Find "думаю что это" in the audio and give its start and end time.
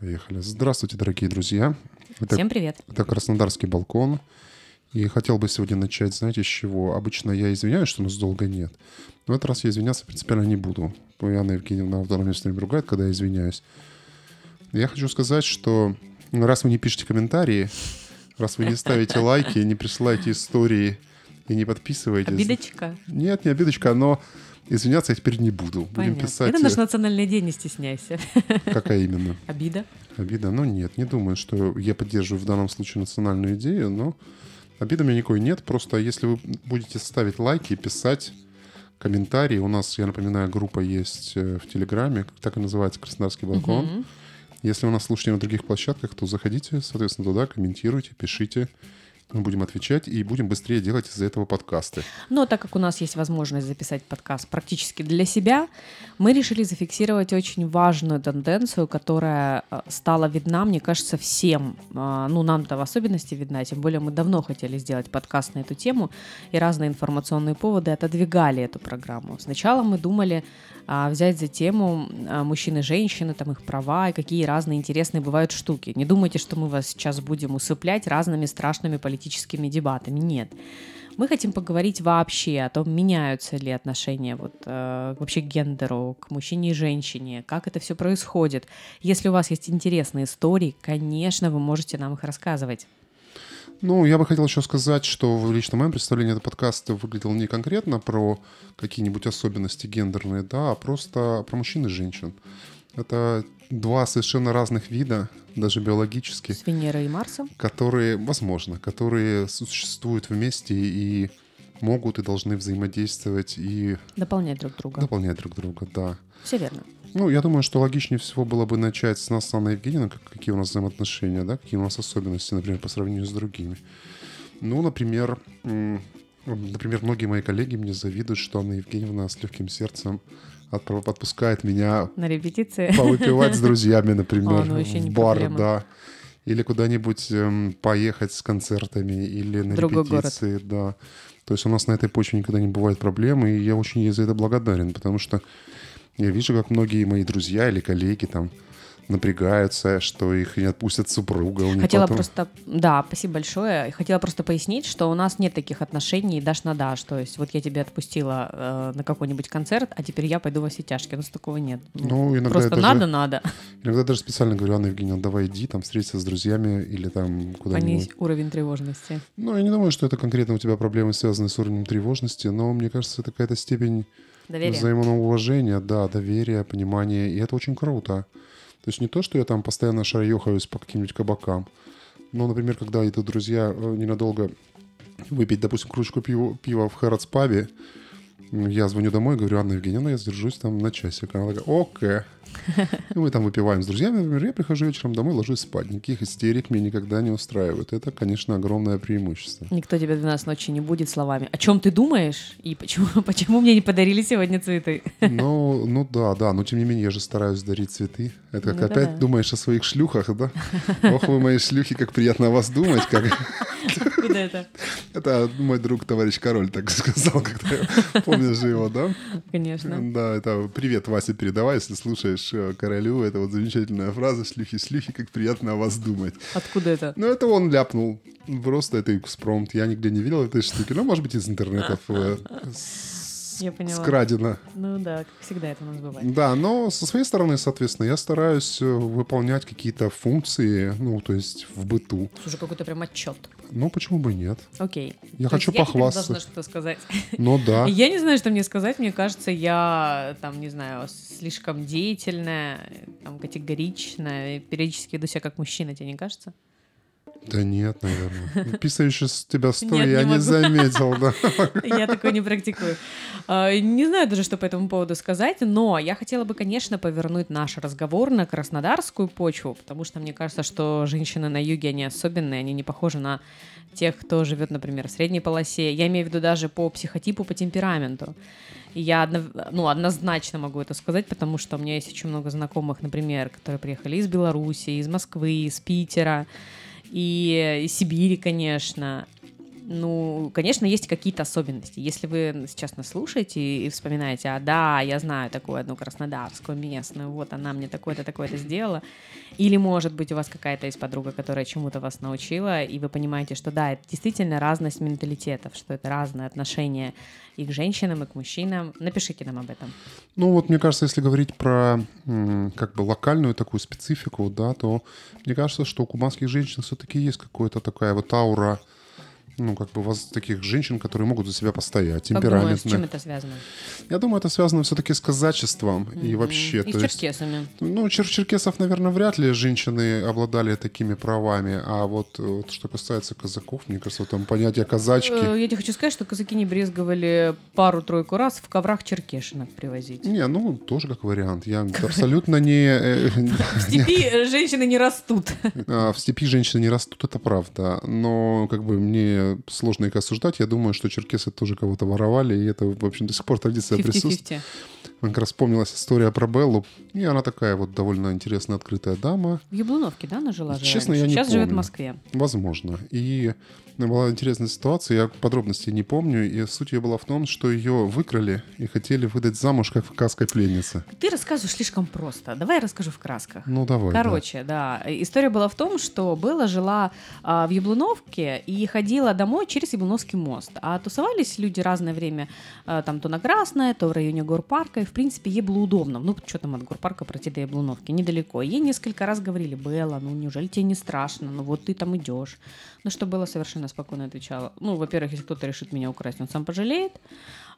169.70-170.16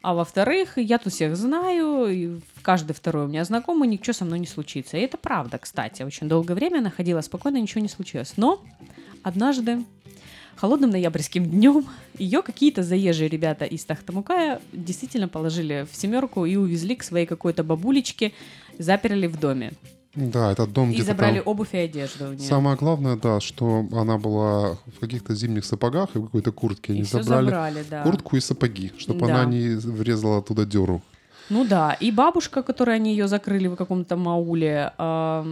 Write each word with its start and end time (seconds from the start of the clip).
А 0.02 0.14
во-вторых, 0.14 0.78
я 0.78 0.98
тут 0.98 1.12
всех 1.12 1.36
знаю, 1.36 2.06
и 2.08 2.40
каждый 2.62 2.92
второй 2.92 3.26
у 3.26 3.28
меня 3.28 3.44
знакомый, 3.44 3.88
ничего 3.88 4.14
со 4.14 4.24
мной 4.24 4.40
не 4.40 4.46
случится. 4.46 4.96
И 4.96 5.02
это 5.02 5.16
правда, 5.16 5.58
кстати. 5.58 6.02
Очень 6.02 6.28
долгое 6.28 6.54
время 6.54 6.78
она 6.78 6.90
ходила 6.90 7.20
спокойно, 7.20 7.58
ничего 7.60 7.80
не 7.80 7.88
случилось. 7.88 8.32
Но 8.36 8.60
однажды 9.22 9.84
холодным 10.58 10.90
ноябрьским 10.90 11.44
днем 11.44 11.86
ее 12.18 12.42
какие-то 12.42 12.82
заезжие 12.82 13.28
ребята 13.28 13.64
из 13.64 13.84
Тахтамукая 13.84 14.60
действительно 14.72 15.28
положили 15.28 15.86
в 15.90 15.96
семерку 15.96 16.44
и 16.44 16.56
увезли 16.56 16.96
к 16.96 17.04
своей 17.04 17.26
какой-то 17.26 17.62
бабулечке, 17.62 18.32
заперли 18.78 19.26
в 19.26 19.38
доме. 19.38 19.72
Да, 20.14 20.50
этот 20.50 20.72
дом 20.72 20.90
И 20.90 21.00
забрали 21.02 21.38
там... 21.38 21.48
обувь 21.48 21.74
и 21.74 21.76
одежду 21.76 22.30
у 22.30 22.32
нее. 22.32 22.40
Самое 22.40 22.76
главное, 22.76 23.16
да, 23.16 23.40
что 23.40 23.86
она 23.92 24.18
была 24.18 24.76
в 24.86 24.98
каких-то 25.00 25.34
зимних 25.34 25.64
сапогах 25.64 26.16
и 26.16 26.18
в 26.18 26.24
какой-то 26.24 26.50
куртке. 26.50 26.92
Они 26.92 27.04
забрали, 27.04 27.44
забрали 27.46 27.84
да. 27.88 28.02
куртку 28.02 28.36
и 28.36 28.40
сапоги, 28.40 28.92
чтобы 28.98 29.26
да. 29.26 29.42
она 29.42 29.44
не 29.44 29.76
врезала 29.76 30.42
туда 30.42 30.64
деру. 30.64 31.02
Ну 31.50 31.64
да, 31.64 31.96
и 32.00 32.10
бабушка, 32.10 32.62
которой 32.62 32.96
они 32.96 33.10
ее 33.10 33.28
закрыли 33.28 33.68
в 33.68 33.76
каком-то 33.76 34.16
мауле, 34.16 34.92
э, 34.98 35.42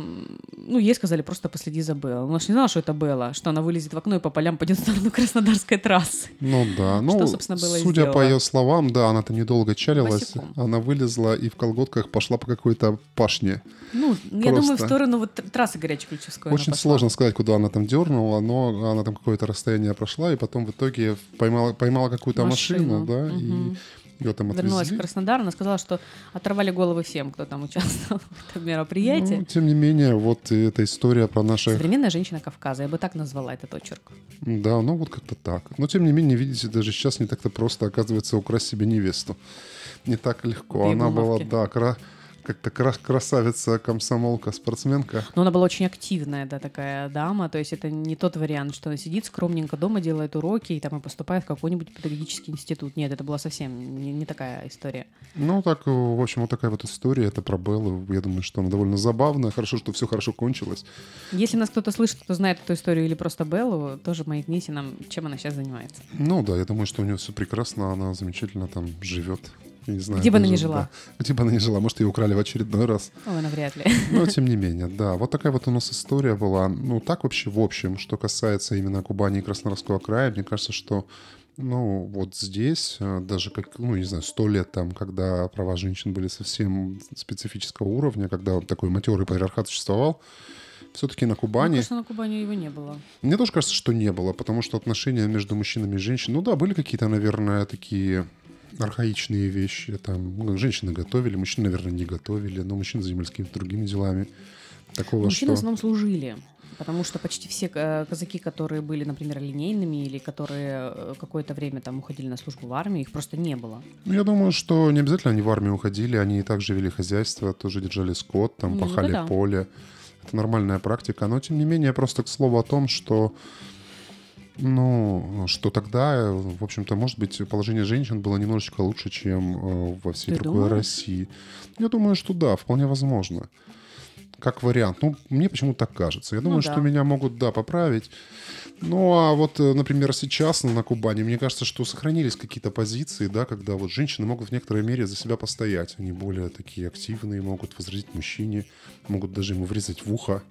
ну, 0.56 0.78
ей 0.78 0.94
сказали, 0.94 1.22
просто 1.22 1.48
последи 1.48 1.82
за 1.82 1.94
Белла. 1.94 2.24
Она 2.24 2.38
же 2.38 2.46
не 2.48 2.52
знала, 2.52 2.68
что 2.68 2.80
это 2.80 2.92
Белла, 2.92 3.32
что 3.34 3.50
она 3.50 3.62
вылезет 3.62 3.94
в 3.94 3.98
окно 3.98 4.16
и 4.16 4.18
по 4.18 4.30
полям 4.30 4.56
пойдет 4.56 4.78
в 4.78 4.82
сторону 4.82 5.10
Краснодарской 5.14 5.78
трассы. 5.78 6.28
Ну 6.40 6.66
да, 6.76 7.00
ну, 7.00 7.12
что, 7.12 7.26
собственно, 7.26 7.58
было 7.58 7.78
судя 7.78 8.12
по 8.12 8.22
ее 8.22 8.40
словам, 8.40 8.90
да, 8.90 9.08
она-то 9.08 9.32
недолго 9.32 9.74
чалилась, 9.74 10.34
Босиком. 10.34 10.52
она 10.56 10.78
вылезла 10.78 11.34
и 11.34 11.48
в 11.48 11.56
колготках 11.56 12.10
пошла 12.10 12.36
по 12.36 12.46
какой-то 12.46 12.98
пашне. 13.14 13.62
Ну, 13.92 14.14
просто. 14.14 14.36
я 14.36 14.54
думаю, 14.54 14.76
в 14.76 14.80
сторону 14.80 15.18
вот 15.18 15.34
трассы 15.52 15.78
Горячеключевской 15.78 16.52
Очень 16.52 16.74
сложно 16.74 17.08
сказать, 17.08 17.34
куда 17.34 17.56
она 17.56 17.68
там 17.68 17.86
дернула, 17.86 18.40
но 18.40 18.90
она 18.90 19.02
там 19.04 19.14
какое-то 19.14 19.46
расстояние 19.46 19.94
прошла, 19.94 20.32
и 20.32 20.36
потом 20.36 20.66
в 20.66 20.70
итоге 20.70 21.16
поймала, 21.38 21.72
поймала 21.72 22.10
какую-то 22.10 22.44
машину, 22.44 23.00
машину 23.00 23.06
да, 23.06 23.34
угу. 23.34 23.40
и 23.40 23.76
ее 24.20 24.32
там 24.32 24.50
отвезли. 24.50 24.66
Вернулась 24.66 24.90
в 24.90 24.96
Краснодар, 24.96 25.40
она 25.40 25.50
сказала, 25.50 25.78
что 25.78 26.00
оторвали 26.32 26.70
головы 26.70 27.02
всем, 27.02 27.30
кто 27.30 27.44
там 27.44 27.64
участвовал 27.64 28.20
в 28.30 28.50
этом 28.50 28.66
мероприятии. 28.66 29.34
Ну, 29.34 29.44
тем 29.44 29.66
не 29.66 29.74
менее, 29.74 30.14
вот 30.14 30.52
эта 30.52 30.84
история 30.84 31.26
про 31.26 31.42
наши... 31.42 31.70
Современная 31.70 32.10
женщина 32.10 32.40
Кавказа, 32.40 32.82
я 32.82 32.88
бы 32.88 32.98
так 32.98 33.14
назвала 33.14 33.54
этот 33.54 33.74
очерк. 33.74 34.12
Да, 34.40 34.80
ну 34.82 34.96
вот 34.96 35.10
как-то 35.10 35.34
так. 35.34 35.78
Но 35.78 35.86
тем 35.86 36.04
не 36.04 36.12
менее, 36.12 36.36
видите, 36.36 36.68
даже 36.68 36.92
сейчас 36.92 37.20
не 37.20 37.26
так-то 37.26 37.50
просто, 37.50 37.86
оказывается, 37.86 38.36
украсть 38.36 38.68
себе 38.68 38.86
невесту. 38.86 39.36
Не 40.06 40.16
так 40.16 40.44
легко. 40.44 40.90
Она 40.90 41.10
была, 41.10 41.38
да, 41.38 41.66
как-то 42.46 42.70
красавица, 42.70 43.78
комсомолка, 43.78 44.52
спортсменка. 44.52 45.24
Но 45.34 45.42
она 45.42 45.50
была 45.50 45.64
очень 45.64 45.84
активная, 45.84 46.46
да, 46.46 46.60
такая 46.60 47.08
дама. 47.08 47.48
То 47.48 47.58
есть 47.58 47.72
это 47.72 47.90
не 47.90 48.14
тот 48.14 48.36
вариант, 48.36 48.74
что 48.74 48.88
она 48.88 48.96
сидит 48.96 49.24
скромненько 49.24 49.76
дома, 49.76 50.00
делает 50.00 50.36
уроки 50.36 50.72
и 50.72 50.80
там 50.80 50.98
и 50.98 51.00
поступает 51.00 51.42
в 51.42 51.46
какой-нибудь 51.46 51.92
педагогический 51.92 52.52
институт. 52.52 52.96
Нет, 52.96 53.10
это 53.10 53.24
была 53.24 53.38
совсем 53.38 54.00
не, 54.00 54.12
не 54.12 54.24
такая 54.24 54.68
история. 54.68 55.06
Ну, 55.34 55.60
так, 55.60 55.86
в 55.86 56.22
общем, 56.22 56.42
вот 56.42 56.50
такая 56.50 56.70
вот 56.70 56.84
история. 56.84 57.24
Это 57.24 57.42
про 57.42 57.58
Беллу. 57.58 58.06
Я 58.08 58.20
думаю, 58.20 58.42
что 58.42 58.60
она 58.60 58.70
довольно 58.70 58.96
забавная. 58.96 59.50
Хорошо, 59.50 59.76
что 59.76 59.92
все 59.92 60.06
хорошо 60.06 60.32
кончилось. 60.32 60.84
Если 61.32 61.56
нас 61.56 61.68
кто-то 61.70 61.90
слышит, 61.90 62.20
кто 62.22 62.34
знает 62.34 62.60
эту 62.62 62.74
историю 62.74 63.06
или 63.06 63.14
просто 63.14 63.44
Беллу, 63.44 63.98
тоже 63.98 64.22
маякните 64.24 64.70
нам, 64.70 64.94
чем 65.08 65.26
она 65.26 65.36
сейчас 65.36 65.54
занимается. 65.54 66.00
Ну 66.12 66.44
да, 66.44 66.56
я 66.56 66.64
думаю, 66.64 66.86
что 66.86 67.02
у 67.02 67.04
нее 67.04 67.16
все 67.16 67.32
прекрасно. 67.32 67.92
Она 67.92 68.14
замечательно 68.14 68.68
там 68.68 68.86
живет. 69.02 69.40
Не 69.86 70.00
знаю, 70.00 70.20
Где 70.20 70.30
бы 70.30 70.38
она 70.38 70.46
ни 70.46 70.56
жила. 70.56 70.88
Да. 70.92 71.14
Где 71.18 71.32
бы 71.32 71.42
она 71.42 71.52
ни 71.52 71.58
жила. 71.58 71.80
Может, 71.80 72.00
ее 72.00 72.06
украли 72.06 72.34
в 72.34 72.38
очередной 72.38 72.86
раз. 72.86 73.12
Ой, 73.26 73.42
навряд 73.42 73.76
ли. 73.76 73.84
Но, 74.10 74.26
тем 74.26 74.46
не 74.46 74.56
менее, 74.56 74.88
да. 74.88 75.14
Вот 75.14 75.30
такая 75.30 75.52
вот 75.52 75.68
у 75.68 75.70
нас 75.70 75.90
история 75.90 76.34
была. 76.34 76.68
Ну, 76.68 77.00
так 77.00 77.24
вообще, 77.24 77.50
в 77.50 77.60
общем, 77.60 77.98
что 77.98 78.16
касается 78.16 78.74
именно 78.74 79.02
Кубани 79.02 79.38
и 79.38 79.42
Краснодарского 79.42 79.98
края, 79.98 80.30
мне 80.30 80.44
кажется, 80.44 80.72
что 80.72 81.06
ну, 81.56 82.10
вот 82.12 82.36
здесь, 82.36 82.98
э, 83.00 83.20
даже 83.20 83.50
как, 83.50 83.78
ну, 83.78 83.96
не 83.96 84.04
знаю, 84.04 84.22
сто 84.22 84.46
лет 84.46 84.72
там, 84.72 84.92
когда 84.92 85.48
права 85.48 85.76
женщин 85.76 86.12
были 86.12 86.28
совсем 86.28 87.00
специфического 87.14 87.88
уровня, 87.88 88.28
когда 88.28 88.60
такой 88.60 88.90
матерый 88.90 89.24
патриархат 89.24 89.68
существовал, 89.68 90.20
все-таки 90.92 91.24
на 91.24 91.34
Кубани... 91.34 91.68
Мне 91.68 91.76
кажется, 91.78 91.94
на 91.94 92.04
Кубани 92.04 92.36
его 92.36 92.52
не 92.52 92.68
было. 92.68 92.98
Мне 93.22 93.36
тоже 93.36 93.52
кажется, 93.52 93.74
что 93.74 93.92
не 93.92 94.12
было, 94.12 94.32
потому 94.32 94.62
что 94.62 94.76
отношения 94.76 95.26
между 95.26 95.54
мужчинами 95.54 95.94
и 95.94 95.98
женщинами... 95.98 96.38
Ну 96.38 96.42
да, 96.42 96.56
были 96.56 96.74
какие-то, 96.74 97.08
наверное, 97.08 97.64
такие 97.64 98.26
архаичные 98.78 99.48
вещи. 99.48 99.96
Там 99.98 100.36
ну, 100.36 100.56
женщины 100.58 100.92
готовили, 100.92 101.36
мужчины, 101.36 101.68
наверное, 101.68 101.92
не 101.92 102.04
готовили, 102.04 102.62
но 102.62 102.76
мужчины 102.76 103.02
занимались 103.02 103.30
какими-то 103.30 103.58
другими 103.58 103.86
делами. 103.86 104.28
Такого, 104.94 105.24
мужчины 105.24 105.48
что... 105.48 105.56
в 105.56 105.58
основном 105.58 105.78
служили. 105.78 106.36
Потому 106.78 107.04
что 107.04 107.18
почти 107.18 107.48
все 107.48 107.70
э, 107.72 108.04
казаки, 108.08 108.38
которые 108.38 108.82
были, 108.82 109.04
например, 109.04 109.40
линейными 109.40 110.04
или 110.04 110.18
которые 110.18 110.92
э, 110.94 111.14
какое-то 111.18 111.54
время 111.54 111.80
там 111.80 111.98
уходили 111.98 112.28
на 112.28 112.36
службу 112.36 112.66
в 112.66 112.74
армию, 112.74 113.02
их 113.02 113.10
просто 113.10 113.36
не 113.38 113.56
было. 113.56 113.82
Ну, 114.04 114.12
я 114.12 114.24
думаю, 114.24 114.52
что 114.52 114.90
не 114.90 115.00
обязательно 115.00 115.32
они 115.32 115.40
в 115.40 115.48
армию 115.48 115.74
уходили, 115.74 116.16
они 116.16 116.42
также 116.42 116.74
вели 116.74 116.90
хозяйство, 116.90 117.54
тоже 117.54 117.80
держали 117.80 118.12
скот, 118.12 118.56
там, 118.58 118.78
пахали 118.78 119.06
ну, 119.06 119.12
да. 119.12 119.26
поле. 119.26 119.68
Это 120.22 120.36
нормальная 120.36 120.78
практика. 120.78 121.26
Но, 121.26 121.40
тем 121.40 121.58
не 121.58 121.64
менее, 121.64 121.92
просто 121.94 122.22
к 122.22 122.28
слову 122.28 122.58
о 122.58 122.62
том, 122.62 122.88
что 122.88 123.34
ну, 124.58 125.44
что 125.46 125.70
тогда, 125.70 126.30
в 126.32 126.62
общем-то, 126.62 126.94
может 126.96 127.18
быть, 127.18 127.40
положение 127.48 127.84
женщин 127.84 128.20
было 128.20 128.36
немножечко 128.36 128.80
лучше, 128.80 129.10
чем 129.10 129.56
э, 129.56 129.98
во 130.02 130.12
всей 130.12 130.34
Ты 130.34 130.42
другой 130.42 130.64
думаешь? 130.64 130.86
России. 130.86 131.28
Я 131.78 131.88
думаю, 131.88 132.14
что 132.14 132.32
да, 132.32 132.56
вполне 132.56 132.86
возможно. 132.86 133.48
Как 134.38 134.62
вариант. 134.62 134.98
Ну, 135.02 135.16
мне 135.30 135.48
почему-то 135.48 135.80
так 135.80 135.94
кажется. 135.94 136.36
Я 136.36 136.42
думаю, 136.42 136.58
ну, 136.58 136.62
да. 136.62 136.72
что 136.72 136.80
меня 136.80 137.04
могут, 137.04 137.38
да, 137.38 137.52
поправить. 137.52 138.10
Ну, 138.80 139.12
а 139.12 139.34
вот, 139.34 139.60
э, 139.60 139.72
например, 139.74 140.12
сейчас 140.14 140.62
на 140.64 140.82
Кубани, 140.82 141.22
мне 141.22 141.38
кажется, 141.38 141.64
что 141.64 141.84
сохранились 141.84 142.36
какие-то 142.36 142.70
позиции, 142.70 143.26
да, 143.26 143.44
когда 143.44 143.74
вот 143.74 143.90
женщины 143.90 144.26
могут 144.26 144.48
в 144.48 144.52
некоторой 144.52 144.82
мере 144.82 145.06
за 145.06 145.16
себя 145.16 145.36
постоять. 145.36 145.94
Они 145.98 146.12
более 146.12 146.48
такие 146.48 146.88
активные, 146.88 147.42
могут 147.42 147.76
возразить 147.76 148.14
мужчине, 148.14 148.66
могут 149.08 149.32
даже 149.32 149.54
ему 149.54 149.64
врезать 149.64 150.04
в 150.04 150.12
ухо 150.12 150.42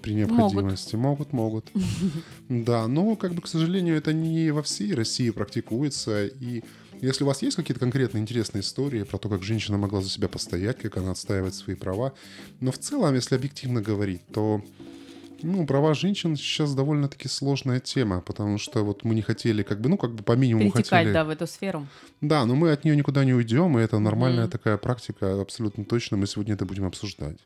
при 0.00 0.12
необходимости. 0.12 0.96
Могут, 0.96 1.32
могут. 1.32 1.70
Да, 2.48 2.88
но, 2.88 3.14
как 3.16 3.34
бы, 3.34 3.42
к 3.42 3.46
сожалению, 3.46 3.96
это 3.96 4.12
не 4.12 4.50
во 4.50 4.62
всей 4.62 4.92
России 4.94 5.30
практикуется. 5.30 6.26
И 6.26 6.64
если 7.00 7.24
у 7.24 7.26
вас 7.26 7.42
есть 7.42 7.56
какие-то 7.56 7.80
конкретные 7.80 8.20
интересные 8.20 8.62
истории 8.62 9.04
про 9.04 9.18
то, 9.18 9.28
как 9.28 9.42
женщина 9.42 9.78
могла 9.78 10.00
за 10.00 10.10
себя 10.10 10.28
постоять, 10.28 10.78
как 10.78 10.96
она 10.96 11.12
отстаивает 11.12 11.54
свои 11.54 11.76
права, 11.76 12.12
но 12.60 12.72
в 12.72 12.78
целом, 12.78 13.14
если 13.14 13.36
объективно 13.36 13.80
говорить, 13.80 14.22
то 14.32 14.62
ну, 15.42 15.66
права 15.66 15.94
женщин 15.94 16.36
сейчас 16.36 16.74
довольно-таки 16.74 17.28
сложная 17.28 17.80
тема, 17.80 18.20
потому 18.20 18.58
что 18.58 18.84
вот 18.84 19.04
мы 19.04 19.14
не 19.14 19.22
хотели, 19.22 19.62
как 19.62 19.80
бы, 19.80 19.88
ну, 19.88 19.96
как 19.96 20.12
бы 20.12 20.22
по 20.22 20.32
минимуму 20.32 20.70
Перетекать, 20.70 20.88
хотели... 20.88 21.12
да, 21.12 21.24
в 21.24 21.30
эту 21.30 21.46
сферу. 21.46 21.86
Да, 22.20 22.44
но 22.44 22.54
мы 22.54 22.72
от 22.72 22.84
нее 22.84 22.96
никуда 22.96 23.24
не 23.24 23.32
уйдем, 23.32 23.78
и 23.78 23.82
это 23.82 23.98
нормальная 23.98 24.46
mm-hmm. 24.46 24.50
такая 24.50 24.76
практика, 24.76 25.40
абсолютно 25.40 25.84
точно. 25.84 26.16
Мы 26.16 26.26
сегодня 26.26 26.54
это 26.54 26.64
будем 26.64 26.84
обсуждать. 26.84 27.38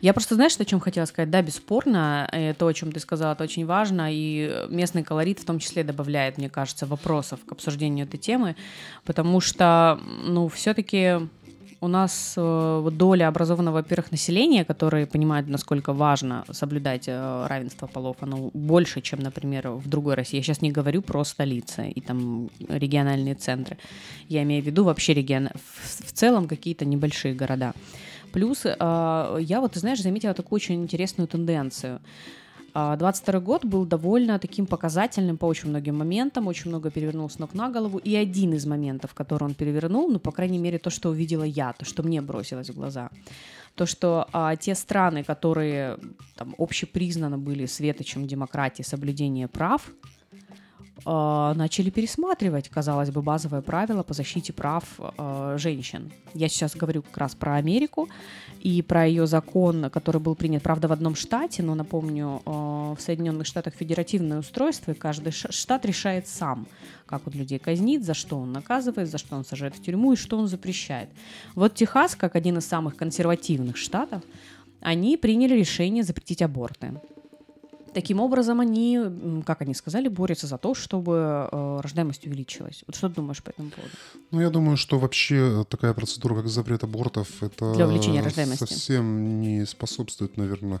Я 0.00 0.12
просто, 0.12 0.34
знаешь, 0.34 0.56
о 0.58 0.64
чем 0.64 0.80
хотела 0.80 1.04
сказать? 1.06 1.30
Да, 1.30 1.42
бесспорно, 1.42 2.28
то, 2.58 2.66
о 2.66 2.74
чем 2.74 2.92
ты 2.92 3.00
сказала, 3.00 3.32
это 3.32 3.44
очень 3.44 3.66
важно, 3.66 4.08
и 4.10 4.66
местный 4.68 5.02
колорит 5.02 5.40
в 5.40 5.44
том 5.44 5.58
числе 5.58 5.84
добавляет, 5.84 6.38
мне 6.38 6.48
кажется, 6.48 6.86
вопросов 6.86 7.40
к 7.46 7.52
обсуждению 7.52 8.06
этой 8.06 8.18
темы, 8.18 8.56
потому 9.04 9.40
что, 9.40 10.00
ну, 10.24 10.48
все-таки 10.48 11.18
у 11.84 11.88
нас 11.88 12.34
э, 12.36 12.90
доля 12.92 13.28
образованного, 13.28 13.74
во-первых, 13.74 14.10
населения, 14.10 14.64
которые 14.64 15.06
понимают, 15.06 15.48
насколько 15.48 15.92
важно 15.92 16.44
соблюдать 16.50 17.04
э, 17.08 17.46
равенство 17.46 17.86
полов, 17.86 18.16
оно 18.20 18.50
больше, 18.54 19.02
чем, 19.02 19.20
например, 19.20 19.68
в 19.68 19.86
другой 19.86 20.14
России. 20.14 20.38
Я 20.38 20.42
сейчас 20.42 20.62
не 20.62 20.72
говорю 20.72 21.02
про 21.02 21.24
столицы 21.24 21.90
и 21.90 22.00
там 22.00 22.48
региональные 22.68 23.34
центры. 23.34 23.76
Я 24.28 24.42
имею 24.44 24.62
в 24.62 24.66
виду 24.66 24.84
вообще 24.84 25.12
регион, 25.12 25.50
в 25.54 26.12
целом 26.12 26.48
какие-то 26.48 26.86
небольшие 26.86 27.34
города. 27.34 27.74
Плюс 28.34 28.66
э, 28.66 28.70
я 29.40 29.60
вот, 29.60 29.72
ты 29.72 29.78
знаешь, 29.78 30.02
заметила 30.02 30.34
такую 30.34 30.56
очень 30.56 30.82
интересную 30.82 31.28
тенденцию. 31.28 32.00
22 32.74 33.38
год 33.38 33.64
был 33.64 33.86
довольно 33.86 34.38
таким 34.40 34.66
показательным 34.66 35.36
по 35.36 35.46
очень 35.46 35.68
многим 35.68 35.96
моментам, 35.96 36.48
очень 36.48 36.70
много 36.70 36.90
перевернул 36.90 37.30
с 37.30 37.38
ног 37.38 37.54
на 37.54 37.68
голову, 37.68 37.98
и 37.98 38.16
один 38.16 38.52
из 38.54 38.66
моментов, 38.66 39.14
который 39.14 39.44
он 39.44 39.54
перевернул, 39.54 40.10
ну, 40.10 40.18
по 40.18 40.32
крайней 40.32 40.58
мере, 40.58 40.78
то, 40.78 40.90
что 40.90 41.10
увидела 41.10 41.44
я, 41.44 41.72
то, 41.72 41.84
что 41.84 42.02
мне 42.02 42.20
бросилось 42.20 42.70
в 42.70 42.74
глаза, 42.74 43.10
то, 43.76 43.86
что 43.86 44.26
а, 44.32 44.56
те 44.56 44.74
страны, 44.74 45.22
которые 45.22 45.98
там 46.34 46.56
общепризнанно 46.58 47.38
были 47.38 47.66
светочем 47.66 48.26
демократии, 48.26 48.82
соблюдения 48.82 49.46
прав, 49.46 49.92
начали 51.04 51.90
пересматривать, 51.90 52.68
казалось 52.68 53.10
бы, 53.10 53.20
базовое 53.20 53.60
правило 53.60 54.02
по 54.02 54.14
защите 54.14 54.52
прав 54.52 54.84
э, 54.98 55.56
женщин. 55.58 56.12
Я 56.34 56.48
сейчас 56.48 56.76
говорю 56.76 57.02
как 57.02 57.18
раз 57.18 57.34
про 57.34 57.56
Америку 57.56 58.08
и 58.60 58.80
про 58.80 59.04
ее 59.04 59.26
закон, 59.26 59.90
который 59.90 60.20
был 60.20 60.34
принят, 60.34 60.62
правда, 60.62 60.88
в 60.88 60.92
одном 60.92 61.14
штате, 61.14 61.62
но 61.62 61.74
напомню, 61.74 62.40
э, 62.46 62.50
в 62.50 62.98
Соединенных 63.00 63.46
Штатах 63.46 63.74
федеративное 63.74 64.38
устройство, 64.38 64.92
и 64.92 64.94
каждый 64.94 65.32
штат 65.32 65.84
решает 65.84 66.28
сам, 66.28 66.66
как 67.06 67.26
он 67.26 67.34
людей 67.34 67.58
казнит, 67.58 68.04
за 68.04 68.14
что 68.14 68.38
он 68.38 68.52
наказывает, 68.52 69.10
за 69.10 69.18
что 69.18 69.36
он 69.36 69.44
сажает 69.44 69.74
в 69.74 69.82
тюрьму 69.82 70.12
и 70.12 70.16
что 70.16 70.38
он 70.38 70.46
запрещает. 70.46 71.10
Вот 71.54 71.74
Техас, 71.74 72.14
как 72.14 72.36
один 72.36 72.58
из 72.58 72.66
самых 72.66 72.96
консервативных 72.96 73.76
штатов, 73.76 74.22
они 74.80 75.16
приняли 75.16 75.54
решение 75.54 76.04
запретить 76.04 76.40
аборты. 76.40 76.92
Таким 77.94 78.20
образом, 78.20 78.60
они, 78.60 79.00
как 79.46 79.62
они 79.62 79.72
сказали, 79.72 80.08
борются 80.08 80.46
за 80.46 80.58
то, 80.58 80.74
чтобы 80.74 81.48
э, 81.50 81.80
рождаемость 81.80 82.26
увеличилась. 82.26 82.82
Вот 82.86 82.96
что 82.96 83.08
ты 83.08 83.14
думаешь 83.14 83.42
по 83.42 83.50
этому 83.50 83.70
поводу? 83.70 83.92
Ну, 84.32 84.40
я 84.40 84.50
думаю, 84.50 84.76
что 84.76 84.98
вообще 84.98 85.64
такая 85.68 85.94
процедура, 85.94 86.34
как 86.34 86.48
запрет 86.48 86.82
абортов, 86.82 87.28
это 87.40 87.72
Для 87.74 87.86
увеличения 87.86 88.20
рождаемости. 88.20 88.64
совсем 88.64 89.40
не 89.40 89.64
способствует, 89.64 90.36
наверное, 90.36 90.80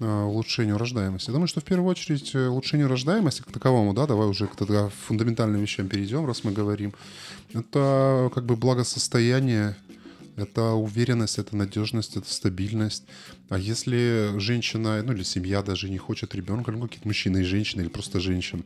э, 0.00 0.22
улучшению 0.22 0.78
рождаемости. 0.78 1.28
Я 1.28 1.34
думаю, 1.34 1.48
что 1.48 1.60
в 1.60 1.64
первую 1.64 1.90
очередь 1.90 2.34
э, 2.34 2.48
улучшению 2.48 2.88
рождаемости 2.88 3.42
как 3.42 3.52
таковому, 3.52 3.92
да, 3.92 4.06
давай 4.06 4.26
уже 4.26 4.46
к 4.46 4.90
фундаментальным 5.06 5.60
вещам 5.60 5.88
перейдем, 5.88 6.26
раз 6.26 6.42
мы 6.42 6.52
говорим, 6.52 6.94
это 7.52 8.30
как 8.34 8.46
бы 8.46 8.56
благосостояние 8.56 9.76
это 10.40 10.72
уверенность, 10.72 11.38
это 11.38 11.56
надежность, 11.56 12.16
это 12.16 12.32
стабильность. 12.32 13.04
А 13.48 13.58
если 13.58 14.38
женщина, 14.38 15.02
ну 15.02 15.12
или 15.12 15.22
семья 15.22 15.62
даже 15.62 15.88
не 15.88 15.98
хочет 15.98 16.34
ребенка, 16.34 16.72
ну 16.72 16.82
какие-то 16.82 17.08
мужчины 17.08 17.38
и 17.38 17.44
женщины, 17.44 17.82
или 17.82 17.88
просто 17.88 18.20
женщин, 18.20 18.64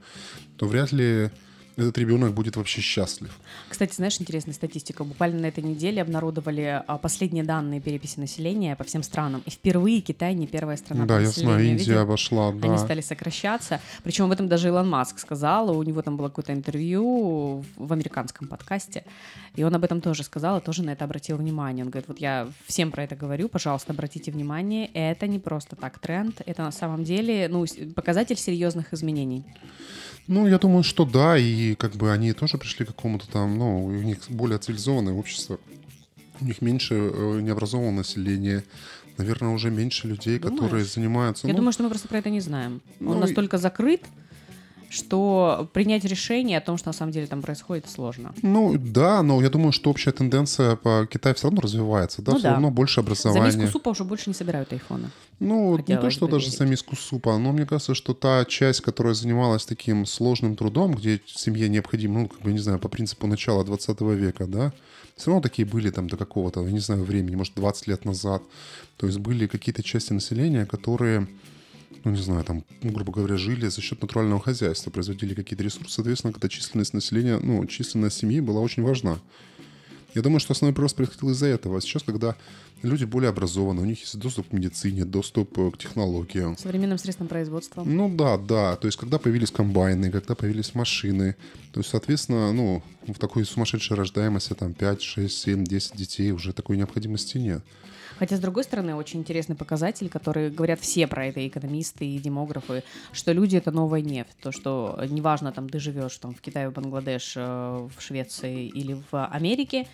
то 0.56 0.66
вряд 0.66 0.92
ли 0.92 1.30
этот 1.76 1.98
ребенок 1.98 2.32
будет 2.34 2.56
вообще 2.56 2.80
счастлив. 2.80 3.36
Кстати, 3.68 3.94
знаешь, 3.94 4.20
интересная 4.20 4.54
статистика. 4.54 5.04
Буквально 5.04 5.40
на 5.40 5.46
этой 5.46 5.64
неделе 5.64 6.02
обнародовали 6.02 6.82
а, 6.86 6.98
последние 6.98 7.44
данные 7.44 7.80
переписи 7.80 8.18
населения 8.18 8.76
по 8.76 8.84
всем 8.84 9.02
странам. 9.02 9.42
И 9.46 9.50
впервые 9.50 10.00
Китай 10.00 10.34
не 10.34 10.46
первая 10.46 10.76
страна. 10.76 11.06
Да, 11.06 11.20
я 11.20 11.28
знаю, 11.28 11.64
Индия 11.64 11.84
Видел? 11.84 12.00
обошла, 12.00 12.52
да. 12.52 12.68
Они 12.68 12.78
стали 12.78 13.00
сокращаться. 13.00 13.80
Причем 14.02 14.28
в 14.28 14.32
этом 14.32 14.48
даже 14.48 14.68
Илон 14.68 14.88
Маск 14.88 15.18
сказал, 15.18 15.76
у 15.76 15.82
него 15.82 16.02
там 16.02 16.16
было 16.16 16.28
какое-то 16.28 16.52
интервью 16.52 17.64
в 17.76 17.92
американском 17.92 18.48
подкасте, 18.48 19.04
и 19.54 19.62
он 19.62 19.74
об 19.74 19.84
этом 19.84 20.00
тоже 20.00 20.22
сказал, 20.22 20.58
и 20.58 20.60
тоже 20.60 20.82
на 20.82 20.90
это 20.90 21.04
обратил 21.04 21.36
внимание. 21.36 21.84
Он 21.84 21.90
говорит, 21.90 22.08
вот 22.08 22.18
я 22.18 22.48
всем 22.66 22.90
про 22.90 23.04
это 23.04 23.16
говорю, 23.16 23.48
пожалуйста, 23.48 23.92
обратите 23.92 24.30
внимание, 24.30 24.90
это 24.94 25.26
не 25.26 25.38
просто 25.38 25.76
так 25.76 25.98
тренд, 25.98 26.40
это 26.46 26.62
на 26.62 26.72
самом 26.72 27.04
деле 27.04 27.48
ну, 27.48 27.64
показатель 27.94 28.36
серьезных 28.36 28.92
изменений. 28.92 29.44
Ну, 30.26 30.46
я 30.46 30.58
думаю, 30.58 30.82
что 30.82 31.04
да, 31.04 31.36
и 31.36 31.74
как 31.74 31.92
бы 31.96 32.10
они 32.10 32.32
тоже 32.32 32.56
пришли 32.56 32.84
к 32.84 32.88
какому-то 32.88 33.28
там, 33.28 33.58
ну, 33.58 33.84
у 33.84 33.90
них 33.90 34.18
более 34.28 34.58
цивилизованное 34.58 35.12
общество, 35.12 35.58
у 36.40 36.44
них 36.44 36.62
меньше 36.62 36.94
э, 36.94 37.40
необразованного 37.42 37.96
населения, 37.98 38.64
наверное, 39.18 39.50
уже 39.50 39.70
меньше 39.70 40.08
людей, 40.08 40.38
Думаешь? 40.38 40.58
которые 40.58 40.84
занимаются. 40.84 41.46
Я 41.46 41.52
ну, 41.52 41.58
думаю, 41.58 41.72
что 41.72 41.82
мы 41.82 41.90
просто 41.90 42.08
про 42.08 42.18
это 42.18 42.30
не 42.30 42.40
знаем. 42.40 42.80
Он 43.00 43.06
ну, 43.06 43.18
настолько 43.20 43.58
закрыт, 43.58 44.02
что 44.94 45.68
принять 45.72 46.04
решение 46.04 46.58
о 46.58 46.60
том, 46.60 46.78
что 46.78 46.88
на 46.88 46.92
самом 46.92 47.12
деле 47.12 47.26
там 47.26 47.42
происходит, 47.42 47.88
сложно. 47.88 48.34
Ну 48.42 48.76
да, 48.78 49.22
но 49.22 49.42
я 49.42 49.50
думаю, 49.50 49.72
что 49.72 49.90
общая 49.90 50.12
тенденция 50.12 50.76
по 50.76 51.06
Китаю 51.10 51.34
все 51.34 51.48
равно 51.48 51.60
развивается, 51.60 52.22
да, 52.22 52.32
ну, 52.32 52.38
все 52.38 52.48
да. 52.48 52.52
равно 52.54 52.70
больше 52.70 53.00
образования. 53.00 53.50
За 53.50 53.58
миску 53.58 53.72
супа 53.72 53.90
уже 53.90 54.04
больше 54.04 54.30
не 54.30 54.34
собирают 54.34 54.72
айфоны. 54.72 55.10
Ну, 55.40 55.76
Хотелось 55.76 55.88
не 55.88 55.96
то, 55.96 56.10
что 56.10 56.28
даже 56.28 56.50
за 56.50 56.64
миску 56.64 56.96
супа, 56.96 57.36
но 57.38 57.52
мне 57.52 57.66
кажется, 57.66 57.94
что 57.94 58.14
та 58.14 58.44
часть, 58.44 58.80
которая 58.80 59.14
занималась 59.14 59.66
таким 59.66 60.06
сложным 60.06 60.56
трудом, 60.56 60.94
где 60.94 61.20
семье 61.26 61.68
необходимо, 61.68 62.20
ну, 62.20 62.28
как 62.28 62.40
бы, 62.42 62.52
не 62.52 62.58
знаю, 62.58 62.78
по 62.78 62.88
принципу 62.88 63.26
начала 63.26 63.64
20 63.64 64.00
века, 64.00 64.46
да, 64.46 64.72
все 65.16 65.30
равно 65.30 65.42
такие 65.42 65.66
были 65.66 65.90
там 65.90 66.08
до 66.08 66.16
какого-то, 66.16 66.64
я 66.64 66.72
не 66.72 66.80
знаю, 66.80 67.04
времени, 67.04 67.36
может, 67.36 67.54
20 67.54 67.86
лет 67.86 68.04
назад. 68.04 68.42
То 68.96 69.06
есть 69.06 69.18
были 69.18 69.46
какие-то 69.46 69.82
части 69.82 70.12
населения, 70.12 70.66
которые 70.66 71.28
ну, 72.02 72.10
не 72.10 72.22
знаю, 72.22 72.44
там, 72.44 72.64
грубо 72.82 73.12
говоря, 73.12 73.36
жили 73.36 73.68
за 73.68 73.80
счет 73.80 74.00
натурального 74.02 74.40
хозяйства, 74.40 74.90
производили 74.90 75.34
какие-то 75.34 75.62
ресурсы, 75.62 75.94
соответственно, 75.94 76.32
когда 76.32 76.48
численность 76.48 76.94
населения, 76.94 77.38
ну, 77.38 77.64
численность 77.66 78.18
семьи 78.18 78.40
была 78.40 78.60
очень 78.60 78.82
важна. 78.82 79.18
Я 80.14 80.22
думаю, 80.22 80.38
что 80.38 80.52
основной 80.52 80.74
прирост 80.74 80.96
происходил 80.96 81.30
из-за 81.30 81.46
этого. 81.46 81.78
А 81.78 81.80
сейчас, 81.80 82.04
когда 82.04 82.36
люди 82.82 83.04
более 83.04 83.30
образованы, 83.30 83.82
у 83.82 83.84
них 83.84 84.00
есть 84.00 84.16
доступ 84.16 84.48
к 84.48 84.52
медицине, 84.52 85.04
доступ 85.04 85.58
э, 85.58 85.70
к 85.72 85.78
технологиям. 85.78 86.56
Современным 86.56 86.98
средствам 86.98 87.26
производства. 87.26 87.82
Ну 87.82 88.14
да, 88.14 88.38
да. 88.38 88.76
То 88.76 88.86
есть, 88.86 88.96
когда 88.96 89.18
появились 89.18 89.50
комбайны, 89.50 90.12
когда 90.12 90.36
появились 90.36 90.74
машины, 90.74 91.34
то 91.72 91.80
есть, 91.80 91.90
соответственно, 91.90 92.52
ну, 92.52 92.82
в 93.08 93.18
такой 93.18 93.44
сумасшедшей 93.44 93.96
рождаемости, 93.96 94.52
там, 94.54 94.72
5, 94.72 95.02
6, 95.02 95.36
7, 95.36 95.64
10 95.64 95.96
детей 95.96 96.30
уже 96.30 96.52
такой 96.52 96.76
необходимости 96.76 97.38
нет. 97.38 97.64
Хотя, 98.18 98.36
с 98.36 98.40
другой 98.40 98.64
стороны, 98.64 98.94
очень 98.94 99.20
интересный 99.20 99.56
показатель, 99.56 100.08
который 100.08 100.50
говорят 100.50 100.80
все 100.80 101.06
про 101.06 101.26
это, 101.26 101.46
экономисты 101.46 102.06
и 102.06 102.18
демографы, 102.18 102.84
что 103.12 103.32
люди— 103.32 103.56
это 103.58 103.70
новая 103.70 104.00
нефть. 104.00 104.36
То, 104.40 104.52
что 104.52 104.98
неважно, 105.08 105.52
там, 105.52 105.68
ты 105.68 105.78
живешь 105.78 106.16
там, 106.18 106.34
в 106.34 106.40
Китае, 106.40 106.68
в 106.68 106.72
Бангладеш, 106.72 107.34
э, 107.36 107.40
в 107.40 108.00
Швеции 108.00 108.66
или 108.66 109.00
в 109.10 109.26
Америке, 109.26 109.86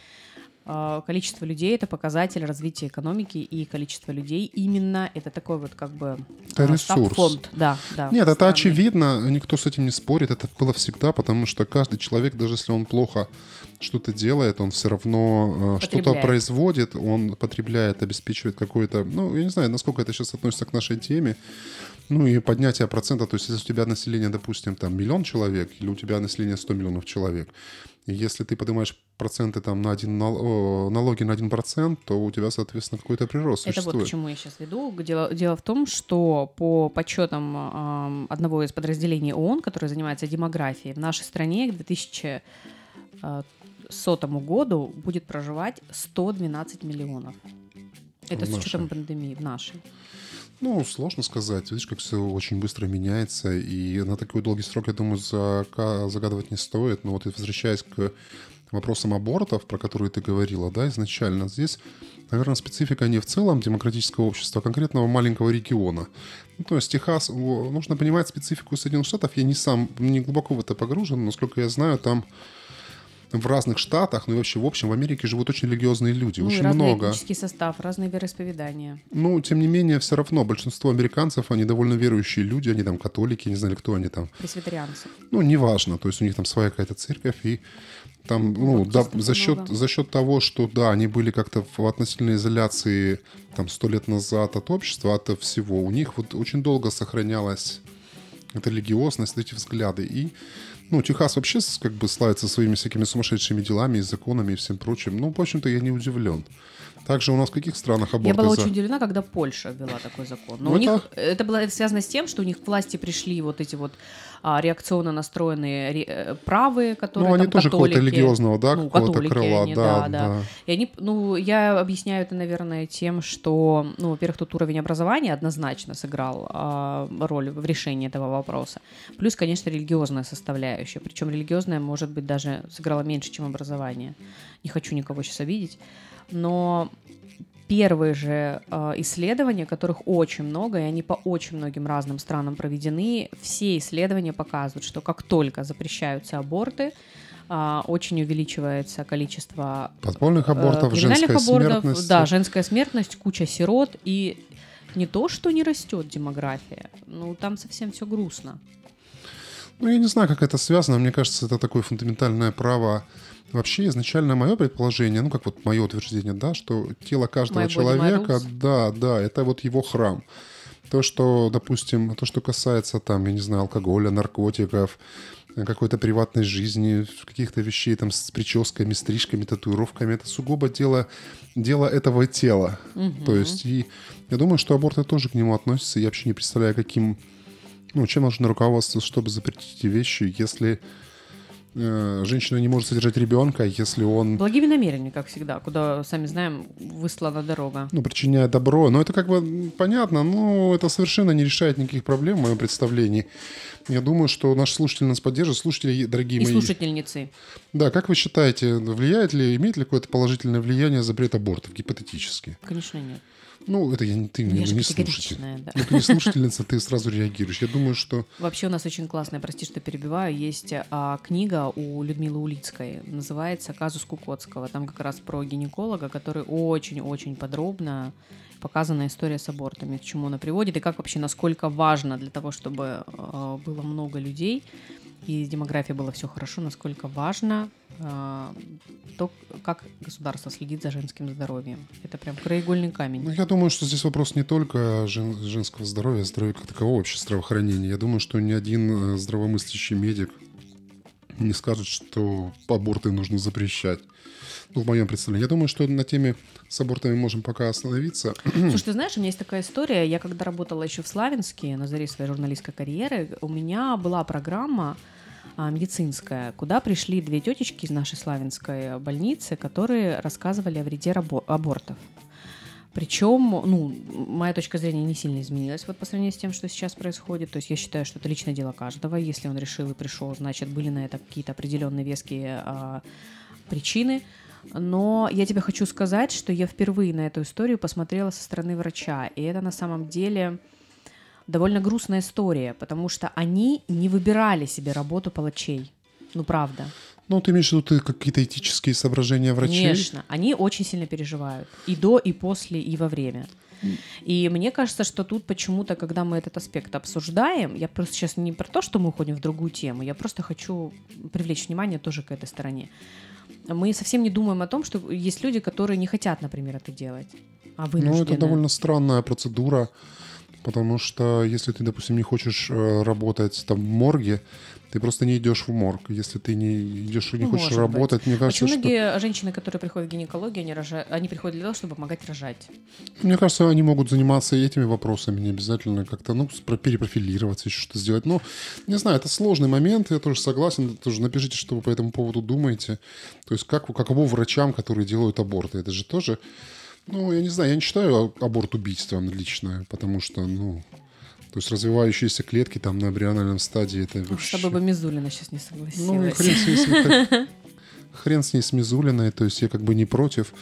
э, 0.67 1.03
количество 1.07 1.45
людей 1.45 1.75
это 1.75 1.87
показатель 1.87 2.45
развития 2.45 2.89
экономики 2.89 3.39
и 3.39 3.65
количество 3.65 4.13
людей 4.13 4.45
именно 4.45 5.11
это 5.15 5.31
такой 5.31 5.59
вот 5.59 5.75
как 5.75 5.91
бы 5.91 6.19
это 6.51 6.65
э, 6.65 6.73
ресурс. 6.73 7.15
фонд 7.15 7.49
да 7.53 7.79
да 7.97 8.11
нет 8.13 8.29
это 8.29 8.49
очевидно 8.49 9.29
никто 9.31 9.57
с 9.57 9.67
этим 9.67 9.87
не 9.87 9.91
спорит 9.91 10.31
это 10.31 10.49
было 10.59 10.73
всегда 10.73 11.13
потому 11.13 11.47
что 11.47 11.65
каждый 11.65 11.99
человек 11.99 12.35
даже 12.35 12.55
если 12.55 12.73
он 12.73 12.85
плохо 12.85 13.29
что-то 13.81 14.13
делает, 14.13 14.61
он 14.61 14.71
все 14.71 14.89
равно 14.89 15.79
э, 15.81 15.85
что-то 15.85 16.15
производит, 16.15 16.95
он 16.95 17.35
потребляет, 17.35 18.03
обеспечивает 18.03 18.57
какой-то, 18.57 19.05
ну, 19.05 19.35
я 19.37 19.45
не 19.45 19.51
знаю, 19.51 19.71
насколько 19.71 20.03
это 20.03 20.13
сейчас 20.13 20.35
относится 20.35 20.67
к 20.67 20.73
нашей 20.73 20.99
теме, 20.99 21.37
ну 22.11 22.27
и 22.27 22.39
поднятие 22.41 22.89
процента, 22.89 23.27
то 23.27 23.37
есть 23.37 23.49
если 23.49 23.63
у 23.63 23.75
тебя 23.75 23.87
население, 23.87 24.29
допустим, 24.29 24.77
там 24.77 24.97
миллион 24.97 25.23
человек, 25.23 25.71
или 25.81 25.89
у 25.89 25.95
тебя 25.95 26.21
население 26.21 26.57
100 26.57 26.75
миллионов 26.75 27.05
человек, 27.05 27.49
если 28.07 28.45
ты 28.45 28.57
поднимаешь 28.57 28.97
проценты 29.17 29.61
там 29.61 29.83
на 29.83 29.93
один 29.93 30.19
налоги 30.19 31.23
на 31.23 31.33
один 31.33 31.49
процент, 31.49 32.01
то 32.05 32.21
у 32.21 32.31
тебя, 32.31 32.51
соответственно, 32.51 33.01
какой-то 33.01 33.27
прирост 33.27 33.67
Это 33.67 33.75
существует. 33.75 33.97
вот 33.97 34.07
к 34.07 34.11
чему 34.11 34.29
я 34.29 34.37
сейчас 34.37 34.57
веду. 34.59 34.93
Дело, 35.03 35.33
дело 35.33 35.55
в 35.57 35.63
том, 35.63 35.87
что 35.87 36.53
по 36.57 36.89
подсчетам 36.89 37.57
э, 37.57 38.27
одного 38.31 38.65
из 38.65 38.73
подразделений 38.73 39.33
ООН, 39.33 39.61
который 39.61 39.89
занимается 39.89 40.27
демографией, 40.27 40.95
в 40.95 40.99
нашей 40.99 41.23
стране 41.23 41.71
к 41.71 41.77
2000 41.77 42.43
сотому 43.91 44.41
году 44.41 44.93
будет 44.95 45.25
проживать 45.27 45.81
112 45.91 46.85
миллионов. 46.85 47.35
Это 48.29 48.45
в 48.45 48.49
с 48.49 48.51
нашей. 48.51 48.61
учетом 48.61 48.89
пандемии 48.89 49.35
в 49.35 49.41
нашей. 49.41 49.81
Ну, 50.61 50.85
сложно 50.85 51.23
сказать. 51.23 51.71
Видишь, 51.71 51.87
как 51.87 52.01
все 52.01 52.23
очень 52.23 52.61
быстро 52.61 52.87
меняется. 52.87 53.53
И 53.53 54.03
на 54.03 54.17
такой 54.17 54.43
долгий 54.43 54.63
срок, 54.63 54.89
я 54.89 54.93
думаю, 54.93 55.19
загадывать 55.19 56.51
не 56.51 56.57
стоит. 56.57 57.03
Но 57.05 57.13
вот 57.13 57.27
и 57.27 57.31
возвращаясь 57.31 57.83
к 57.83 58.13
вопросам 58.71 59.15
абортов, 59.15 59.65
про 59.65 59.79
которые 59.79 60.11
ты 60.11 60.21
говорила, 60.21 60.71
да, 60.71 60.87
изначально, 60.87 61.49
здесь, 61.49 61.81
наверное, 62.31 62.55
специфика 62.55 63.09
не 63.09 63.19
в 63.19 63.27
целом 63.27 63.61
демократического 63.61 64.27
общества, 64.27 64.61
а 64.61 64.63
конкретного 64.63 65.09
маленького 65.09 65.51
региона. 65.51 66.07
Ну, 66.59 66.65
то 66.65 66.77
есть 66.77 66.93
Техас, 66.93 67.31
нужно 67.31 67.97
понимать 67.97 68.29
специфику 68.29 68.77
Соединенных 68.77 69.09
Штатов. 69.09 69.33
Я 69.37 69.43
не 69.43 69.55
сам, 69.55 69.89
не 69.99 70.21
глубоко 70.21 70.55
в 70.55 70.61
это 70.61 70.75
погружен, 70.75 71.25
но, 71.25 71.33
сколько 71.33 71.61
я 71.61 71.69
знаю, 71.69 71.99
там 71.99 72.25
в 73.33 73.47
разных 73.47 73.79
штатах, 73.79 74.27
ну 74.27 74.35
и 74.35 74.37
вообще 74.37 74.59
в 74.59 74.67
общем 74.67 74.89
в 74.89 74.93
Америке 74.93 75.29
живут 75.29 75.51
очень 75.51 75.69
религиозные 75.69 76.13
люди, 76.13 76.41
Ну, 76.41 76.49
очень 76.49 76.63
разный 76.63 76.85
много. 76.85 77.09
этнический 77.11 77.35
состав, 77.35 77.79
разные 77.81 78.11
вероисповедания. 78.11 79.01
Ну, 79.13 79.41
тем 79.41 79.61
не 79.61 79.67
менее, 79.69 79.99
все 80.01 80.17
равно 80.17 80.45
большинство 80.45 80.91
американцев, 80.91 81.51
они 81.51 81.65
довольно 81.65 81.95
верующие 81.95 82.45
люди, 82.45 82.71
они 82.71 82.83
там 82.83 82.99
католики, 82.99 83.49
не 83.49 83.57
знали, 83.57 83.75
кто 83.75 83.95
они 83.95 84.09
там. 84.09 84.29
Пресвитерианцы. 84.39 85.09
Ну, 85.31 85.43
неважно, 85.43 85.99
то 85.99 86.09
есть 86.09 86.21
у 86.21 86.25
них 86.25 86.35
там 86.35 86.45
своя 86.45 86.71
какая-то 86.71 86.95
церковь, 86.95 87.37
и 87.45 87.61
там, 88.27 88.53
ну, 88.53 88.85
да, 88.85 89.01
баптистов 89.01 89.23
за 89.23 89.35
счет, 89.35 89.57
много. 89.57 89.75
за 89.75 89.89
счет 89.89 90.11
того, 90.11 90.41
что, 90.41 90.69
да, 90.73 90.91
они 90.91 91.07
были 91.07 91.31
как-то 91.31 91.65
в 91.77 91.87
относительной 91.87 92.35
изоляции 92.35 93.21
там 93.57 93.69
сто 93.69 93.89
лет 93.89 94.09
назад 94.09 94.57
от 94.57 94.71
общества, 94.71 95.15
от 95.15 95.41
всего, 95.41 95.83
у 95.83 95.91
них 95.91 96.17
вот 96.17 96.35
очень 96.35 96.63
долго 96.63 96.91
сохранялась 96.91 97.81
эта 98.53 98.71
религиозность, 98.71 99.39
эти 99.39 99.55
взгляды. 99.55 100.05
И, 100.05 100.33
ну, 100.91 101.03
Техас 101.03 101.37
вообще 101.37 101.59
как 101.81 101.93
бы 101.93 102.09
славится 102.09 102.49
своими 102.49 102.75
всякими 102.75 103.05
сумасшедшими 103.05 103.61
делами 103.63 103.99
и 103.99 104.03
законами 104.03 104.53
и 104.53 104.57
всем 104.57 104.79
прочим. 104.79 105.17
Ну, 105.19 105.33
в 105.37 105.41
общем-то, 105.41 105.69
я 105.69 105.81
не 105.81 105.91
удивлен. 105.91 106.45
Также 107.07 107.33
у 107.33 107.37
нас 107.37 107.49
в 107.49 107.53
каких 107.53 107.77
странах 107.77 108.15
аборты 108.15 108.29
Я 108.29 108.35
была 108.35 108.55
за- 108.55 108.61
очень 108.63 108.71
удивлена, 108.73 108.99
когда 108.99 109.23
Польша 109.23 109.71
ввела 109.71 109.99
такой 110.03 110.27
закон. 110.27 110.59
Но 110.61 110.71
Ну, 110.71 110.77
у 110.77 110.79
них 110.79 110.91
это- 110.91 111.21
это 111.21 111.45
было 111.45 111.67
связано 111.69 112.01
с 112.03 112.07
тем, 112.07 112.29
что 112.29 112.43
у 112.43 112.45
них 112.45 112.61
к 112.63 112.67
власти 112.67 112.97
пришли 112.99 113.41
вот 113.43 113.61
эти 113.61 113.75
вот 113.75 113.93
реакционно 114.43 115.13
настроенные 115.13 116.05
э, 116.05 116.35
правые, 116.45 116.95
которые 116.95 117.29
Ну, 117.29 117.35
они 117.35 117.45
там 117.45 117.53
тоже 117.53 117.71
какого-то 117.71 117.95
католики. 117.95 118.15
религиозного, 118.15 118.59
да, 118.59 118.77
ну, 118.77 118.89
какого-то 118.89 119.29
крыла, 119.29 119.63
они, 119.63 119.75
да, 119.75 120.01
да, 120.01 120.09
да. 120.09 120.29
да. 120.29 120.43
И 120.67 120.73
они, 120.73 120.93
ну, 120.99 121.37
я 121.37 121.79
объясняю 121.79 122.23
это, 122.23 122.35
наверное, 122.35 122.87
тем, 122.87 123.23
что, 123.23 123.87
ну, 123.99 124.11
во-первых, 124.11 124.39
тут 124.39 124.55
уровень 124.55 124.79
образования 124.79 125.33
однозначно 125.33 125.95
сыграл 125.95 126.47
а, 126.51 127.09
роль 127.21 127.51
в 127.51 127.65
решении 127.65 128.09
этого 128.09 128.31
вопроса. 128.31 128.81
Плюс, 129.19 129.37
конечно, 129.37 129.69
религиозная 129.69 130.25
составляющая. 130.25 131.01
Причем 131.01 131.31
религиозная, 131.31 131.81
может 131.81 132.11
быть, 132.11 132.27
даже 132.27 132.65
сыграла 132.71 133.03
меньше, 133.03 133.31
чем 133.31 133.47
образование. 133.47 134.15
Не 134.65 134.71
хочу 134.71 134.95
никого 134.95 135.23
сейчас 135.23 135.41
обидеть. 135.41 135.79
Но 136.31 136.91
первые 137.71 138.15
же 138.15 138.63
э, 138.69 138.95
исследования, 138.97 139.65
которых 139.65 140.03
очень 140.05 140.43
много, 140.43 140.81
и 140.81 140.83
они 140.83 141.03
по 141.03 141.21
очень 141.23 141.57
многим 141.57 141.87
разным 141.87 142.19
странам 142.19 142.57
проведены, 142.57 143.31
все 143.41 143.79
исследования 143.79 144.33
показывают, 144.33 144.85
что 144.85 145.01
как 145.01 145.23
только 145.23 145.63
запрещаются 145.63 146.39
аборты, 146.39 146.93
а, 147.49 147.85
очень 147.87 148.21
увеличивается 148.23 149.05
количество 149.05 149.93
Подпольных 150.01 150.49
э, 150.49 150.53
абортов, 150.53 150.93
криминальных 150.93 151.31
женская 151.31 151.55
абортов, 151.55 151.83
смертность. 151.83 152.09
да, 152.09 152.27
женская 152.27 152.63
смертность, 152.65 153.17
куча 153.17 153.47
сирот 153.47 153.95
и 154.05 154.45
не 154.97 155.07
то, 155.07 155.29
что 155.29 155.53
не 155.53 155.63
растет 155.63 156.09
демография, 156.09 156.91
ну 157.07 157.37
там 157.37 157.57
совсем 157.57 157.93
все 157.93 158.05
грустно. 158.05 158.59
Ну, 159.79 159.89
я 159.89 159.99
не 159.99 160.07
знаю, 160.07 160.29
как 160.29 160.43
это 160.43 160.59
связано. 160.59 160.99
Мне 160.99 161.13
кажется, 161.13 161.47
это 161.47 161.57
такое 161.57 161.83
фундаментальное 161.83 162.51
право. 162.51 163.05
Вообще, 163.53 163.87
изначально 163.87 164.37
мое 164.37 164.57
предположение, 164.57 165.23
ну, 165.23 165.31
как 165.31 165.45
вот 165.45 165.65
мое 165.65 165.83
утверждение, 165.83 166.33
да, 166.33 166.55
что 166.55 166.89
тело 167.05 167.27
каждого 167.27 167.63
My 167.63 167.67
body, 167.67 167.71
человека, 167.71 168.33
rules. 168.35 168.59
да, 168.59 168.91
да, 168.93 169.21
это 169.21 169.45
вот 169.45 169.61
его 169.61 169.83
храм. 169.83 170.23
То, 170.91 171.03
что, 171.03 171.51
допустим, 171.53 172.15
то, 172.15 172.27
что 172.27 172.41
касается 172.41 173.01
там, 173.01 173.27
я 173.27 173.33
не 173.33 173.41
знаю, 173.41 173.63
алкоголя, 173.63 174.11
наркотиков, 174.11 174.99
э, 175.57 175.65
какой-то 175.65 175.99
приватной 175.99 176.45
жизни, 176.45 177.07
каких-то 177.25 177.61
вещей 177.61 177.95
там 177.97 178.11
с 178.11 178.31
прическами, 178.31 178.93
стрижками, 178.93 179.45
татуировками, 179.45 180.15
это 180.15 180.27
сугубо 180.27 180.69
дело, 180.69 181.07
дело 181.55 181.87
этого 181.87 182.27
тела. 182.27 182.79
То 183.27 183.37
есть, 183.37 183.67
и 183.67 183.87
я 184.31 184.37
думаю, 184.37 184.59
что 184.59 184.75
аборты 184.75 185.05
тоже 185.05 185.29
к 185.29 185.35
нему 185.35 185.55
относятся. 185.55 186.01
Я 186.01 186.07
вообще 186.07 186.29
не 186.29 186.35
представляю, 186.35 186.75
каким 186.75 187.19
ну, 187.95 188.07
чем 188.07 188.23
нужно 188.23 188.49
руководствоваться, 188.49 189.07
чтобы 189.07 189.31
запретить 189.31 189.79
эти 189.79 189.87
вещи, 189.87 190.35
если 190.39 190.81
женщина 191.75 192.59
не 192.59 192.69
может 192.69 192.89
содержать 192.89 193.17
ребенка, 193.17 193.65
если 193.65 194.03
он 194.05 194.37
Благими 194.37 194.67
намерениями, 194.67 195.11
как 195.11 195.27
всегда, 195.29 195.61
куда, 195.61 196.03
сами 196.05 196.27
знаем, 196.27 196.67
выслана 196.79 197.43
дорога. 197.43 197.89
ну, 197.93 198.03
причиняет 198.03 198.51
добро. 198.51 198.91
Но 198.91 199.01
это 199.01 199.13
как 199.13 199.29
бы 199.29 199.71
понятно, 199.77 200.23
но 200.25 200.75
это 200.75 200.89
совершенно 200.89 201.31
не 201.31 201.45
решает 201.45 201.79
никаких 201.79 202.05
проблем 202.05 202.39
в 202.39 202.41
моем 202.43 202.59
представлении. 202.59 203.27
Я 203.89 204.01
думаю, 204.01 204.29
что 204.29 204.55
наши 204.55 204.75
слушатели 204.75 205.07
нас 205.07 205.21
поддержат. 205.21 205.57
Слушатели, 205.57 206.05
дорогие 206.07 206.41
И 206.41 206.45
мои, 206.45 206.53
слушательницы. 206.53 207.31
да, 207.73 207.91
как 207.91 208.09
вы 208.09 208.15
считаете, 208.15 208.75
влияет 208.75 209.33
ли, 209.33 209.57
имеет 209.57 209.77
ли 209.77 209.85
какое-то 209.85 210.09
положительное 210.09 210.61
влияние 210.61 211.03
запрет 211.03 211.35
абортов, 211.35 211.73
гипотетически? 211.73 212.59
Конечно, 212.63 212.99
нет. 212.99 213.21
Ну, 213.67 213.93
это 213.93 214.05
я, 214.05 214.15
не- 214.15 214.29
ты 214.29 214.43
Я 214.43 214.49
не, 214.49 214.83
слушатель. 214.83 215.37
да. 215.39 215.73
Ну, 215.75 215.85
ты 215.85 215.95
не 215.95 216.01
слушательница, 216.01 216.65
ты 216.65 216.81
сразу 216.81 217.11
реагируешь. 217.11 217.61
Я 217.63 217.69
думаю, 217.69 217.95
что 217.95 218.27
Вообще 218.39 218.67
у 218.67 218.71
нас 218.71 218.87
очень 218.87 219.07
классная, 219.07 219.41
прости, 219.41 219.65
что 219.67 219.81
перебиваю, 219.81 220.35
есть 220.37 220.73
а, 220.91 221.19
книга 221.23 221.71
у 221.77 222.03
Людмилы 222.03 222.39
Улицкой, 222.39 223.01
называется 223.07 223.73
«Казус 223.73 224.05
Кукоцкого». 224.05 224.69
Там 224.69 224.87
как 224.87 225.01
раз 225.01 225.21
про 225.21 225.45
гинеколога, 225.45 226.09
который 226.09 226.43
очень-очень 226.43 227.37
подробно 227.37 228.13
показана 228.61 229.07
история 229.07 229.39
с 229.39 229.49
абортами, 229.49 229.97
к 229.97 230.03
чему 230.03 230.27
она 230.27 230.37
приводит, 230.39 230.77
и 230.77 230.81
как 230.81 230.99
вообще, 230.99 231.19
насколько 231.19 231.69
важно 231.71 232.19
для 232.19 232.31
того, 232.31 232.51
чтобы 232.53 233.05
а, 233.07 233.57
было 233.65 233.83
много 233.83 234.19
людей, 234.19 234.63
и 235.27 235.45
с 235.45 235.49
демографией 235.49 235.97
было 235.97 236.13
все 236.13 236.29
хорошо, 236.29 236.61
насколько 236.61 237.09
важно 237.09 237.69
а, 237.99 238.55
то, 239.19 239.31
как 239.63 239.85
государство 240.01 240.51
следит 240.51 240.83
за 240.83 240.91
женским 240.91 241.29
здоровьем. 241.29 241.87
Это 242.03 242.17
прям 242.17 242.37
краеугольный 242.37 242.91
камень. 242.91 243.23
Ну, 243.23 243.31
я 243.31 243.45
думаю, 243.45 243.71
что 243.71 243.85
здесь 243.85 244.03
вопрос 244.05 244.35
не 244.35 244.43
только 244.43 245.07
жен- 245.07 245.37
женского 245.37 245.85
здоровья, 245.85 246.23
а 246.23 246.25
здоровья 246.25 246.55
как 246.55 246.67
такового 246.67 246.99
вообще 246.99 247.19
здравоохранения. 247.19 247.89
Я 247.89 247.99
думаю, 247.99 248.21
что 248.21 248.41
ни 248.41 248.53
один 248.53 249.15
э, 249.15 249.19
здравомыслящий 249.19 249.97
медик 249.97 250.31
не 251.39 251.53
скажет, 251.53 251.87
что 251.87 252.53
аборты 252.69 253.13
нужно 253.13 253.39
запрещать. 253.39 254.01
Ну, 254.75 254.83
в 254.83 254.87
моем 254.87 255.07
представлении. 255.07 255.45
Я 255.45 255.49
думаю, 255.49 255.69
что 255.69 255.87
на 255.87 256.05
теме 256.05 256.37
с 256.69 256.81
абортами 256.81 257.15
можем 257.15 257.43
пока 257.43 257.69
остановиться. 257.69 258.35
Слушай, 258.45 258.85
ты 258.85 258.93
знаешь, 258.93 259.17
у 259.17 259.21
меня 259.21 259.29
есть 259.29 259.39
такая 259.39 259.63
история. 259.63 260.07
Я 260.07 260.19
когда 260.19 260.45
работала 260.45 260.83
еще 260.83 261.03
в 261.03 261.09
Славянске, 261.09 261.77
на 261.77 261.87
заре 261.87 262.07
своей 262.07 262.29
журналистской 262.29 262.73
карьеры, 262.73 263.31
у 263.41 263.49
меня 263.49 263.97
была 263.97 264.23
программа 264.23 264.97
а, 265.57 265.71
медицинская, 265.71 266.53
куда 266.53 266.81
пришли 266.81 267.21
две 267.21 267.41
тетечки 267.41 267.87
из 267.87 267.91
нашей 267.91 268.17
славянской 268.17 268.99
больницы, 269.01 269.57
которые 269.57 270.21
рассказывали 270.21 270.79
о 270.79 270.85
вреде 270.85 271.13
абортов. 271.13 271.97
Причем, 272.93 273.63
ну, 273.65 273.95
моя 274.27 274.53
точка 274.53 274.79
зрения 274.79 275.05
не 275.05 275.15
сильно 275.15 275.41
изменилась 275.41 275.87
вот 275.87 275.97
по 275.97 276.05
сравнению 276.05 276.33
с 276.33 276.37
тем, 276.37 276.53
что 276.53 276.69
сейчас 276.69 276.95
происходит. 276.95 277.51
То 277.51 277.57
есть 277.57 277.71
я 277.71 277.77
считаю, 277.77 278.05
что 278.05 278.19
это 278.19 278.29
личное 278.29 278.53
дело 278.53 278.73
каждого. 278.73 279.17
Если 279.17 279.49
он 279.49 279.57
решил 279.57 279.91
и 279.91 279.95
пришел, 279.95 280.35
значит, 280.35 280.69
были 280.69 280.89
на 280.89 281.05
это 281.05 281.19
какие-то 281.19 281.53
определенные 281.53 282.05
веские 282.05 282.63
а, 282.65 283.03
причины. 283.69 284.23
Но 284.73 285.29
я 285.33 285.47
тебе 285.47 285.61
хочу 285.61 285.87
сказать, 285.87 286.33
что 286.33 286.53
я 286.53 286.67
впервые 286.67 287.15
на 287.15 287.27
эту 287.27 287.43
историю 287.43 287.79
посмотрела 287.79 288.31
со 288.31 288.43
стороны 288.43 288.77
врача. 288.77 289.29
И 289.29 289.43
это 289.43 289.61
на 289.61 289.71
самом 289.71 290.09
деле 290.09 290.59
довольно 291.47 291.81
грустная 291.81 292.21
история, 292.21 292.75
потому 292.75 293.09
что 293.09 293.33
они 293.35 293.83
не 293.89 294.09
выбирали 294.09 294.67
себе 294.67 294.93
работу 294.93 295.31
палачей. 295.31 295.93
Ну, 296.35 296.45
правда. 296.45 296.87
Ну, 297.29 297.41
ты 297.41 297.51
имеешь 297.51 297.71
в 297.71 297.73
виду 297.73 298.01
какие-то 298.03 298.43
этические 298.43 298.95
соображения 298.95 299.53
врачей? 299.53 299.83
Конечно, 299.83 300.25
они 300.29 300.55
очень 300.55 300.85
сильно 300.85 301.07
переживают. 301.07 301.69
И 301.87 301.97
до, 301.97 302.19
и 302.19 302.33
после, 302.33 302.81
и 302.81 302.97
во 302.97 303.09
время. 303.09 303.47
И 304.23 304.49
мне 304.51 304.71
кажется, 304.71 305.05
что 305.05 305.25
тут 305.25 305.45
почему-то, 305.45 305.97
когда 305.97 306.25
мы 306.25 306.37
этот 306.37 306.57
аспект 306.57 306.95
обсуждаем, 306.95 307.75
я 307.75 307.89
просто 307.89 308.15
сейчас 308.15 308.37
не 308.37 308.53
про 308.53 308.69
то, 308.69 308.83
что 308.83 308.99
мы 308.99 309.09
уходим 309.09 309.37
в 309.37 309.41
другую 309.41 309.71
тему, 309.71 310.03
я 310.03 310.15
просто 310.15 310.43
хочу 310.43 310.93
привлечь 311.33 311.69
внимание 311.69 311.99
тоже 311.99 312.23
к 312.23 312.31
этой 312.31 312.47
стороне. 312.47 312.91
Мы 313.75 313.93
совсем 313.93 314.23
не 314.23 314.31
думаем 314.31 314.63
о 314.63 314.67
том, 314.67 314.85
что 314.85 315.11
есть 315.11 315.43
люди, 315.45 315.61
которые 315.61 315.97
не 315.97 316.07
хотят, 316.07 316.43
например, 316.43 316.77
это 316.77 316.93
делать, 316.93 317.29
а 317.77 317.85
Ну, 317.85 317.91
вынуждены. 317.93 318.23
это 318.23 318.37
довольно 318.39 318.69
странная 318.69 319.23
процедура, 319.23 319.89
потому 320.63 320.99
что 320.99 321.45
если 321.45 321.73
ты, 321.73 321.85
допустим, 321.85 322.17
не 322.17 322.23
хочешь 322.23 322.71
э, 322.71 323.03
работать 323.03 323.65
там 323.67 323.79
в 323.79 323.85
морге, 323.89 324.41
ты 324.91 325.01
просто 325.01 325.25
не 325.25 325.37
идешь 325.37 325.65
в 325.67 325.73
морг. 325.73 326.01
Если 326.09 326.39
ты 326.39 326.55
не 326.55 326.81
идешь 326.81 327.33
и 327.33 327.39
не 327.39 327.45
Ну, 327.45 327.51
хочешь 327.53 327.77
работать, 327.77 328.27
мне 328.27 328.37
кажется, 328.37 328.65
Очень 328.65 328.75
что... 328.75 328.81
многие 328.81 329.19
женщины, 329.21 329.53
которые 329.53 329.81
приходят 329.81 330.09
в 330.09 330.13
гинекологию, 330.13 330.63
они, 330.65 330.73
рожа- 330.73 331.07
они 331.11 331.29
приходят 331.29 331.55
для 331.55 331.63
того, 331.63 331.75
чтобы 331.75 331.95
помогать 331.95 332.21
рожать. 332.27 332.69
Мне 333.23 333.37
кажется, 333.37 333.69
они 333.69 333.83
могут 333.83 334.11
заниматься 334.11 334.57
и 334.57 334.65
этими 334.65 334.85
вопросами, 334.85 335.41
не 335.41 335.51
обязательно 335.51 336.05
как-то, 336.05 336.35
ну, 336.35 336.49
перепрофилироваться, 336.49 337.69
еще 337.69 337.81
что-то 337.83 337.99
сделать. 337.99 338.27
Ну, 338.27 338.41
не 338.87 338.99
знаю, 338.99 339.17
это 339.17 339.29
сложный 339.29 339.69
момент, 339.69 340.11
я 340.11 340.19
тоже 340.19 340.41
согласен, 340.41 340.97
тоже 340.97 341.23
напишите, 341.23 341.57
что 341.57 341.77
вы 341.77 341.83
по 341.83 341.91
этому 341.91 342.11
поводу 342.11 342.43
думаете. 342.43 342.99
То 343.47 343.55
есть 343.55 343.67
как, 343.67 343.87
каково 343.87 344.27
врачам, 344.27 344.73
которые 344.73 345.07
делают 345.07 345.39
аборты, 345.39 345.79
это 345.79 345.91
же 345.93 346.05
тоже 346.05 346.39
Ну, 347.07 347.33
я 347.33 347.41
не 347.41 347.49
знаю, 347.49 347.71
я 347.71 347.77
не 347.77 347.81
считаю 347.81 348.33
аборт 348.41 348.75
убийством 348.75 349.31
лично, 349.31 349.85
потому 349.89 350.21
что, 350.21 350.47
ну, 350.47 350.83
то 351.53 351.59
есть 351.59 351.71
развивающиеся 351.71 352.43
клетки 352.43 352.79
там 352.79 352.99
на 352.99 353.09
эмбриональном 353.09 353.59
стадии 353.59 354.05
это 354.05 354.23
вообще... 354.23 354.57
Чтобы 354.57 354.71
бы 354.71 354.81
Мизулина 354.81 355.31
сейчас 355.31 355.51
не 355.51 355.59
согласилась. 355.59 355.99
Ну, 355.99 356.31
хрен 356.31 356.57
с 356.57 356.67
ней, 356.67 357.47
хрен 358.13 358.43
с 358.43 358.53
ней 358.53 358.63
с 358.63 358.73
Мизулиной, 358.73 359.33
то 359.33 359.45
есть 359.45 359.61
я 359.61 359.69
как 359.69 359.83
бы 359.83 359.95
не 359.95 360.07
против. 360.07 360.53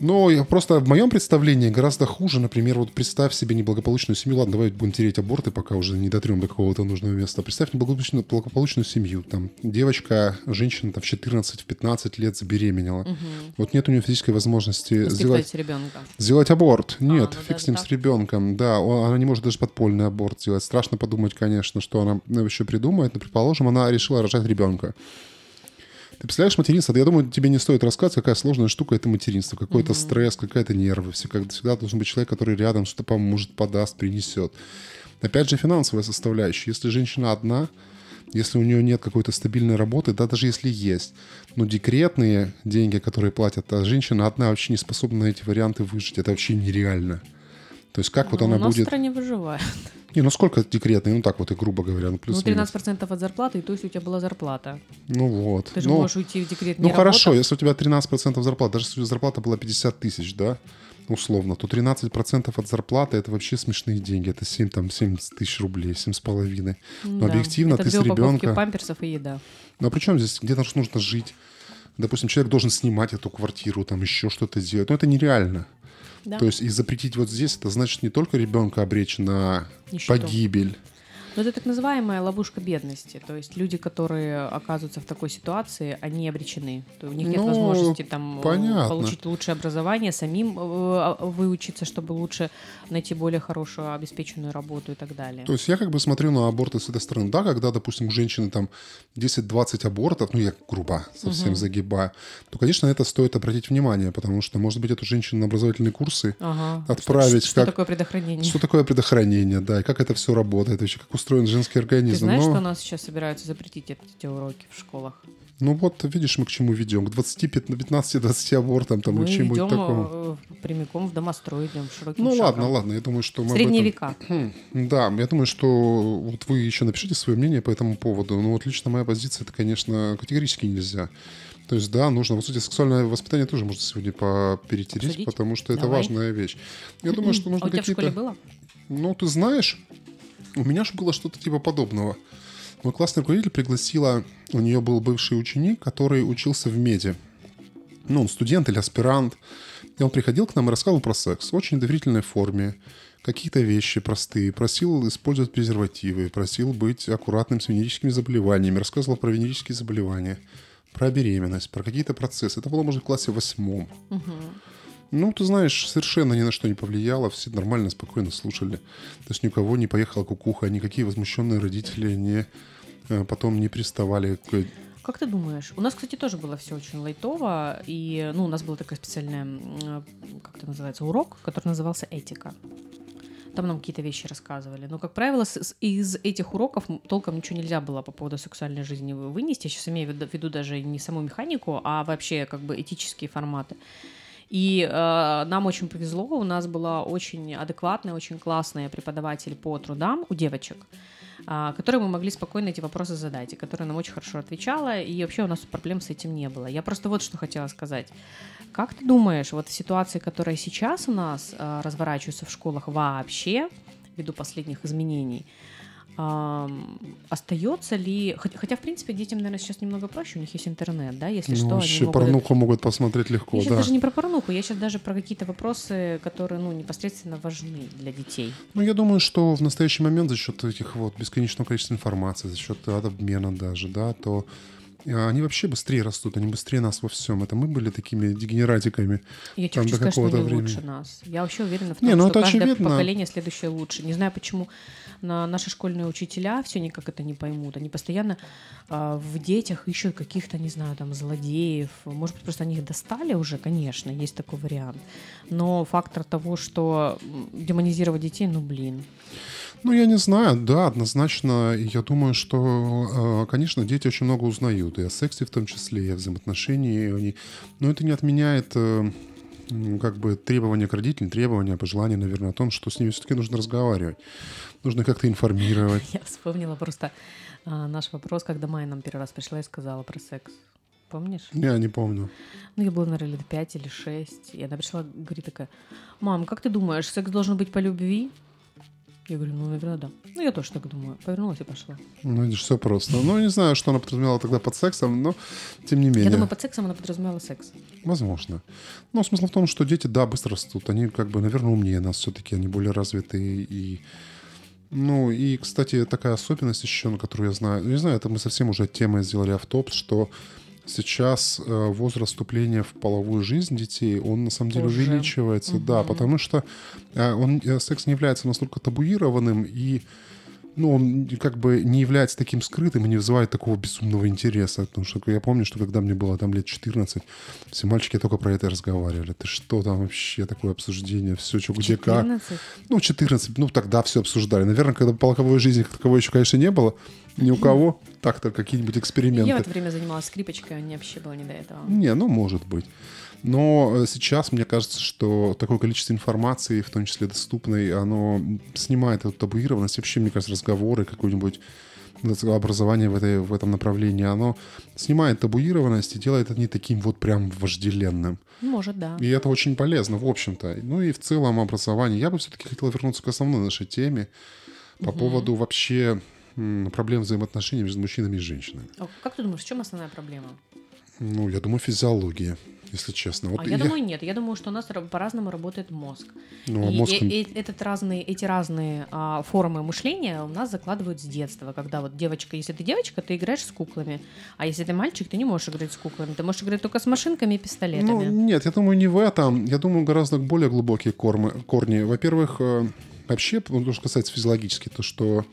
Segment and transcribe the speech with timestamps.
[0.00, 4.52] Но я просто в моем представлении гораздо хуже, например, вот представь себе неблагополучную семью, ладно,
[4.52, 7.42] давай будем тереть аборты, пока уже не дотрем до какого-то нужного места.
[7.42, 13.06] Представь неблагополучную, благополучную семью, там девочка, женщина там в 14-15 лет забеременела.
[13.56, 16.00] Вот нет у нее физической возможности сделать ребенка.
[16.18, 16.96] Сделать аборт.
[17.00, 17.86] Нет, ну фиг с ним, так?
[17.86, 18.56] с ребенком.
[18.56, 20.62] Да, она не может даже подпольный аборт сделать.
[20.62, 23.14] Страшно подумать, конечно, что она ну, еще придумает.
[23.14, 24.94] Но, предположим, она решила рожать ребенка.
[26.18, 26.96] Ты представляешь материнство?
[26.96, 29.56] Я думаю, тебе не стоит рассказывать, какая сложная штука это материнство.
[29.56, 31.12] Какой-то стресс, какая-то нервы.
[31.12, 34.52] Всегда, всегда должен быть человек, который рядом что-то поможет, подаст, принесет.
[35.20, 36.72] Опять же, финансовая составляющая.
[36.72, 37.68] Если женщина одна,
[38.32, 41.14] если у нее нет какой-то стабильной работы, да, даже если есть,
[41.54, 46.18] но декретные деньги, которые платят, а женщина одна вообще не способна на эти варианты выжить.
[46.18, 47.22] Это вообще нереально.
[47.98, 48.86] То есть как вот Ну, она у нас в будет...
[48.86, 49.60] стране выживает.
[50.14, 51.16] Не, ну сколько декретные?
[51.16, 52.70] Ну так вот и грубо говоря, ну Ну, плюс-минус.
[52.72, 54.78] 13% от зарплаты, и то есть у тебя была зарплата.
[55.08, 55.72] Ну вот.
[55.74, 58.84] Ты же Ну, можешь уйти в декрет Ну хорошо, если у тебя 13% зарплаты, даже
[58.84, 60.58] если у тебя зарплата была 50 тысяч, да,
[61.08, 64.30] условно, то 13% от зарплаты это вообще смешные деньги.
[64.30, 66.76] Это 7, там, 70 тысяч рублей, 7,5.
[67.02, 67.32] Но Да.
[67.32, 68.54] объективно Это ты с ребенка...
[68.54, 69.40] памперсов и еда.
[69.80, 70.38] Ну а при чем здесь?
[70.40, 71.34] Где-то нужно жить.
[71.96, 74.88] Допустим, человек должен снимать эту квартиру, там еще что-то делать.
[74.88, 75.66] Но это нереально.
[76.24, 76.38] Да.
[76.38, 80.20] То есть и запретить вот здесь, это значит не только ребенка обречь на Нищету.
[80.20, 80.76] погибель.
[81.38, 83.20] Но это так называемая ловушка бедности.
[83.24, 86.82] То есть люди, которые оказываются в такой ситуации, они обречены.
[86.98, 88.88] То у них нет Ну, возможности там э, понятно.
[88.88, 92.50] получить лучшее образование, самим э, выучиться, чтобы лучше
[92.90, 95.44] найти более хорошую обеспеченную работу и так далее.
[95.44, 97.30] То есть я как бы смотрю на аборты с этой стороны.
[97.30, 98.68] Да, когда, допустим, у женщины там
[99.16, 102.10] 10-20 абортов, ну я грубо совсем загибаю,
[102.50, 106.34] то, конечно, это стоит обратить внимание, потому что, может быть, эту женщину на образовательные курсы
[106.40, 106.84] Ага.
[106.88, 108.44] отправить, Что, что как- такое предохранение?
[108.44, 112.24] Что такое предохранение, да, и как это все работает, вообще, как устроен женский Ты организм.
[112.24, 115.22] знаешь, Но- что у нас сейчас собираются запретить эти, уроки в школах?
[115.60, 117.06] Ну вот, видишь, мы к чему ведем?
[117.06, 120.38] К 15-20 абортам там, Мы и к чему-нибудь идем такому.
[120.50, 122.44] э, прямиком в домострой, идем широким Ну шагом.
[122.46, 125.66] ладно, ладно, я думаю, что мы Средние этом- Да, я думаю, что
[126.20, 128.40] вот вы еще напишите свое мнение по этому поводу.
[128.40, 131.10] Ну вот лично моя позиция, это, конечно, категорически нельзя.
[131.66, 135.26] То есть, да, нужно, вот, кстати, сексуальное воспитание тоже можно сегодня перетереть, Обсудить?
[135.26, 135.98] потому что это Давай.
[135.98, 136.56] важная вещь.
[137.02, 138.20] Я думаю, что А нужно у тебя в школе какие-то...
[138.20, 138.36] было?
[138.88, 139.78] Ну, ты знаешь,
[140.58, 142.16] у меня же было что-то типа подобного.
[142.82, 147.14] Мой классный руководитель пригласила, у нее был бывший ученик, который учился в меди.
[148.08, 149.36] Ну, он студент или аспирант.
[149.98, 152.76] И он приходил к нам и рассказывал про секс в очень доверительной форме.
[153.22, 154.52] Какие-то вещи простые.
[154.52, 156.28] Просил использовать презервативы.
[156.28, 158.78] Просил быть аккуратным с венерическими заболеваниями.
[158.78, 160.38] Рассказывал про венерические заболевания.
[160.92, 162.60] Про беременность, про какие-то процессы.
[162.60, 163.88] Это было, может, в классе восьмом.
[165.10, 168.76] Ну, ты знаешь, совершенно ни на что не повлияло, все нормально, спокойно слушали.
[168.76, 172.46] То есть ни у кого не поехала кукуха, никакие возмущенные родители не,
[173.08, 174.66] э, потом не приставали к...
[175.02, 175.72] Как ты думаешь?
[175.76, 179.38] У нас, кстати, тоже было все очень лайтово, и ну, у нас был такой специальный,
[179.38, 180.02] м, э,
[180.42, 182.52] как это называется, урок, который назывался «Этика».
[183.54, 184.86] Там нам какие-то вещи рассказывали.
[184.86, 185.44] Но, как правило,
[185.80, 189.66] из этих уроков толком ничего нельзя было по поводу сексуальной жизни вы- вынести.
[189.66, 193.76] Я сейчас имею в виду даже не саму механику, а вообще как бы этические форматы.
[194.50, 200.24] И э, нам очень повезло, у нас была очень адекватная, очень классная преподаватель по трудам
[200.30, 200.86] у девочек,
[201.46, 205.22] а, которой мы могли спокойно эти вопросы задать, и которая нам очень хорошо отвечала, и
[205.22, 206.66] вообще у нас проблем с этим не было.
[206.66, 208.08] Я просто вот что хотела сказать.
[208.72, 213.68] Как ты думаешь, вот в ситуации, которая сейчас у нас а, разворачивается в школах вообще,
[214.16, 215.44] ввиду последних изменений,
[217.28, 218.34] остается ли...
[218.36, 221.56] Хотя, в принципе, детям, наверное, сейчас немного проще, у них есть интернет, да, если Ну,
[221.56, 222.14] что, они вообще могут...
[222.14, 223.76] порнуху могут посмотреть легко, Я сейчас да.
[223.76, 228.12] даже не про порнуху, я сейчас даже про какие-то вопросы, которые, ну, непосредственно важны для
[228.12, 228.52] детей.
[228.74, 232.56] Ну, я думаю, что в настоящий момент за счет этих вот бесконечного количества информации, за
[232.56, 234.44] счет обмена даже, да, то
[235.12, 237.42] они вообще быстрее растут, они быстрее нас во всем.
[237.42, 239.20] Это мы были такими дегенератиками.
[239.56, 240.60] Я Там хочу до сказать, что они времени.
[240.62, 241.20] лучше нас.
[241.24, 242.90] Я вообще уверена в том, Не, ну что это каждое очевидно.
[242.90, 244.02] поколение следующее лучше.
[244.02, 244.68] Не знаю, почему
[245.20, 247.76] на наши школьные учителя все никак это не поймут.
[247.76, 248.38] Они постоянно
[248.88, 251.90] а, в детях ищут каких-то, не знаю, там, злодеев.
[252.04, 254.98] Может быть, просто они их достали уже, конечно, есть такой вариант.
[255.50, 257.18] Но фактор того, что
[257.52, 259.04] демонизировать детей, ну, блин.
[259.84, 261.74] Ну, я не знаю, да, однозначно.
[261.76, 266.04] Я думаю, что, э, конечно, дети очень много узнают, и о сексе в том числе,
[266.06, 267.12] и о взаимоотношении.
[267.14, 267.34] они-
[267.80, 269.10] Но это не отменяет э,
[270.00, 273.58] как бы требования к родителям, требования, пожелания, наверное, о том, что с ними все-таки нужно
[273.58, 274.16] разговаривать.
[274.84, 276.02] Нужно как-то информировать.
[276.12, 277.10] Я вспомнила просто
[277.64, 280.52] а, наш вопрос, когда Майя нам первый раз пришла и сказала про секс.
[281.10, 281.48] Помнишь?
[281.52, 282.28] Я не помню.
[282.76, 284.54] Ну, я была, наверное, лет 5 или 6.
[284.54, 285.68] И она пришла, говорит такая,
[286.20, 288.30] мам, как ты думаешь, секс должен быть по любви?
[289.28, 290.10] Я говорю, ну, наверное, да.
[290.34, 291.18] Ну, я тоже так думаю.
[291.22, 291.98] Повернулась и пошла.
[292.22, 293.12] Ну, видишь, все просто.
[293.12, 295.34] Ну, не знаю, что она подразумевала тогда под сексом, но
[295.86, 296.24] тем не менее.
[296.24, 297.72] Я думаю, под сексом она подразумевала секс.
[298.04, 298.62] Возможно.
[299.12, 300.88] Но смысл в том, что дети, да, быстро растут.
[300.88, 302.54] Они, как бы, наверное, умнее нас все-таки.
[302.54, 304.00] Они более развитые и...
[304.90, 308.70] Ну, и, кстати, такая особенность еще, на которую я знаю, не знаю, это мы совсем
[308.70, 310.30] уже темы сделали автоп, что
[310.88, 315.02] сейчас э, возраст вступления в половую жизнь детей, он на самом деле Позже.
[315.02, 316.64] увеличивается, да, потому что
[317.14, 320.02] э, он, э, секс не является настолько табуированным и
[320.76, 324.86] ну, он как бы не является таким скрытым и не вызывает такого безумного интереса.
[324.86, 327.22] Потому что я помню, что когда мне было там лет 14,
[327.70, 329.32] все мальчики только про это разговаривали.
[329.32, 332.22] Ты что там вообще, такое обсуждение, все, что, где, как.
[332.22, 332.58] 14?
[332.88, 334.64] Ну, 14, ну, тогда все обсуждали.
[334.64, 336.94] Наверное, когда полковой жизни как таковой еще, конечно, не было,
[337.36, 338.00] ни у кого.
[338.20, 339.48] Так-то какие-нибудь эксперименты.
[339.48, 341.86] Я в это время занималась скрипочкой, а мне вообще было не до этого.
[341.88, 342.84] Не, ну, может быть.
[343.42, 348.40] Но э, сейчас мне кажется, что такое количество информации, в том числе доступной, оно
[348.74, 349.96] снимает эту табуированность.
[349.98, 351.60] Вообще, мне кажется, разговоры, какое-нибудь
[352.42, 354.56] образование в, этой, в этом направлении, оно
[354.96, 358.38] снимает табуированность и делает это не таким вот прям вожделенным.
[358.60, 359.16] Может, да.
[359.20, 360.78] И это очень полезно, в общем-то.
[360.82, 362.18] Ну и в целом образование.
[362.18, 364.28] Я бы все-таки хотел вернуться к основной нашей теме
[364.98, 366.20] по поводу вообще
[366.92, 368.88] проблем взаимоотношений между мужчинами и женщинами.
[369.22, 370.48] Как ты думаешь, в чем основная проблема?
[371.20, 372.56] Ну, я думаю, физиология,
[372.92, 373.50] если честно.
[373.50, 374.22] Вот а я, думаю, нет.
[374.22, 376.26] Я думаю, что у нас ра- по-разному работает мозг.
[376.66, 380.70] Ну, а и мозг, э- э- этот разные, эти разные а, формы мышления у нас
[380.70, 381.72] закладывают с детства.
[381.72, 384.20] Когда вот девочка, если ты девочка, ты играешь с куклами.
[384.56, 386.34] А если ты мальчик, ты не можешь играть с куклами.
[386.34, 388.24] Ты можешь играть только с машинками и Ну, пистолетами.
[388.26, 389.64] нет, я думаю, не в этом.
[389.64, 392.02] Я думаю, гораздо более глубокие кормы, корни.
[392.02, 392.86] Во-первых, э,
[393.28, 395.44] вообще, ну, то, что касается физиологически, то, что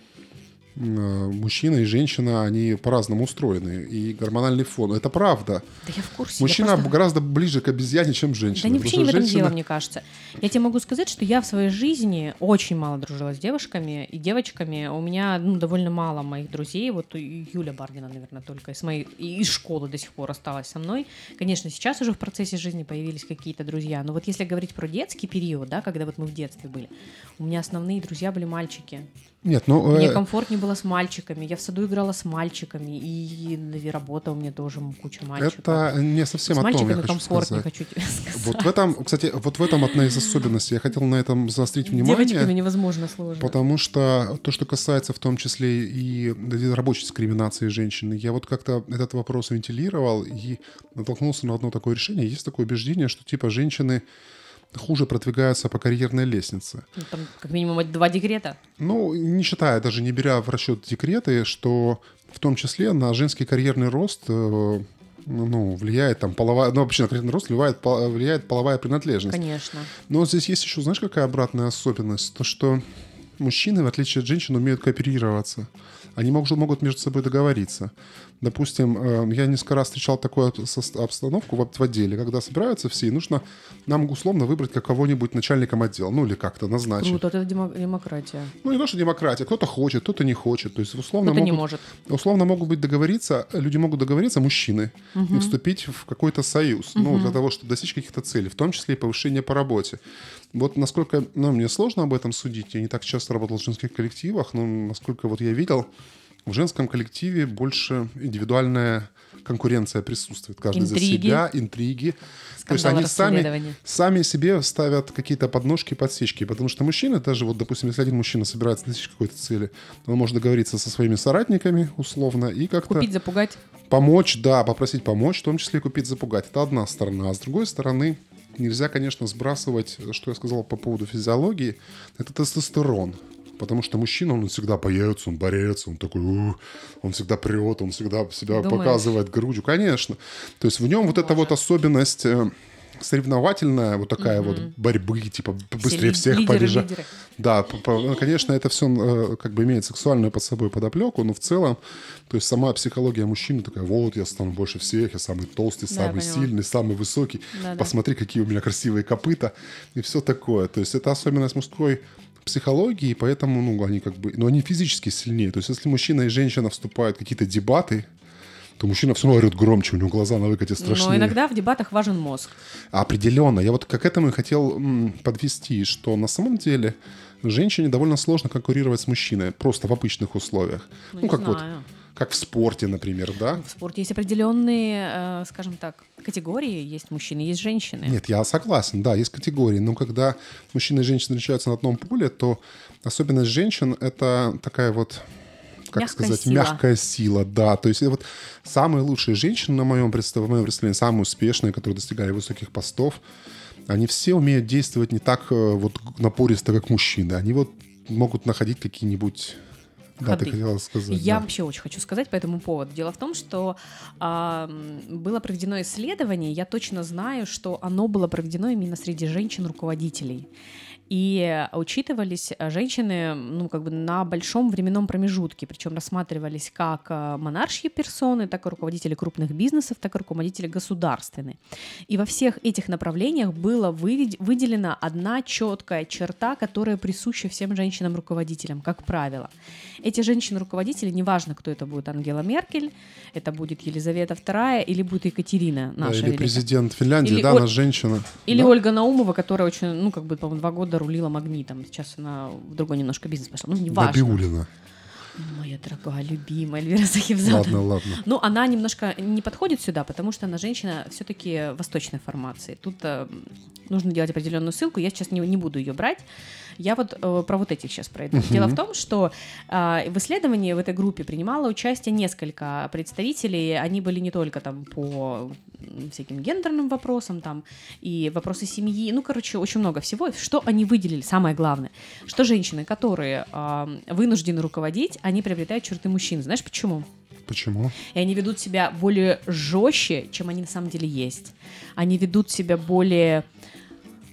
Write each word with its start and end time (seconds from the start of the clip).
мужчина 0.76 1.78
и 1.78 1.86
женщина, 1.86 2.44
они 2.44 2.76
по-разному 2.76 3.24
устроены. 3.24 3.86
И 3.86 4.14
гормональный 4.14 4.64
фон. 4.64 4.94
Это 4.94 5.10
правда. 5.10 5.64
Да 5.88 5.94
я 5.96 6.04
в 6.04 6.10
курсе. 6.12 6.44
Мужчина 6.44 6.74
просто- 6.74 6.90
гораздо 6.90 7.22
ближе 7.22 7.62
к 7.62 7.68
обезьяне, 7.68 8.14
чем 8.14 8.36
женщина. 8.36 8.64
Да 8.64 8.70
не 8.70 8.80
вообще 8.80 8.98
не 8.98 9.06
в 9.06 9.10
этом 9.10 9.22
женщина- 9.22 9.40
дело, 9.40 9.50
мне 9.50 9.64
кажется. 9.64 10.04
Я 10.42 10.50
тебе 10.50 10.62
могу 10.62 10.80
сказать, 10.80 11.10
что 11.10 11.24
я 11.24 11.42
в 11.42 11.46
своей 11.46 11.70
жизни 11.70 12.34
очень 12.40 12.76
мало 12.76 12.98
дружила 12.98 13.34
с 13.34 13.40
девушками 13.40 14.06
и 14.06 14.18
девочками. 14.18 14.88
У 14.88 15.02
меня 15.02 15.40
ну, 15.40 15.56
довольно 15.56 15.90
мало 15.90 16.22
моих 16.22 16.52
друзей. 16.52 16.92
Вот 16.92 17.16
Юля 17.16 17.74
Баргина, 17.74 18.10
наверное, 18.10 18.42
только 18.42 18.72
из 18.72 18.84
моей 18.84 19.04
из 19.04 19.48
школы 19.48 19.88
до 19.90 19.98
сих 19.98 20.12
пор 20.12 20.32
осталась 20.32 20.68
со 20.68 20.80
мной. 20.80 21.08
Конечно, 21.38 21.70
сейчас 21.70 22.02
уже 22.02 22.12
в 22.12 22.18
процессе 22.18 22.58
жизни 22.58 22.84
появились 22.84 23.24
какие-то 23.26 23.64
друзья. 23.64 24.04
Но 24.04 24.14
вот 24.14 24.28
если 24.28 24.44
говорить 24.44 24.74
про 24.74 24.88
детский 24.88 25.28
период, 25.28 25.70
да, 25.70 25.82
когда 25.82 26.06
вот 26.06 26.18
мы 26.18 26.26
в 26.26 26.34
детстве 26.34 26.70
были, 26.70 26.90
у 27.40 27.46
меня 27.46 27.60
основные 27.60 28.02
друзья 28.02 28.32
были 28.32 28.46
мальчики. 28.46 29.06
Нет, 29.46 29.66
ну... 29.68 29.96
Мне 29.96 30.08
э, 30.08 30.12
комфортнее 30.12 30.60
было 30.60 30.74
с 30.74 30.84
мальчиками. 30.84 31.46
Я 31.46 31.56
в 31.56 31.62
саду 31.62 31.86
играла 31.86 32.14
с 32.14 32.26
мальчиками. 32.26 32.98
И, 32.98 33.92
работа 33.92 34.32
у 34.32 34.36
меня 34.36 34.52
тоже 34.52 34.82
куча 35.00 35.24
мальчиков. 35.24 35.60
это 35.60 35.94
не 36.02 36.26
совсем 36.26 36.56
с 36.56 36.60
о 36.60 36.64
том, 36.64 36.72
я 36.72 36.78
мальчиками 36.80 37.02
хочу 37.02 37.08
комфортнее, 37.08 37.62
сказать. 37.62 37.64
хочу 37.64 37.84
тебе 37.84 38.02
сказать. 38.32 38.46
Вот 38.48 38.64
в 38.64 38.68
этом, 38.68 39.04
кстати, 39.04 39.32
вот 39.32 39.60
в 39.60 39.64
этом 39.64 39.86
одна 39.86 40.08
из 40.08 40.18
особенностей. 40.18 40.74
Я 40.74 40.80
хотел 40.80 41.04
на 41.04 41.16
этом 41.16 41.52
заострить 41.52 41.90
внимание. 41.90 42.26
Девочками 42.26 42.54
невозможно 42.54 43.08
сложно. 43.08 43.40
Потому 43.40 43.78
что 43.78 44.40
то, 44.42 44.50
что 44.50 44.66
касается 44.66 45.14
в 45.14 45.20
том 45.20 45.38
числе 45.38 45.86
и 45.86 46.34
рабочей 46.74 47.04
дискриминации 47.04 47.68
женщины, 47.68 48.16
я 48.16 48.32
вот 48.32 48.48
как-то 48.48 48.84
этот 48.90 49.14
вопрос 49.14 49.52
вентилировал 49.52 50.24
и 50.24 50.58
натолкнулся 50.96 51.46
на 51.46 51.54
одно 51.54 51.70
такое 51.70 51.94
решение. 51.94 52.28
Есть 52.28 52.46
такое 52.46 52.66
убеждение, 52.66 53.08
что 53.08 53.24
типа 53.24 53.52
женщины 53.52 54.02
хуже 54.78 55.06
продвигаются 55.06 55.70
по 55.70 55.80
карьерной 55.80 56.26
лестнице. 56.26 56.84
Ну, 56.96 57.04
там 57.10 57.20
как 57.40 57.52
минимум 57.52 57.92
два 57.92 58.10
декрета. 58.10 58.58
Ну, 58.78 59.14
не 59.14 59.44
считая, 59.44 59.80
даже 59.82 60.02
не 60.02 60.12
беря 60.12 60.42
в 60.42 60.50
расчет 60.50 60.84
декреты, 60.88 61.46
что 61.46 62.02
в 62.32 62.40
том 62.40 62.56
числе 62.56 62.94
на 62.94 63.14
женский 63.14 63.46
карьерный 63.46 63.90
рост 63.90 64.24
э, 64.28 64.82
ну, 65.26 65.76
влияет 65.76 66.20
там 66.20 66.34
половая, 66.34 66.72
ну, 66.72 66.82
вообще 66.82 67.04
на 67.04 67.10
карьерный 67.10 67.32
рост 67.32 67.50
влияет, 67.50 67.84
влияет 67.84 68.48
половая 68.48 68.78
принадлежность. 68.78 69.38
Конечно. 69.38 69.80
Но 70.10 70.26
здесь 70.26 70.50
есть 70.50 70.64
еще, 70.64 70.82
знаешь, 70.82 71.00
какая 71.00 71.26
обратная 71.26 71.68
особенность? 71.68 72.34
То, 72.34 72.44
что 72.44 72.82
мужчины, 73.40 73.84
в 73.84 73.88
отличие 73.88 74.22
от 74.22 74.28
женщин, 74.28 74.56
умеют 74.56 74.82
кооперироваться. 74.82 75.68
Они 76.16 76.32
могут, 76.32 76.50
могут 76.52 76.82
между 76.82 77.02
собой 77.02 77.24
договориться. 77.24 77.92
Допустим, 78.42 78.98
э, 78.98 79.34
я 79.36 79.48
несколько 79.48 79.76
раз 79.76 79.88
встречал 79.88 80.18
такую 80.18 80.54
обстановку 80.96 81.56
в, 81.56 81.82
отделе, 81.84 82.18
когда 82.18 82.42
собираются 82.42 82.90
все, 82.90 83.08
и 83.08 83.12
нужно 83.12 83.42
нам 83.86 84.10
условно 84.12 84.46
выбрать 84.46 84.72
как 84.72 84.86
кого-нибудь 84.86 85.34
начальником 85.34 85.82
отдела, 85.82 86.10
ну 86.10 86.26
или 86.26 86.36
как-то 86.36 86.68
назначить. 86.68 87.10
Круто, 87.10 87.28
это 87.28 87.44
демо- 87.44 87.78
демократия. 87.78 88.42
Ну, 88.64 88.72
не 88.72 88.78
то, 88.78 88.88
что 88.88 88.98
демократия. 88.98 89.46
Кто-то 89.46 89.66
хочет, 89.66 90.04
кто-то 90.04 90.24
не 90.24 90.34
хочет. 90.34 90.74
То 90.74 90.82
есть, 90.82 90.96
условно, 90.96 91.32
Кто-то 91.32 91.46
не 91.46 91.52
могут, 91.52 91.72
может. 91.72 91.82
условно 92.10 92.46
могут 92.46 92.68
быть 92.70 92.80
договориться, 92.80 93.48
люди 93.54 93.78
могут 93.78 94.00
договориться, 94.00 94.40
мужчины, 94.40 94.92
и 95.16 95.40
вступить 95.40 95.88
в 95.88 96.06
какой-то 96.06 96.44
союз, 96.44 96.92
ну, 96.96 97.18
для 97.20 97.32
того, 97.32 97.50
чтобы 97.50 97.70
достичь 97.70 97.94
каких-то 97.94 98.22
целей, 98.22 98.50
в 98.50 98.56
том 98.56 98.72
числе 98.72 98.96
и 98.96 98.98
повышение 98.98 99.42
по 99.42 99.54
работе. 99.54 100.00
Вот 100.54 100.78
насколько, 100.78 101.24
ну, 101.36 101.52
мне 101.52 101.70
сложно 101.70 102.04
об 102.04 102.14
этом 102.14 102.32
судить, 102.32 102.76
я 102.76 102.82
не 102.82 102.88
так 102.88 103.04
часто 103.04 103.34
работал 103.34 103.58
в 103.58 103.64
женских 103.64 103.94
коллективах, 103.94 104.54
но 104.54 104.66
насколько 104.66 105.28
вот 105.28 105.42
я 105.42 105.52
видел, 105.54 105.86
в 106.46 106.54
женском 106.54 106.88
коллективе 106.88 107.46
больше 107.46 108.08
индивидуальная 108.16 109.10
конкуренция 109.44 110.02
присутствует. 110.02 110.60
Каждый 110.60 110.86
за 110.86 110.96
Интриги. 110.96 111.28
себя, 111.28 111.50
интриги. 111.54 112.16
То 112.68 112.74
есть 112.74 112.86
они 112.86 113.04
сами, 113.06 113.76
сами 113.84 114.22
себе 114.24 114.62
ставят 114.62 115.12
какие-то 115.12 115.48
подножки, 115.48 115.94
подсечки. 115.94 116.44
Потому 116.46 116.70
что 116.70 116.84
мужчины, 116.84 117.20
даже 117.20 117.46
вот, 117.46 117.58
допустим, 117.58 117.90
если 117.90 118.02
один 118.02 118.16
мужчина 118.16 118.46
собирается 118.46 118.86
достичь 118.86 119.08
какой-то 119.10 119.36
цели, 119.38 119.72
он 120.08 120.16
может 120.16 120.36
договориться 120.36 120.78
со 120.78 120.90
своими 120.90 121.16
соратниками, 121.16 121.90
условно, 121.98 122.46
и 122.46 122.68
как-то 122.68 122.96
Купить, 122.96 123.12
запугать. 123.14 123.58
помочь, 123.90 124.38
да, 124.42 124.64
попросить 124.64 125.04
помочь, 125.04 125.42
в 125.42 125.44
том 125.44 125.58
числе 125.58 125.80
и 125.80 125.82
купить, 125.82 126.08
запугать. 126.08 126.46
Это 126.50 126.64
одна 126.64 126.88
сторона. 126.88 127.30
А 127.30 127.34
с 127.34 127.40
другой 127.40 127.68
стороны, 127.68 128.18
нельзя, 128.58 128.90
конечно, 128.90 129.28
сбрасывать, 129.28 129.98
что 130.12 130.32
я 130.32 130.36
сказал 130.36 130.64
по 130.64 130.76
поводу 130.76 131.06
физиологии, 131.06 131.78
это 132.18 132.34
тестостерон. 132.34 133.16
Потому 133.60 133.82
что 133.84 133.98
мужчина, 133.98 134.34
он 134.34 134.48
всегда 134.48 134.78
боец, 134.78 135.28
он 135.28 135.38
борец, 135.38 135.88
он 135.88 135.98
такой, 135.98 136.22
он 137.02 137.12
всегда 137.12 137.38
прет, 137.38 137.82
он 137.82 137.92
всегда 137.92 138.26
себя 138.32 138.62
Думаешь? 138.62 138.80
показывает 138.80 139.30
грудью. 139.30 139.64
Конечно. 139.64 140.16
То 140.60 140.68
есть 140.68 140.80
в 140.80 140.88
нем 140.88 141.08
вот 141.08 141.18
эта 141.18 141.34
вот 141.34 141.52
особенность 141.52 142.26
э, 142.26 142.50
соревновательная, 143.02 143.98
вот 143.98 144.10
такая 144.10 144.42
вот 144.42 144.60
борьбы, 144.78 145.20
типа 145.22 145.56
быстрее 145.72 146.10
ли- 146.10 146.14
всех 146.14 146.46
побежать. 146.46 146.92
Да, 147.38 147.64
п- 147.64 147.78
п- 147.78 147.92
ну, 148.00 148.16
конечно, 148.16 148.54
это 148.54 148.70
все 148.70 149.36
как 149.42 149.54
бы 149.54 149.64
имеет 149.64 149.84
сексуальную 149.86 150.32
под 150.32 150.42
собой 150.44 150.70
подоплеку, 150.70 151.24
но 151.24 151.34
в 151.34 151.40
целом, 151.40 151.78
то 152.30 152.38
есть 152.38 152.48
сама 152.48 152.72
психология 152.74 153.26
мужчины 153.26 153.62
такая, 153.62 153.84
вот, 153.84 154.16
я 154.16 154.26
стану 154.26 154.52
больше 154.52 154.80
всех, 154.80 155.14
я 155.14 155.20
самый 155.20 155.46
толстый, 155.46 155.88
Да, 155.88 155.96
самый 155.96 156.22
поняла. 156.22 156.34
сильный, 156.34 156.64
самый 156.64 156.96
высокий, 156.96 157.42
Да-да. 157.62 157.76
посмотри, 157.78 158.16
какие 158.16 158.42
у 158.42 158.46
меня 158.46 158.62
красивые 158.62 159.04
копыта 159.04 159.54
и 159.96 160.02
все 160.02 160.22
такое. 160.22 160.68
То 160.68 160.80
есть 160.80 160.96
это 160.96 161.12
особенность 161.12 161.56
мужской 161.56 162.02
психологии, 162.46 163.14
поэтому, 163.14 163.62
ну, 163.62 163.84
они 163.84 164.00
как 164.00 164.16
бы, 164.16 164.34
ну, 164.38 164.48
они 164.48 164.62
физически 164.62 165.10
сильнее. 165.10 165.52
То 165.52 165.60
есть 165.60 165.70
если 165.70 165.90
мужчина 165.90 166.22
и 166.22 166.30
женщина 166.30 166.70
вступают 166.70 167.18
в 167.18 167.20
какие-то 167.20 167.46
дебаты, 167.46 168.06
то 168.78 168.88
мужчина 168.88 169.14
все 169.14 169.28
равно 169.28 169.40
орет 169.40 169.56
громче, 169.56 169.96
у 169.96 170.00
него 170.00 170.10
глаза 170.10 170.38
на 170.38 170.48
выкате 170.48 170.76
страшнее. 170.76 171.10
Но 171.10 171.16
иногда 171.16 171.48
в 171.48 171.54
дебатах 171.54 171.92
важен 171.92 172.20
мозг. 172.20 172.50
Определенно. 172.92 173.60
Я 173.60 173.72
вот 173.72 173.86
к 173.86 174.06
этому 174.06 174.30
и 174.30 174.32
хотел 174.32 174.82
подвести, 175.24 175.86
что 175.86 176.16
на 176.18 176.28
самом 176.28 176.58
деле 176.58 176.94
женщине 177.44 177.88
довольно 177.88 178.18
сложно 178.18 178.50
конкурировать 178.50 179.00
с 179.00 179.08
мужчиной 179.08 179.52
просто 179.52 179.88
в 179.88 179.94
обычных 179.94 180.36
условиях. 180.36 180.88
Ну, 181.14 181.22
Ну, 181.22 181.28
как 181.28 181.42
вот, 181.42 181.60
знаю. 181.60 181.84
Как 182.16 182.32
в 182.32 182.36
спорте, 182.36 182.88
например, 182.88 183.34
да? 183.38 183.62
В 183.62 183.70
спорте 183.70 184.02
есть 184.02 184.12
определенные, 184.12 185.10
э, 185.12 185.44
скажем 185.48 185.76
так, 185.76 186.04
категории. 186.24 186.82
Есть 186.82 187.12
мужчины, 187.12 187.42
есть 187.42 187.60
женщины. 187.60 188.06
Нет, 188.06 188.30
я 188.30 188.44
согласен, 188.46 189.04
да, 189.04 189.16
есть 189.16 189.32
категории. 189.32 189.80
Но 189.80 189.94
когда 189.94 190.36
мужчина 190.74 191.02
и 191.02 191.04
женщина 191.04 191.36
встречаются 191.36 191.70
на 191.70 191.76
одном 191.76 191.98
поле, 191.98 192.30
то 192.30 192.60
особенность 193.04 193.52
женщин— 193.52 193.98
это 194.00 194.58
такая 194.64 194.92
вот 194.94 195.22
как 195.92 196.02
Мягкая 196.02 196.28
сказать, 196.28 196.42
сила. 196.42 196.54
мягкая 196.54 196.96
сила, 196.96 197.46
да. 197.46 197.76
То 197.78 197.90
есть 197.90 198.02
это 198.02 198.12
вот 198.12 198.26
самые 198.64 199.04
лучшие 199.04 199.36
женщины, 199.36 199.78
на 199.78 199.84
моем 199.84 200.12
представлении, 200.12 200.48
в 200.48 200.52
моем 200.52 200.64
представлении, 200.66 200.98
самые 200.98 201.22
успешные, 201.22 201.72
которые 201.72 201.96
достигали 201.96 202.32
высоких 202.32 202.72
постов, 202.72 203.22
они 203.88 204.08
все 204.08 204.34
умеют 204.34 204.66
действовать 204.66 205.12
не 205.12 205.20
так 205.20 205.52
э, 205.52 205.56
вот 205.56 206.00
напористо, 206.18 206.74
как 206.74 206.90
мужчины. 206.90 207.34
Они 207.34 207.54
вот 207.54 207.72
могут 208.10 208.46
находить 208.46 208.80
какие-нибудь... 208.80 209.56
Да, 210.20 210.38
ты 210.38 210.46
Ходы. 210.46 210.52
хотела 210.52 210.78
сказать. 210.78 211.18
Я 211.18 211.36
да. 211.36 211.42
вообще 211.42 211.64
очень 211.64 211.82
хочу 211.82 212.00
сказать 212.00 212.30
по 212.30 212.36
этому 212.36 212.60
поводу. 212.60 212.94
Дело 212.94 213.12
в 213.12 213.18
том, 213.18 213.34
что 213.34 213.76
а, 214.20 214.70
было 215.10 215.40
проведено 215.40 215.82
исследование, 215.82 216.52
я 216.52 216.66
точно 216.66 217.04
знаю, 217.04 217.46
что 217.46 217.80
оно 217.82 218.08
было 218.08 218.28
проведено 218.28 218.70
именно 218.70 218.96
среди 218.96 219.28
женщин-руководителей. 219.28 220.48
И 221.08 221.68
учитывались 221.74 222.52
а, 222.58 222.72
женщины, 222.72 223.36
ну, 223.36 223.70
как 223.70 223.84
бы 223.84 223.92
на 223.92 224.26
большом 224.26 224.72
временном 224.72 225.06
промежутке, 225.06 225.68
причем 225.68 225.94
рассматривались 225.94 226.72
как 226.74 227.06
а, 227.10 227.38
монаршие 227.38 227.92
персоны, 227.92 228.48
так 228.48 228.66
и 228.66 228.70
руководители 228.70 229.14
крупных 229.14 229.52
бизнесов, 229.52 229.98
так 230.00 230.16
и 230.16 230.18
руководители 230.18 230.66
государственные. 230.68 231.58
И 232.08 232.18
во 232.18 232.26
всех 232.26 232.58
этих 232.64 232.88
направлениях 232.88 233.54
была 233.54 233.92
выделена 233.92 234.96
одна 235.00 235.44
четкая 235.44 236.06
черта, 236.06 236.56
которая 236.56 236.98
присуща 236.98 237.50
всем 237.50 237.76
женщинам-руководителям, 237.76 238.82
как 238.82 239.04
правило. 239.06 239.50
Эти 240.02 240.22
женщины-руководители, 240.22 241.12
неважно, 241.12 241.54
кто 241.54 241.70
это 241.70 241.86
будет, 241.86 242.10
Ангела 242.10 242.40
Меркель, 242.42 242.92
это 243.36 243.52
будет 243.52 243.82
Елизавета 243.82 244.34
II 244.34 244.84
или 244.84 245.04
будет 245.04 245.26
Екатерина, 245.26 245.94
Да, 245.96 246.06
наша 246.06 246.18
или 246.18 246.26
великая. 246.28 246.38
президент 246.40 246.94
Финляндии, 246.94 247.34
Или 247.34 247.42
да, 247.44 247.52
Оль- 247.54 247.58
она 247.58 247.68
женщина. 247.68 248.20
Или 248.48 248.62
Да? 248.62 248.68
Ольга 248.68 248.92
Наумова, 248.92 249.34
которая 249.34 249.68
очень, 249.68 249.88
ну, 249.88 250.12
как 250.12 250.24
бы, 250.26 250.36
по-моему, 250.38 250.60
два 250.62 250.72
года 250.72 250.95
рулила 251.00 251.30
магнитом. 251.30 251.86
Сейчас 251.86 252.16
она 252.18 252.50
в 252.50 252.76
другой 252.76 252.98
немножко 252.98 253.30
бизнес 253.30 253.50
пошла. 253.50 253.74
Ну, 253.74 253.82
неважно. 253.82 254.22
Набиулина. 254.22 254.68
Моя 255.58 255.78
дорогая, 255.78 256.24
любимая 256.24 256.82
Эльвира 256.82 257.06
Захивзада. 257.06 257.58
Ладно, 257.58 257.82
ладно. 257.82 258.16
Ну, 258.26 258.40
она 258.42 258.66
немножко 258.68 259.14
не 259.18 259.42
подходит 259.42 259.82
сюда, 259.82 260.04
потому 260.04 260.32
что 260.32 260.46
она 260.46 260.58
женщина 260.58 261.06
все-таки 261.10 261.74
восточной 261.78 262.20
формации. 262.20 262.76
Тут 262.82 262.96
э, 263.04 263.28
нужно 263.90 264.12
делать 264.12 264.30
определенную 264.30 264.72
ссылку. 264.72 265.00
Я 265.00 265.10
сейчас 265.10 265.32
не, 265.32 265.40
не 265.40 265.58
буду 265.58 265.80
ее 265.80 265.94
брать. 265.94 266.20
Я 266.78 266.96
вот 266.96 267.18
э, 267.22 267.44
про 267.48 267.58
вот 267.58 267.72
этих 267.72 267.92
сейчас 267.92 268.10
пройду. 268.10 268.40
Дело 268.50 268.68
в 268.68 268.76
том, 268.76 268.94
что 268.94 269.32
э, 269.70 270.10
в 270.10 270.18
исследовании 270.18 270.74
в 270.74 270.78
этой 270.78 270.94
группе 270.94 271.24
принимало 271.24 271.70
участие 271.70 272.14
несколько 272.14 272.90
представителей. 272.92 273.74
Они 273.74 274.02
были 274.02 274.20
не 274.20 274.32
только 274.32 274.60
там 274.60 274.86
по 274.86 275.52
всяким 276.12 276.40
гендерным 276.40 276.90
вопросам, 276.90 277.42
там 277.42 277.64
и 278.02 278.32
вопросы 278.34 278.66
семьи. 278.66 279.12
Ну, 279.12 279.22
короче, 279.22 279.58
очень 279.58 279.80
много 279.80 280.02
всего. 280.02 280.32
Что 280.32 280.62
они 280.66 280.86
выделили? 280.86 281.22
Самое 281.22 281.56
главное, 281.56 281.92
что 282.26 282.44
женщины, 282.44 282.86
которые 282.86 283.46
э, 283.52 283.98
вынуждены 284.08 284.62
руководить, 284.62 285.18
они 285.22 285.42
приобретают 285.42 285.84
черты 285.84 286.10
мужчин. 286.10 286.44
Знаешь 286.44 286.64
почему? 286.64 287.04
Почему? 287.48 287.92
И 288.14 288.20
они 288.20 288.34
ведут 288.34 288.60
себя 288.60 288.92
более 288.92 289.40
жестче, 289.48 290.28
чем 290.32 290.50
они 290.50 290.62
на 290.62 290.68
самом 290.68 290.90
деле 290.90 291.08
есть. 291.08 291.54
Они 291.96 292.18
ведут 292.18 292.50
себя 292.50 292.78
более, 292.78 293.44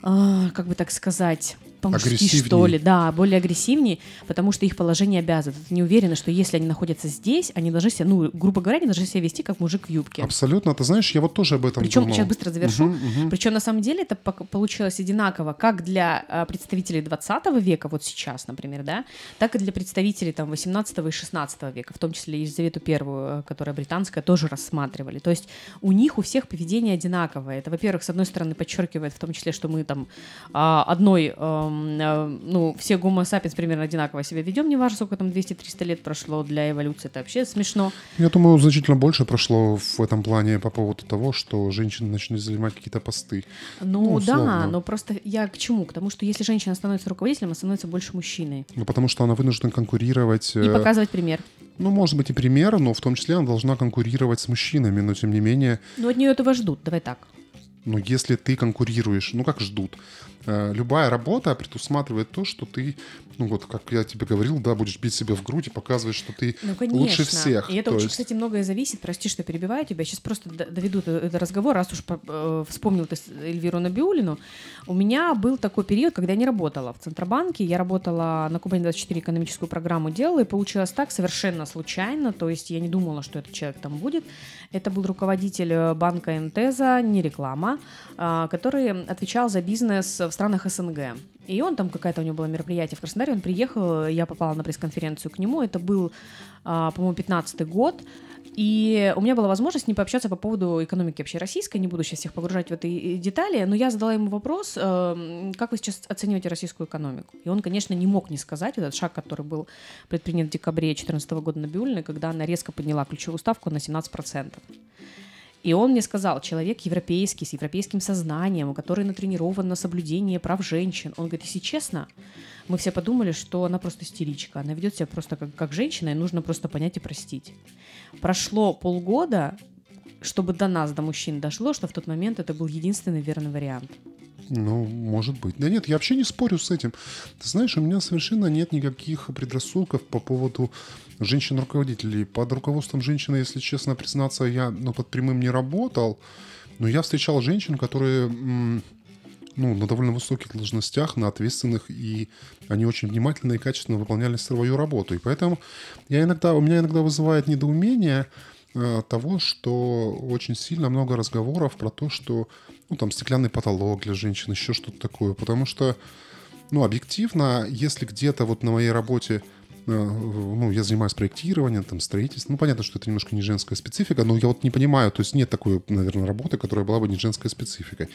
а, 0.03 0.51
как 0.51 0.67
бы 0.67 0.75
так 0.75 0.91
сказать, 0.91 1.57
по-мужски, 1.83 2.37
что 2.37 2.67
ли, 2.67 2.79
да, 2.79 3.11
более 3.13 3.39
агрессивнее, 3.39 3.99
потому 4.27 4.53
что 4.53 4.65
их 4.65 4.77
положение 4.77 5.19
обязывает. 5.19 5.71
Не 5.71 5.83
уверена, 5.83 6.15
что 6.15 6.31
если 6.31 6.57
они 6.57 6.67
находятся 6.67 7.09
здесь, 7.09 7.53
они 7.55 7.71
должны 7.71 7.91
себя, 7.91 8.07
ну, 8.07 8.31
грубо 8.33 8.61
говоря, 8.63 8.79
они 8.79 8.87
должны 8.87 9.05
себя 9.05 9.21
вести 9.21 9.43
как 9.43 9.61
мужик 9.61 9.89
в 9.89 9.91
юбке. 9.91 10.23
Абсолютно. 10.23 10.75
Ты 10.75 10.85
знаешь, 10.85 11.11
я 11.11 11.21
вот 11.21 11.35
тоже 11.35 11.57
об 11.57 11.67
этом 11.67 11.83
Причем, 11.83 12.03
думал. 12.03 12.15
сейчас 12.15 12.27
быстро 12.27 12.51
завершу. 12.51 12.85
Мгм, 12.85 13.09
мгм. 13.09 13.31
Причем 13.31 13.53
на 13.53 13.61
самом 13.61 13.83
деле 13.83 14.03
это 14.03 14.15
получилось 14.15 15.01
одинаково 15.01 15.53
как 15.53 15.83
для 15.85 16.25
а, 16.29 16.45
представителей 16.47 17.03
20 17.03 17.47
века, 17.61 17.89
вот 17.89 18.05
сейчас, 18.05 18.47
например, 18.47 18.85
да, 18.85 19.05
так 19.39 19.57
и 19.57 19.59
для 19.59 19.73
представителей 19.73 20.33
там 20.33 20.51
18 20.51 20.99
и 20.99 21.11
16 21.11 21.63
века, 21.75 21.93
в 21.95 21.99
том 21.99 22.13
числе 22.13 22.41
Елизавету 22.41 22.79
Первую, 22.79 23.41
э, 23.41 23.43
которая 23.43 23.75
британская, 23.75 24.23
тоже 24.23 24.47
рассматривали. 24.47 25.19
То 25.19 25.31
есть 25.31 25.49
у 25.81 25.91
них 25.91 26.17
у 26.19 26.23
всех 26.23 26.47
поведение 26.47 26.95
одинаковое. 26.95 27.59
Это, 27.59 27.71
во-первых, 27.71 28.05
с 28.05 28.11
одной 28.11 28.27
стороны 28.27 28.55
подчеркивает 28.55 29.13
в 29.13 29.19
том 29.19 29.33
числе, 29.33 29.51
что 29.51 29.69
мы 29.69 29.83
там 29.83 30.07
а, 30.53 30.85
одной, 30.85 31.35
эм, 31.37 31.72
ну, 31.73 32.75
все 32.79 32.97
гомо 32.99 33.25
сапиенс 33.25 33.55
примерно 33.55 33.85
одинаково 33.85 34.23
себя 34.23 34.43
ведем, 34.43 34.69
неважно, 34.69 34.97
сколько 34.97 35.17
там 35.17 35.29
200-300 35.29 35.85
лет 35.85 36.03
прошло 36.03 36.43
для 36.43 36.71
эволюции, 36.71 37.09
это 37.09 37.21
вообще 37.21 37.45
смешно. 37.45 37.93
Я 38.19 38.29
думаю, 38.29 38.59
значительно 38.59 38.97
больше 38.97 39.25
прошло 39.25 39.77
в 39.77 40.01
этом 40.01 40.23
плане 40.23 40.59
по 40.59 40.71
поводу 40.71 41.05
того, 41.07 41.33
что 41.33 41.71
женщины 41.71 42.11
начали 42.11 42.37
занимать 42.37 42.75
какие-то 42.75 43.01
посты. 43.01 43.45
Ну, 43.81 44.03
Ну, 44.03 44.21
да, 44.21 44.67
но 44.67 44.81
просто 44.81 45.15
я 45.25 45.49
к 45.49 45.59
чему? 45.59 45.85
К 45.85 45.93
тому, 45.93 46.11
что 46.11 46.25
если 46.27 46.45
женщина 46.45 46.75
становится 46.75 47.09
руководителем, 47.09 47.49
она 47.49 47.55
становится 47.55 47.87
больше 47.87 48.11
мужчиной. 48.15 48.67
Ну, 48.75 48.85
потому 48.85 49.09
что 49.09 49.25
она 49.25 49.35
вынуждена 49.35 49.71
конкурировать. 49.71 50.57
И 50.57 50.61
э, 50.61 50.73
показывать 50.73 51.11
пример. 51.11 51.41
Ну, 51.79 51.91
может 51.91 52.17
быть, 52.17 52.31
и 52.31 52.33
пример, 52.33 52.79
но 52.79 52.93
в 52.95 53.01
том 53.01 53.15
числе 53.15 53.37
она 53.37 53.47
должна 53.47 53.77
конкурировать 53.77 54.41
с 54.41 54.49
мужчинами. 54.49 55.01
Но, 55.01 55.15
тем 55.15 55.31
не 55.31 55.41
менее, 55.41 55.81
Ну, 55.97 56.09
от 56.09 56.17
нее 56.17 56.31
этого 56.31 56.55
ждут, 56.55 56.81
давай 56.85 57.01
так. 57.01 57.19
ну, 57.85 57.99
если 57.99 58.37
ты 58.37 58.57
конкурируешь, 58.57 59.33
ну, 59.33 59.45
как 59.45 59.61
ждут? 59.61 59.97
Э, 60.47 60.73
Любая 60.75 61.11
работа 61.11 61.55
предусматривает 61.55 62.31
то, 62.31 62.45
что 62.45 62.67
ты, 62.67 62.97
ну, 63.39 63.47
вот, 63.47 63.67
как 63.67 63.83
я 63.93 64.05
тебе 64.05 64.27
говорил, 64.27 64.59
да, 64.59 64.75
будешь 64.75 64.99
бить 64.99 65.15
себя 65.15 65.35
в 65.35 65.43
грудь 65.43 65.69
и 65.69 65.71
показывать, 65.71 66.17
что 66.17 66.33
ты 66.33 66.57
Ну, 66.63 66.75
конечно. 66.75 66.99
лучше 67.01 67.25
всех. 67.25 67.71
И 67.71 67.77
это 67.77 67.91
То 67.91 67.97
очень, 67.97 68.05
есть- 68.07 68.17
кстати, 68.17 68.33
многое 68.35 68.65
зависит. 68.65 69.01
Прости, 69.01 69.29
что 69.29 69.43
перебиваю 69.43 69.85
тебя. 69.87 70.05
Сейчас 70.05 70.21
просто 70.21 70.51
доведу 70.51 70.99
этот 70.99 71.35
разговор, 71.37 71.75
раз 71.75 71.93
уж 71.93 72.03
э, 72.09 72.65
вспомнил 72.69 73.07
ты 73.07 73.17
Эльвиру 73.43 73.79
Набиулину. 73.79 74.39
У 74.87 74.95
меня 74.95 75.35
был 75.35 75.57
такой 75.57 75.85
период, 75.85 76.15
когда 76.15 76.33
я 76.33 76.39
не 76.39 76.47
работала 76.47 76.93
в 76.93 76.99
Центробанке. 76.99 77.65
Я 77.65 77.79
работала 77.79 78.49
на 78.51 78.59
Кубани-24 78.59 79.19
экономическую 79.21 79.69
программу 79.69 80.11
делала, 80.11 80.41
и 80.41 80.45
получилось 80.45 80.91
так 80.91 81.11
совершенно 81.13 81.67
случайно. 81.67 82.33
То 82.33 82.49
есть 82.49 82.71
я 82.71 82.81
не 82.81 82.89
думала, 82.89 83.23
что 83.23 83.39
этот 83.39 83.53
человек 83.53 83.79
там 83.81 83.97
будет. 83.99 84.25
Это 84.73 84.91
был 84.91 85.03
руководитель 85.05 85.73
э, 85.73 85.95
банка 85.95 86.37
Энтеза, 86.37 87.01
не 87.03 87.23
реклама, 87.23 87.79
а, 88.17 88.49
который 88.49 88.91
отвечал 89.05 89.49
за 89.49 89.61
бизнес 89.61 90.19
в 90.21 90.32
странах 90.33 90.67
СНГ. 90.67 91.17
И 91.47 91.61
он 91.63 91.77
там, 91.77 91.89
какое-то 91.89 92.21
у 92.21 92.25
него 92.25 92.37
было 92.37 92.47
мероприятие 92.47 92.97
в 92.97 93.01
Краснодаре, 93.01 93.33
он 93.33 93.41
приехал, 93.41 94.07
я 94.07 94.27
попала 94.27 94.55
на 94.55 94.63
пресс-конференцию 94.63 95.33
к 95.33 95.39
нему, 95.39 95.63
это 95.63 95.79
был, 95.79 96.13
а, 96.65 96.91
по-моему, 96.93 97.15
15 97.15 97.67
год, 97.67 98.03
и 98.55 99.15
у 99.17 99.23
меня 99.23 99.35
была 99.35 99.49
возможность 99.49 99.87
с 99.87 99.89
ним 99.89 99.97
пообщаться 99.97 100.29
по 100.29 100.37
поводу 100.37 100.85
экономики 100.85 101.23
вообще 101.23 101.39
российской, 101.39 101.79
не 101.79 101.89
буду 101.89 102.03
сейчас 102.03 102.19
всех 102.21 102.35
погружать 102.35 102.69
в 102.69 102.73
эти 102.73 103.17
детали, 103.17 103.65
но 103.65 103.75
я 103.75 103.91
задала 103.91 104.13
ему 104.13 104.29
вопрос, 104.29 104.75
э, 104.77 105.53
как 105.57 105.73
вы 105.73 105.79
сейчас 105.79 106.03
оцениваете 106.07 106.49
российскую 106.49 106.87
экономику? 106.87 107.35
И 107.45 107.49
он, 107.49 107.63
конечно, 107.63 107.95
не 107.95 108.07
мог 108.07 108.29
не 108.29 108.37
сказать 108.37 108.77
этот 108.77 108.95
шаг, 108.95 109.15
который 109.15 109.45
был 109.45 109.69
предпринят 110.09 110.49
в 110.49 110.51
декабре 110.51 110.89
2014 110.89 111.31
года 111.41 111.61
на 111.61 111.67
Бюльне, 111.67 112.03
когда 112.03 112.29
она 112.31 112.45
резко 112.45 112.73
подняла 112.73 113.07
ключевую 113.07 113.39
ставку 113.39 113.71
на 113.71 113.79
17%. 113.79 114.53
И 115.63 115.73
он 115.75 115.93
мне 115.93 116.03
сказал, 116.03 116.41
человек 116.41 116.81
европейский, 116.81 117.45
с 117.45 117.53
европейским 117.53 118.01
сознанием, 118.01 118.75
который 118.75 119.05
натренирован 119.05 119.69
на 119.69 119.77
соблюдение 119.77 120.41
прав 120.41 120.65
женщин. 120.65 121.15
Он 121.17 121.27
говорит, 121.27 121.45
если 121.45 121.61
честно, 121.61 122.09
мы 122.69 122.79
все 122.79 122.91
подумали, 122.91 123.33
что 123.33 123.65
она 123.65 123.79
просто 123.79 124.05
истеричка. 124.05 124.61
Она 124.61 124.75
ведет 124.75 124.97
себя 124.97 125.07
просто 125.07 125.37
как, 125.37 125.55
как 125.55 125.73
женщина, 125.73 126.11
и 126.11 126.15
нужно 126.15 126.43
просто 126.43 126.69
понять 126.69 126.97
и 126.97 127.01
простить. 127.01 127.53
Прошло 128.21 128.75
полгода, 128.75 129.57
чтобы 130.21 130.53
до 130.53 130.67
нас, 130.67 130.93
до 130.93 131.03
мужчин 131.03 131.41
дошло, 131.41 131.73
что 131.73 131.87
в 131.87 131.93
тот 131.93 132.07
момент 132.07 132.41
это 132.41 132.55
был 132.55 132.67
единственный 132.67 133.21
верный 133.21 133.51
вариант. 133.51 133.91
Ну, 134.49 134.85
может 134.85 135.39
быть. 135.39 135.55
Да 135.59 135.69
нет, 135.69 135.89
я 135.89 135.95
вообще 135.95 136.17
не 136.17 136.25
спорю 136.25 136.59
с 136.59 136.71
этим. 136.71 136.93
Ты 137.41 137.49
знаешь, 137.49 137.77
у 137.77 137.81
меня 137.81 138.01
совершенно 138.01 138.47
нет 138.47 138.73
никаких 138.73 139.31
предрассудков 139.35 140.03
по 140.03 140.19
поводу 140.19 140.71
женщин-руководителей. 141.25 142.25
Под 142.25 142.53
руководством 142.53 143.01
женщины, 143.01 143.37
если 143.37 143.61
честно 143.61 143.95
признаться, 143.95 144.45
я 144.45 144.71
ну, 144.71 144.93
под 144.93 145.09
прямым 145.09 145.41
не 145.41 145.51
работал. 145.51 146.19
Но 146.79 146.89
я 146.89 147.03
встречал 147.03 147.41
женщин, 147.41 147.79
которые 147.79 148.29
ну, 149.57 149.75
на 149.75 149.87
довольно 149.87 150.13
высоких 150.13 150.53
должностях, 150.57 151.17
на 151.17 151.29
ответственных, 151.29 151.91
и 151.91 152.29
они 152.69 152.87
очень 152.87 153.09
внимательно 153.09 153.53
и 153.55 153.59
качественно 153.59 153.99
выполняли 153.99 154.37
свою 154.37 154.77
работу. 154.77 155.15
И 155.15 155.19
поэтому 155.19 155.59
я 156.09 156.23
иногда, 156.23 156.55
у 156.55 156.61
меня 156.61 156.79
иногда 156.79 157.01
вызывает 157.01 157.47
недоумение 157.47 158.27
э, 158.75 159.03
того, 159.09 159.39
что 159.39 160.13
очень 160.13 160.55
сильно 160.55 160.89
много 160.89 161.17
разговоров 161.17 161.77
про 161.77 161.91
то, 161.91 162.09
что 162.09 162.49
ну, 162.89 162.97
там 162.97 163.11
стеклянный 163.11 163.51
потолок 163.51 164.03
для 164.03 164.15
женщин, 164.15 164.53
еще 164.53 164.73
что-то 164.73 164.99
такое. 164.99 165.35
Потому 165.35 165.67
что, 165.67 165.97
ну, 166.71 166.85
объективно, 166.85 167.67
если 167.69 168.07
где-то 168.07 168.45
вот 168.45 168.63
на 168.63 168.71
моей 168.73 168.93
работе 168.93 169.43
ну, 169.87 170.71
я 170.71 170.83
занимаюсь 170.83 171.15
проектированием, 171.15 171.85
там, 171.85 172.01
строительством. 172.01 172.55
Ну, 172.55 172.59
понятно, 172.59 172.83
что 172.83 172.99
это 172.99 173.09
немножко 173.09 173.35
не 173.35 173.43
женская 173.43 173.77
специфика, 173.77 174.25
но 174.25 174.37
я 174.37 174.49
вот 174.49 174.63
не 174.65 174.71
понимаю, 174.71 175.11
то 175.11 175.21
есть 175.21 175.35
нет 175.35 175.51
такой, 175.51 175.83
наверное, 175.89 176.27
работы, 176.27 176.57
которая 176.59 176.85
была 176.85 177.01
бы 177.01 177.09
не 177.09 177.19
женской 177.19 177.51
спецификой. 177.51 178.09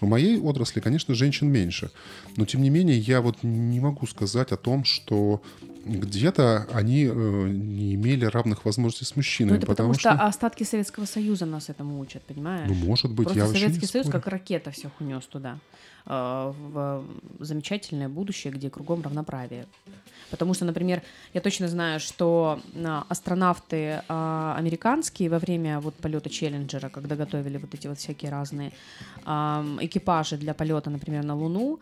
В 0.00 0.06
моей 0.06 0.38
отрасли, 0.38 0.80
конечно, 0.80 1.14
женщин 1.14 1.50
меньше. 1.50 1.90
Но, 2.36 2.44
тем 2.46 2.62
не 2.62 2.70
менее, 2.70 2.98
я 2.98 3.20
вот 3.20 3.42
не 3.42 3.80
могу 3.80 4.06
сказать 4.06 4.52
о 4.52 4.56
том, 4.56 4.84
что 4.84 5.42
где-то 5.84 6.66
они 6.72 7.04
э, 7.04 7.48
не 7.48 7.94
имели 7.94 8.24
равных 8.24 8.64
возможностей 8.64 9.04
с 9.04 9.16
мужчинами. 9.16 9.52
Ну, 9.52 9.58
это 9.58 9.66
потому, 9.66 9.92
что... 9.94 10.14
что 10.14 10.24
остатки 10.24 10.64
Советского 10.64 11.04
Союза 11.04 11.46
нас 11.46 11.68
этому 11.68 12.00
учат, 12.00 12.22
понимаешь? 12.22 12.68
Ну, 12.68 12.74
может 12.74 13.12
быть, 13.12 13.28
Просто 13.28 13.40
я 13.40 13.46
Советский 13.46 13.86
Союз 13.86 14.06
спорю. 14.06 14.22
как 14.22 14.32
ракета 14.32 14.70
всех 14.70 14.92
унес 15.00 15.24
туда, 15.26 15.58
э, 15.72 15.73
в 16.06 17.04
замечательное 17.40 18.08
будущее, 18.08 18.52
где 18.52 18.68
кругом 18.68 19.02
равноправие. 19.02 19.66
Потому 20.30 20.54
что, 20.54 20.64
например, 20.64 21.02
я 21.34 21.40
точно 21.40 21.68
знаю, 21.68 22.00
что 22.00 22.60
а, 22.74 23.06
астронавты 23.08 24.02
а, 24.08 24.56
американские 24.58 25.30
во 25.30 25.38
время 25.38 25.80
вот 25.80 25.94
полета 25.94 26.28
Челленджера, 26.28 26.88
когда 26.88 27.14
готовили 27.14 27.58
вот 27.58 27.74
эти 27.74 27.86
вот 27.86 27.98
всякие 27.98 28.30
разные 28.30 28.72
а, 29.24 29.64
экипажи 29.80 30.36
для 30.36 30.54
полета, 30.54 30.90
например, 30.90 31.24
на 31.24 31.36
Луну, 31.36 31.78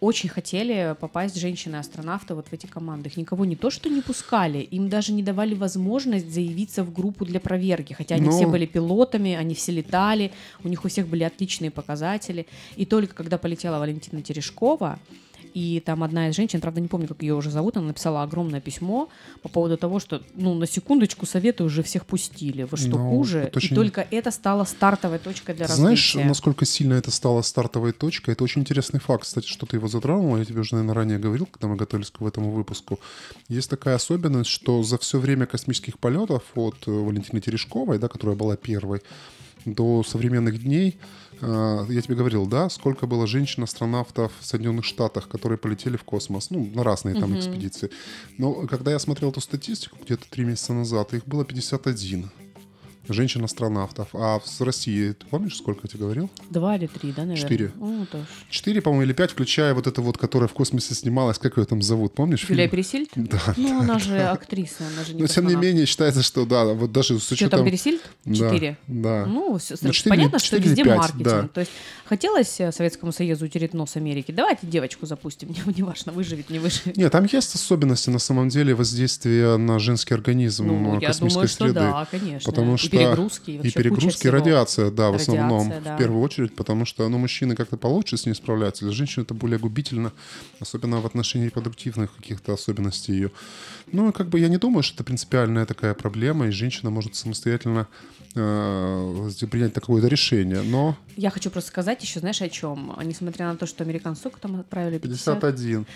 очень 0.00 0.28
хотели 0.28 0.94
попасть 1.00 1.36
женщины-астронавты 1.36 2.34
вот 2.34 2.48
в 2.48 2.52
эти 2.52 2.66
команды. 2.66 3.08
Их 3.08 3.16
никого 3.16 3.44
не 3.44 3.56
то 3.56 3.70
что 3.70 3.88
не 3.88 4.00
пускали, 4.00 4.58
им 4.58 4.88
даже 4.88 5.12
не 5.12 5.22
давали 5.22 5.54
возможность 5.54 6.32
заявиться 6.32 6.84
в 6.84 6.92
группу 6.92 7.24
для 7.24 7.40
проверки, 7.40 7.92
хотя 7.94 8.16
они 8.16 8.26
Но- 8.26 8.32
все 8.32 8.46
были 8.46 8.66
пилотами, 8.66 9.34
они 9.34 9.54
все 9.54 9.72
летали, 9.72 10.32
у 10.62 10.68
них 10.68 10.84
у 10.84 10.88
всех 10.88 11.08
были 11.08 11.24
отличные 11.24 11.70
показатели. 11.70 12.46
И 12.76 12.84
только 12.86 13.14
когда 13.14 13.38
полетела 13.38 13.78
Валентина 13.78 14.22
Терешкова, 14.22 14.98
и 15.54 15.80
там 15.80 16.02
одна 16.02 16.28
из 16.28 16.34
женщин, 16.36 16.60
правда, 16.60 16.80
не 16.80 16.88
помню, 16.88 17.06
как 17.08 17.22
ее 17.22 17.34
уже 17.34 17.50
зовут, 17.50 17.76
она 17.76 17.86
написала 17.86 18.22
огромное 18.22 18.60
письмо 18.60 19.08
по 19.42 19.48
поводу 19.48 19.76
того, 19.76 20.00
что, 20.00 20.20
ну, 20.34 20.54
на 20.54 20.66
секундочку, 20.66 21.26
советы 21.26 21.62
уже 21.64 21.82
всех 21.84 22.04
пустили. 22.06 22.64
Вы 22.64 22.76
что, 22.76 22.88
Ну, 22.90 23.10
хуже? 23.10 23.50
очень- 23.54 23.72
И 23.72 23.74
только 23.74 24.06
это 24.10 24.30
стало 24.32 24.64
стартовой 24.64 25.18
точкой 25.20 25.54
для 25.54 25.66
Ты 25.66 25.72
Знаешь, 25.74 26.06
развития. 26.14 26.28
насколько 26.28 26.64
сильно 26.66 26.94
это 26.94 27.10
стало 27.12 27.42
стартовой 27.42 27.92
точкой? 27.92 28.32
Это 28.32 28.42
очень 28.44 28.62
интересный 28.62 28.98
факт, 29.00 29.22
кстати, 29.22 29.46
что 29.46 29.64
ты 29.64 29.76
его 29.76 29.86
затронул. 29.88 30.36
Я 30.36 30.44
тебе 30.44 30.60
уже, 30.60 30.74
наверное, 30.74 30.94
ранее 30.94 31.18
говорил, 31.18 31.46
когда 31.46 31.68
мы 31.68 31.76
готовились 31.76 32.10
к 32.10 32.20
этому 32.20 32.50
выпуску. 32.50 32.98
Есть 33.48 33.70
такая 33.70 33.94
особенность, 33.94 34.50
что 34.50 34.82
за 34.82 34.98
все 34.98 35.18
время 35.20 35.46
космических 35.46 35.98
полетов 36.00 36.42
от 36.56 36.76
э, 36.88 36.90
Валентины 36.90 37.40
Терешковой, 37.40 37.98
да, 38.00 38.08
которая 38.08 38.36
была 38.36 38.56
первой, 38.56 39.02
до 39.64 40.02
современных 40.02 40.62
дней, 40.62 40.98
я 41.44 42.00
тебе 42.02 42.14
говорил, 42.14 42.46
да, 42.46 42.68
сколько 42.68 43.06
было 43.06 43.26
женщин-астронавтов 43.26 44.32
в 44.40 44.46
Соединенных 44.46 44.84
Штатах, 44.84 45.28
которые 45.28 45.58
полетели 45.58 45.96
в 45.96 46.04
космос, 46.04 46.50
ну, 46.50 46.70
на 46.74 46.84
разные 46.84 47.14
там 47.20 47.36
экспедиции. 47.38 47.90
Но 48.38 48.66
когда 48.66 48.92
я 48.92 48.98
смотрел 48.98 49.30
эту 49.30 49.40
статистику 49.40 49.98
где-то 50.04 50.28
три 50.30 50.44
месяца 50.44 50.72
назад, 50.72 51.14
их 51.14 51.26
было 51.26 51.44
51 51.44 52.30
женщин-астронавтов. 53.12 54.08
А 54.14 54.38
в 54.38 54.60
России, 54.62 55.12
ты 55.12 55.26
помнишь, 55.26 55.56
сколько 55.56 55.80
я 55.84 55.88
тебе 55.88 56.00
говорил? 56.00 56.30
Два 56.50 56.76
или 56.76 56.86
три, 56.86 57.12
да, 57.12 57.22
наверное? 57.24 57.36
Четыре. 57.42 57.72
Ну, 57.76 58.06
тоже. 58.06 58.24
Четыре, 58.50 58.80
по-моему, 58.80 59.02
или 59.04 59.12
пять, 59.12 59.32
включая 59.32 59.74
вот 59.74 59.86
это 59.86 60.00
вот, 60.00 60.18
которая 60.18 60.48
в 60.48 60.52
космосе 60.52 60.94
снималась, 60.94 61.38
как 61.38 61.56
ее 61.56 61.64
там 61.64 61.82
зовут, 61.82 62.14
помнишь? 62.14 62.44
Юлия? 62.48 62.68
Пересильд? 62.68 63.10
Да. 63.16 63.40
Ну, 63.56 63.80
она 63.80 63.98
же 63.98 64.18
актриса, 64.20 64.84
она 64.94 65.04
же 65.04 65.14
не 65.14 65.22
Но 65.22 65.26
тем 65.26 65.46
не 65.48 65.56
менее 65.56 65.86
считается, 65.86 66.22
что 66.22 66.44
да, 66.46 66.64
вот 66.66 66.92
даже 66.92 67.18
с 67.18 67.24
Что 67.24 67.34
учетом... 67.34 67.58
там, 67.60 67.66
Пересильд? 67.66 68.02
Да, 68.24 68.34
Четыре. 68.34 68.78
Да. 68.86 69.26
Ну, 69.26 69.58
всё- 69.58 69.74
Ну, 69.80 69.90
четыре 69.92 70.10
понятно, 70.10 70.36
или- 70.36 70.38
что 70.44 70.46
четыре 70.56 70.62
или 70.62 70.68
везде 70.70 70.84
пять, 70.84 70.96
маркетинг. 70.98 71.24
да. 71.24 71.48
То 71.48 71.60
есть 71.60 71.72
хотелось 72.04 72.60
э, 72.60 72.70
Советскому 72.72 73.12
Союзу 73.12 73.46
утереть 73.46 73.74
нос 73.74 73.96
Америки. 73.96 74.30
Давайте 74.30 74.66
девочку 74.66 75.06
запустим. 75.06 75.48
Не, 75.66 75.74
неважно, 75.76 76.12
выживет, 76.12 76.50
не 76.50 76.58
выживет. 76.58 76.96
Нет, 76.96 77.10
там 77.12 77.26
есть 77.30 77.54
особенности 77.54 78.10
на 78.10 78.18
самом 78.18 78.48
деле 78.48 78.74
воздействия 78.74 79.56
на 79.56 79.78
женский 79.78 80.14
организм 80.14 80.66
Ну, 80.66 80.96
э, 80.98 81.00
я 81.00 81.08
космической 81.08 81.34
думаю, 81.34 81.48
что 81.48 81.64
среды. 81.64 81.74
да, 81.80 82.06
конечно. 82.10 82.50
Потому 82.52 82.76
что 82.76 82.93
перегрузки, 82.98 83.50
и, 83.50 83.68
И 83.68 83.70
перегрузки, 83.70 84.28
радиация, 84.28 84.90
да, 84.90 85.10
в 85.10 85.16
основном, 85.16 85.68
Радиация, 85.68 85.84
да. 85.84 85.96
в 85.96 85.98
первую 85.98 86.22
очередь, 86.22 86.54
потому 86.54 86.84
что, 86.84 87.08
ну, 87.08 87.18
мужчины 87.18 87.54
как-то 87.54 87.76
получше 87.76 88.16
с 88.16 88.26
ней 88.26 88.34
справляются, 88.34 88.84
для 88.84 88.92
женщин 88.92 89.22
это 89.22 89.34
более 89.34 89.58
губительно, 89.58 90.12
особенно 90.60 91.00
в 91.00 91.06
отношении 91.06 91.46
репродуктивных 91.46 92.14
каких-то 92.16 92.52
особенностей 92.52 93.12
ее. 93.12 93.30
Ну, 93.92 94.12
как 94.12 94.28
бы 94.28 94.40
я 94.40 94.48
не 94.48 94.58
думаю, 94.58 94.82
что 94.82 94.96
это 94.96 95.04
принципиальная 95.04 95.66
такая 95.66 95.94
проблема, 95.94 96.46
и 96.46 96.50
женщина 96.50 96.90
может 96.90 97.14
самостоятельно 97.14 97.86
э, 98.34 99.30
принять 99.50 99.72
такое 99.72 100.06
решение, 100.06 100.62
но 100.62 100.96
Я 101.16 101.30
хочу 101.30 101.50
просто 101.50 101.70
сказать 101.70 102.02
еще, 102.02 102.20
знаешь, 102.20 102.42
о 102.42 102.48
чем? 102.48 102.96
Несмотря 103.04 103.46
на 103.46 103.56
то, 103.56 103.66
что 103.66 103.84
американцы 103.84 104.20
сколько 104.20 104.40
там 104.40 104.60
отправили? 104.60 104.98
50? 104.98 105.40
51. 105.40 105.86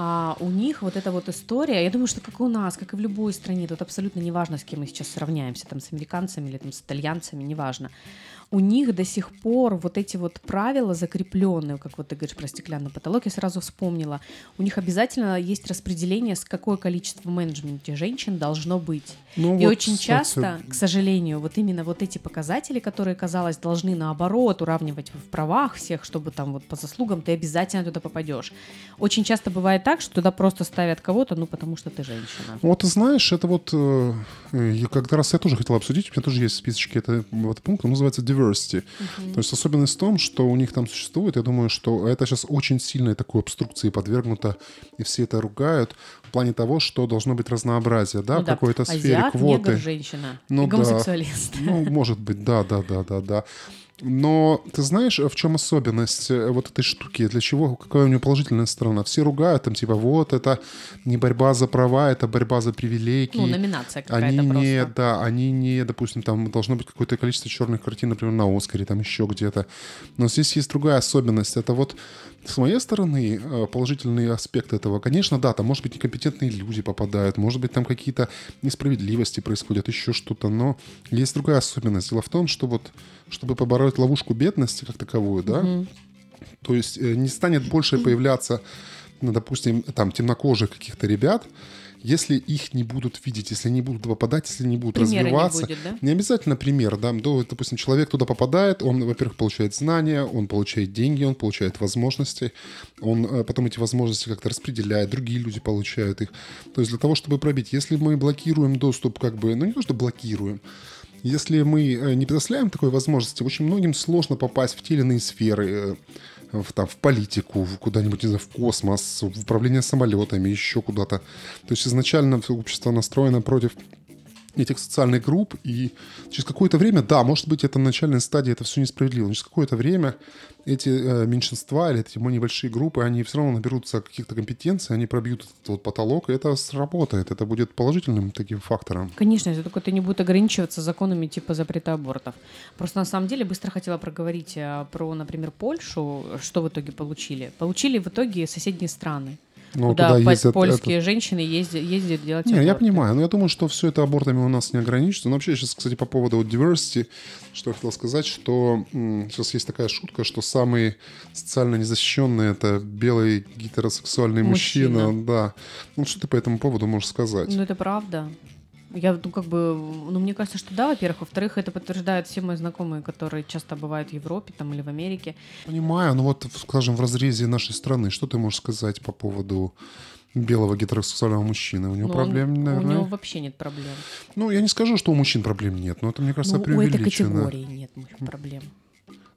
А 0.00 0.36
у 0.38 0.48
них 0.48 0.82
вот 0.82 0.96
эта 0.96 1.10
вот 1.10 1.28
история, 1.28 1.82
я 1.82 1.90
думаю, 1.90 2.06
что 2.06 2.20
как 2.20 2.38
и 2.38 2.42
у 2.44 2.48
нас, 2.48 2.76
как 2.76 2.92
и 2.92 2.96
в 2.96 3.00
любой 3.00 3.32
стране, 3.32 3.66
тут 3.66 3.82
абсолютно 3.82 4.20
неважно, 4.20 4.56
с 4.56 4.62
кем 4.62 4.78
мы 4.78 4.86
сейчас 4.86 5.08
сравняемся, 5.08 5.66
там, 5.66 5.80
с 5.80 5.92
американцами 5.92 6.48
или 6.48 6.58
там, 6.58 6.70
с 6.70 6.80
итальянцами, 6.80 7.42
неважно. 7.42 7.90
У 8.50 8.60
них 8.60 8.94
до 8.94 9.04
сих 9.04 9.30
пор 9.40 9.74
вот 9.74 9.98
эти 9.98 10.16
вот 10.16 10.40
правила 10.40 10.94
закрепленные, 10.94 11.76
как 11.76 11.98
вот 11.98 12.08
ты 12.08 12.16
говоришь 12.16 12.36
про 12.36 12.48
стеклянный 12.48 12.90
потолок, 12.90 13.26
я 13.26 13.30
сразу 13.30 13.60
вспомнила. 13.60 14.20
У 14.56 14.62
них 14.62 14.78
обязательно 14.78 15.38
есть 15.38 15.66
распределение, 15.66 16.34
с 16.34 16.44
какое 16.44 16.76
количество 16.76 17.28
в 17.28 17.32
менеджменте 17.32 17.94
женщин 17.94 18.38
должно 18.38 18.78
быть. 18.78 19.16
Ну, 19.36 19.58
И 19.58 19.66
вот, 19.66 19.72
очень 19.72 19.94
кстати, 19.94 20.06
часто, 20.06 20.60
к 20.68 20.74
сожалению, 20.74 21.40
вот 21.40 21.58
именно 21.58 21.84
вот 21.84 22.02
эти 22.02 22.18
показатели, 22.18 22.78
которые, 22.78 23.14
казалось, 23.14 23.56
должны 23.58 23.94
наоборот 23.94 24.62
уравнивать 24.62 25.12
в 25.12 25.30
правах 25.30 25.74
всех, 25.74 26.04
чтобы 26.04 26.30
там 26.30 26.54
вот 26.54 26.64
по 26.64 26.76
заслугам 26.76 27.22
ты 27.22 27.32
обязательно 27.32 27.84
туда 27.84 28.00
попадешь. 28.00 28.52
Очень 28.98 29.24
часто 29.24 29.50
бывает 29.50 29.84
так, 29.84 30.00
что 30.00 30.14
туда 30.14 30.30
просто 30.30 30.64
ставят 30.64 31.00
кого-то, 31.00 31.36
ну 31.36 31.46
потому 31.46 31.76
что 31.76 31.90
ты 31.90 32.02
женщина. 32.02 32.58
Вот 32.62 32.80
ты 32.80 32.86
знаешь, 32.86 33.30
это 33.32 33.46
вот 33.46 33.70
э, 33.72 34.12
э, 34.52 34.72
я 34.74 34.86
как 34.88 35.12
раз 35.12 35.32
я 35.32 35.38
тоже 35.38 35.56
хотел 35.56 35.76
обсудить, 35.76 36.10
у 36.10 36.12
меня 36.14 36.22
тоже 36.22 36.42
есть 36.42 36.54
в 36.54 36.58
списочке 36.58 36.98
это 36.98 37.24
вот 37.30 37.60
пункт, 37.60 37.84
он 37.84 37.90
называется 37.90 38.22
diversity. 38.38 38.82
То 39.34 39.38
есть 39.38 39.52
особенность 39.52 39.94
в 39.94 39.98
том, 39.98 40.18
что 40.18 40.46
у 40.48 40.56
них 40.56 40.72
там 40.72 40.86
существует, 40.86 41.36
я 41.36 41.42
думаю, 41.42 41.68
что 41.68 42.08
это 42.08 42.26
сейчас 42.26 42.46
очень 42.48 42.80
сильной 42.80 43.14
такой 43.14 43.40
обструкции 43.40 43.90
подвергнуто, 43.90 44.56
и 44.98 45.02
все 45.02 45.24
это 45.24 45.40
ругают 45.40 45.94
в 46.22 46.30
плане 46.30 46.52
того, 46.52 46.80
что 46.80 47.06
должно 47.06 47.34
быть 47.34 47.48
разнообразие, 47.48 48.22
да, 48.22 48.36
Ну 48.36 48.42
в 48.42 48.46
какой-то 48.46 48.84
сфере, 48.84 49.16
Азиат, 49.16 49.32
квоты. 49.32 49.70
негр, 49.70 49.80
женщина. 49.80 50.40
Ну 50.48 50.64
и 50.64 50.66
да. 50.66 50.76
гомосексуалист. 50.76 51.54
Ну, 51.60 51.84
может 51.90 52.18
быть, 52.18 52.44
да, 52.44 52.64
да, 52.64 52.82
да, 52.82 53.02
да, 53.04 53.20
да. 53.20 53.44
Но 54.00 54.62
ты 54.72 54.82
знаешь, 54.82 55.18
в 55.18 55.34
чем 55.34 55.56
особенность 55.56 56.30
э, 56.30 56.50
вот 56.50 56.70
этой 56.70 56.82
штуки? 56.82 57.26
Для 57.26 57.40
чего? 57.40 57.74
Какая 57.74 58.04
у 58.04 58.06
нее 58.06 58.20
положительная 58.20 58.66
сторона? 58.66 59.02
Все 59.02 59.22
ругают, 59.22 59.64
там, 59.64 59.74
типа, 59.74 59.94
вот 59.94 60.32
это 60.32 60.60
не 61.04 61.16
борьба 61.16 61.52
за 61.54 61.66
права, 61.66 62.12
это 62.12 62.28
борьба 62.28 62.60
за 62.60 62.72
привилегии. 62.72 63.36
Ну, 63.36 63.46
номинация 63.46 64.02
какая-то 64.02 64.26
Они 64.26 64.38
не, 64.38 64.82
просто. 64.82 64.92
да, 64.94 65.22
они 65.24 65.50
не, 65.50 65.84
допустим, 65.84 66.22
там 66.22 66.48
должно 66.50 66.76
быть 66.76 66.86
какое-то 66.86 67.16
количество 67.16 67.50
черных 67.50 67.82
картин, 67.82 68.10
например, 68.10 68.34
на 68.34 68.56
Оскаре, 68.56 68.84
там 68.84 69.00
еще 69.00 69.26
где-то. 69.26 69.66
Но 70.16 70.28
здесь 70.28 70.54
есть 70.56 70.70
другая 70.70 70.98
особенность. 70.98 71.56
Это 71.56 71.72
вот 71.72 71.96
с 72.48 72.56
моей 72.56 72.80
стороны 72.80 73.40
э, 73.42 73.66
положительный 73.66 74.30
аспект 74.30 74.72
этого. 74.72 75.00
Конечно, 75.00 75.38
да, 75.38 75.52
там, 75.52 75.66
может 75.66 75.82
быть, 75.82 75.94
некомпетентные 75.94 76.50
люди 76.50 76.82
попадают, 76.82 77.36
может 77.36 77.60
быть, 77.60 77.72
там 77.72 77.84
какие-то 77.84 78.28
несправедливости 78.62 79.40
происходят, 79.40 79.88
еще 79.88 80.12
что-то, 80.12 80.48
но 80.48 80.78
есть 81.10 81.34
другая 81.34 81.58
особенность. 81.58 82.10
Дело 82.10 82.22
в 82.22 82.28
том, 82.28 82.46
что 82.46 82.66
вот, 82.66 82.90
чтобы 83.28 83.54
побороть 83.54 83.98
ловушку 83.98 84.34
бедности 84.34 84.84
как 84.84 84.96
таковую, 84.96 85.42
да, 85.44 85.84
то 86.62 86.74
есть 86.74 86.98
э, 86.98 87.14
не 87.14 87.28
станет 87.28 87.68
больше 87.68 87.98
появляться, 88.04 88.62
ну, 89.20 89.32
допустим, 89.32 89.82
там, 89.82 90.12
темнокожих 90.12 90.70
каких-то 90.70 91.06
ребят, 91.06 91.44
если 92.02 92.36
их 92.36 92.74
не 92.74 92.84
будут 92.84 93.20
видеть, 93.24 93.50
если 93.50 93.68
не 93.68 93.82
будут 93.82 94.02
попадать, 94.02 94.48
если 94.48 94.66
не 94.66 94.76
будут 94.76 94.96
Примера 94.96 95.10
не 95.10 95.18
развиваться. 95.20 95.66
будет, 95.66 95.78
да? 95.84 95.98
Не 96.00 96.12
обязательно 96.12 96.56
пример, 96.56 96.96
да, 96.96 97.12
до, 97.12 97.44
допустим, 97.48 97.76
человек 97.76 98.10
туда 98.10 98.24
попадает, 98.24 98.82
он, 98.82 99.04
во-первых, 99.04 99.36
получает 99.36 99.74
знания, 99.74 100.22
он 100.22 100.46
получает 100.46 100.92
деньги, 100.92 101.24
он 101.24 101.34
получает 101.34 101.80
возможности, 101.80 102.52
он 103.00 103.24
э, 103.26 103.44
потом 103.44 103.66
эти 103.66 103.78
возможности 103.78 104.28
как-то 104.28 104.48
распределяет, 104.48 105.10
другие 105.10 105.40
люди 105.40 105.60
получают 105.60 106.20
их. 106.20 106.32
То 106.74 106.80
есть 106.80 106.90
для 106.90 106.98
того, 106.98 107.14
чтобы 107.14 107.38
пробить, 107.38 107.72
если 107.72 107.96
мы 107.96 108.16
блокируем 108.16 108.76
доступ, 108.76 109.18
как 109.18 109.36
бы, 109.36 109.54
ну 109.54 109.66
не 109.66 109.72
то, 109.72 109.82
что 109.82 109.94
блокируем, 109.94 110.60
если 111.22 111.62
мы 111.62 111.94
э, 111.94 112.14
не 112.14 112.26
предоставляем 112.26 112.70
такой 112.70 112.90
возможности, 112.90 113.42
очень 113.42 113.64
многим 113.64 113.94
сложно 113.94 114.36
попасть 114.36 114.76
в 114.76 114.82
те 114.82 114.94
или 114.94 115.00
иные 115.00 115.20
сферы, 115.20 115.70
э, 115.70 115.94
в, 116.52 116.72
там, 116.72 116.86
в 116.86 116.96
политику, 116.96 117.66
куда-нибудь, 117.80 118.22
не 118.22 118.28
знаю, 118.28 118.40
в 118.40 118.48
космос, 118.48 119.22
в 119.22 119.40
управление 119.40 119.82
самолетами, 119.82 120.48
еще 120.48 120.82
куда-то. 120.82 121.18
То 121.18 121.70
есть 121.70 121.86
изначально 121.86 122.40
общество 122.48 122.90
настроено 122.90 123.40
против 123.40 123.72
этих 124.62 124.78
социальных 124.78 125.24
групп, 125.24 125.54
и 125.64 125.92
через 126.30 126.44
какое-то 126.44 126.78
время, 126.78 127.02
да, 127.02 127.22
может 127.22 127.48
быть, 127.48 127.64
это 127.64 127.78
на 127.78 127.86
начальной 127.86 128.20
стадии, 128.20 128.52
это 128.52 128.64
все 128.64 128.80
несправедливо, 128.80 129.28
но 129.28 129.34
через 129.34 129.44
какое-то 129.44 129.76
время 129.76 130.14
эти 130.64 130.88
э, 130.88 131.26
меньшинства 131.26 131.90
или 131.90 132.00
эти 132.00 132.18
небольшие 132.18 132.70
группы, 132.70 133.02
они 133.02 133.22
все 133.22 133.38
равно 133.38 133.52
наберутся 133.52 134.00
каких-то 134.00 134.34
компетенций, 134.34 134.96
они 134.96 135.06
пробьют 135.06 135.44
этот 135.44 135.68
вот 135.68 135.82
потолок, 135.82 136.28
и 136.28 136.32
это 136.32 136.54
сработает, 136.56 137.30
это 137.30 137.46
будет 137.46 137.74
положительным 137.74 138.30
таким 138.30 138.60
фактором. 138.60 139.10
Конечно, 139.16 139.50
если 139.50 139.62
только 139.62 139.80
ты 139.80 139.92
не 139.92 140.00
будет 140.00 140.20
ограничиваться 140.20 140.82
законами 140.82 141.26
типа 141.26 141.54
запрета 141.54 141.94
абортов. 141.94 142.34
Просто 142.76 142.98
на 142.98 143.04
самом 143.04 143.28
деле 143.28 143.44
быстро 143.44 143.70
хотела 143.70 143.98
проговорить 143.98 144.56
э, 144.56 144.86
про, 144.92 145.14
например, 145.14 145.50
Польшу. 145.50 146.24
Что 146.42 146.62
в 146.62 146.68
итоге 146.68 146.92
получили? 146.92 147.52
Получили 147.58 147.98
в 147.98 148.06
итоге 148.06 148.46
соседние 148.46 148.88
страны. 148.88 149.38
Ну, 149.74 149.88
куда 149.90 150.16
туда 150.16 150.30
ездят, 150.30 150.54
польские 150.54 151.00
женщины 151.00 151.40
ездят, 151.40 151.82
ездят 151.82 152.24
делать 152.24 152.46
Не, 152.46 152.54
я 152.54 152.60
аборты. 152.62 152.80
понимаю, 152.80 153.14
но 153.14 153.22
я 153.22 153.28
думаю, 153.28 153.48
что 153.48 153.68
все 153.68 153.88
это 153.88 154.02
абортами 154.02 154.38
у 154.38 154.48
нас 154.48 154.72
не 154.72 154.78
ограничится. 154.78 155.28
Но 155.28 155.34
вообще 155.34 155.56
сейчас, 155.56 155.74
кстати, 155.74 155.94
по 155.94 156.06
поводу 156.06 156.38
вот 156.38 156.46
diversity, 156.46 157.06
что 157.52 157.70
я 157.70 157.74
хотел 157.74 157.92
сказать, 157.92 158.26
что 158.26 158.84
сейчас 158.92 159.54
есть 159.54 159.66
такая 159.66 159.88
шутка, 159.88 160.24
что 160.24 160.40
самый 160.42 160.96
социально 161.32 161.76
незащищенный 161.76 162.50
это 162.50 162.78
белый 162.78 163.44
гетеросексуальный 163.56 164.42
мужчина. 164.42 165.08
Мужчина. 165.08 165.26
Да. 165.26 165.54
Ну 165.96 166.04
что 166.06 166.20
ты 166.20 166.26
по 166.28 166.36
этому 166.36 166.58
поводу 166.58 166.86
можешь 166.86 167.08
сказать? 167.08 167.54
Ну, 167.54 167.62
это 167.62 167.74
правда. 167.74 168.28
Я, 168.94 169.18
ну, 169.22 169.30
как 169.30 169.44
бы, 169.44 169.74
ну, 169.76 170.18
мне 170.18 170.32
кажется, 170.34 170.56
что 170.58 170.74
да, 170.74 170.88
во-первых. 170.88 171.20
Во-вторых, 171.20 171.58
это 171.58 171.70
подтверждают 171.70 172.26
все 172.26 172.40
мои 172.40 172.56
знакомые, 172.56 173.02
которые 173.02 173.44
часто 173.46 173.76
бывают 173.76 174.10
в 174.10 174.12
Европе 174.12 174.54
там 174.56 174.72
или 174.72 174.80
в 174.80 174.88
Америке. 174.88 175.34
Понимаю, 175.66 176.14
но 176.14 176.22
вот, 176.22 176.46
скажем, 176.56 176.96
в 176.96 177.00
разрезе 177.00 177.46
нашей 177.46 177.74
страны, 177.74 178.10
что 178.10 178.26
ты 178.26 178.38
можешь 178.38 178.58
сказать 178.58 179.00
по 179.02 179.12
поводу 179.12 179.74
белого 180.34 180.76
гетеросексуального 180.76 181.42
мужчины? 181.42 181.90
У 181.90 181.94
него 181.94 182.08
Но 182.08 182.14
проблем, 182.14 182.52
он- 182.54 182.64
наверное? 182.64 182.88
У 182.88 182.92
него 183.00 183.04
вообще 183.04 183.40
нет 183.40 183.56
проблем. 183.56 183.92
Ну, 184.36 184.50
я 184.50 184.60
не 184.62 184.68
скажу, 184.68 184.96
что 184.96 185.12
у 185.12 185.14
мужчин 185.14 185.42
проблем 185.42 185.76
нет, 185.76 186.00
но 186.00 186.10
это, 186.10 186.22
мне 186.22 186.32
кажется, 186.32 186.56
Ну, 186.56 186.62
у 186.62 186.80
этой 186.80 186.90
преувеличено. 186.92 187.44
категории 187.44 187.64
нет 187.64 187.90
проблем. 188.20 188.62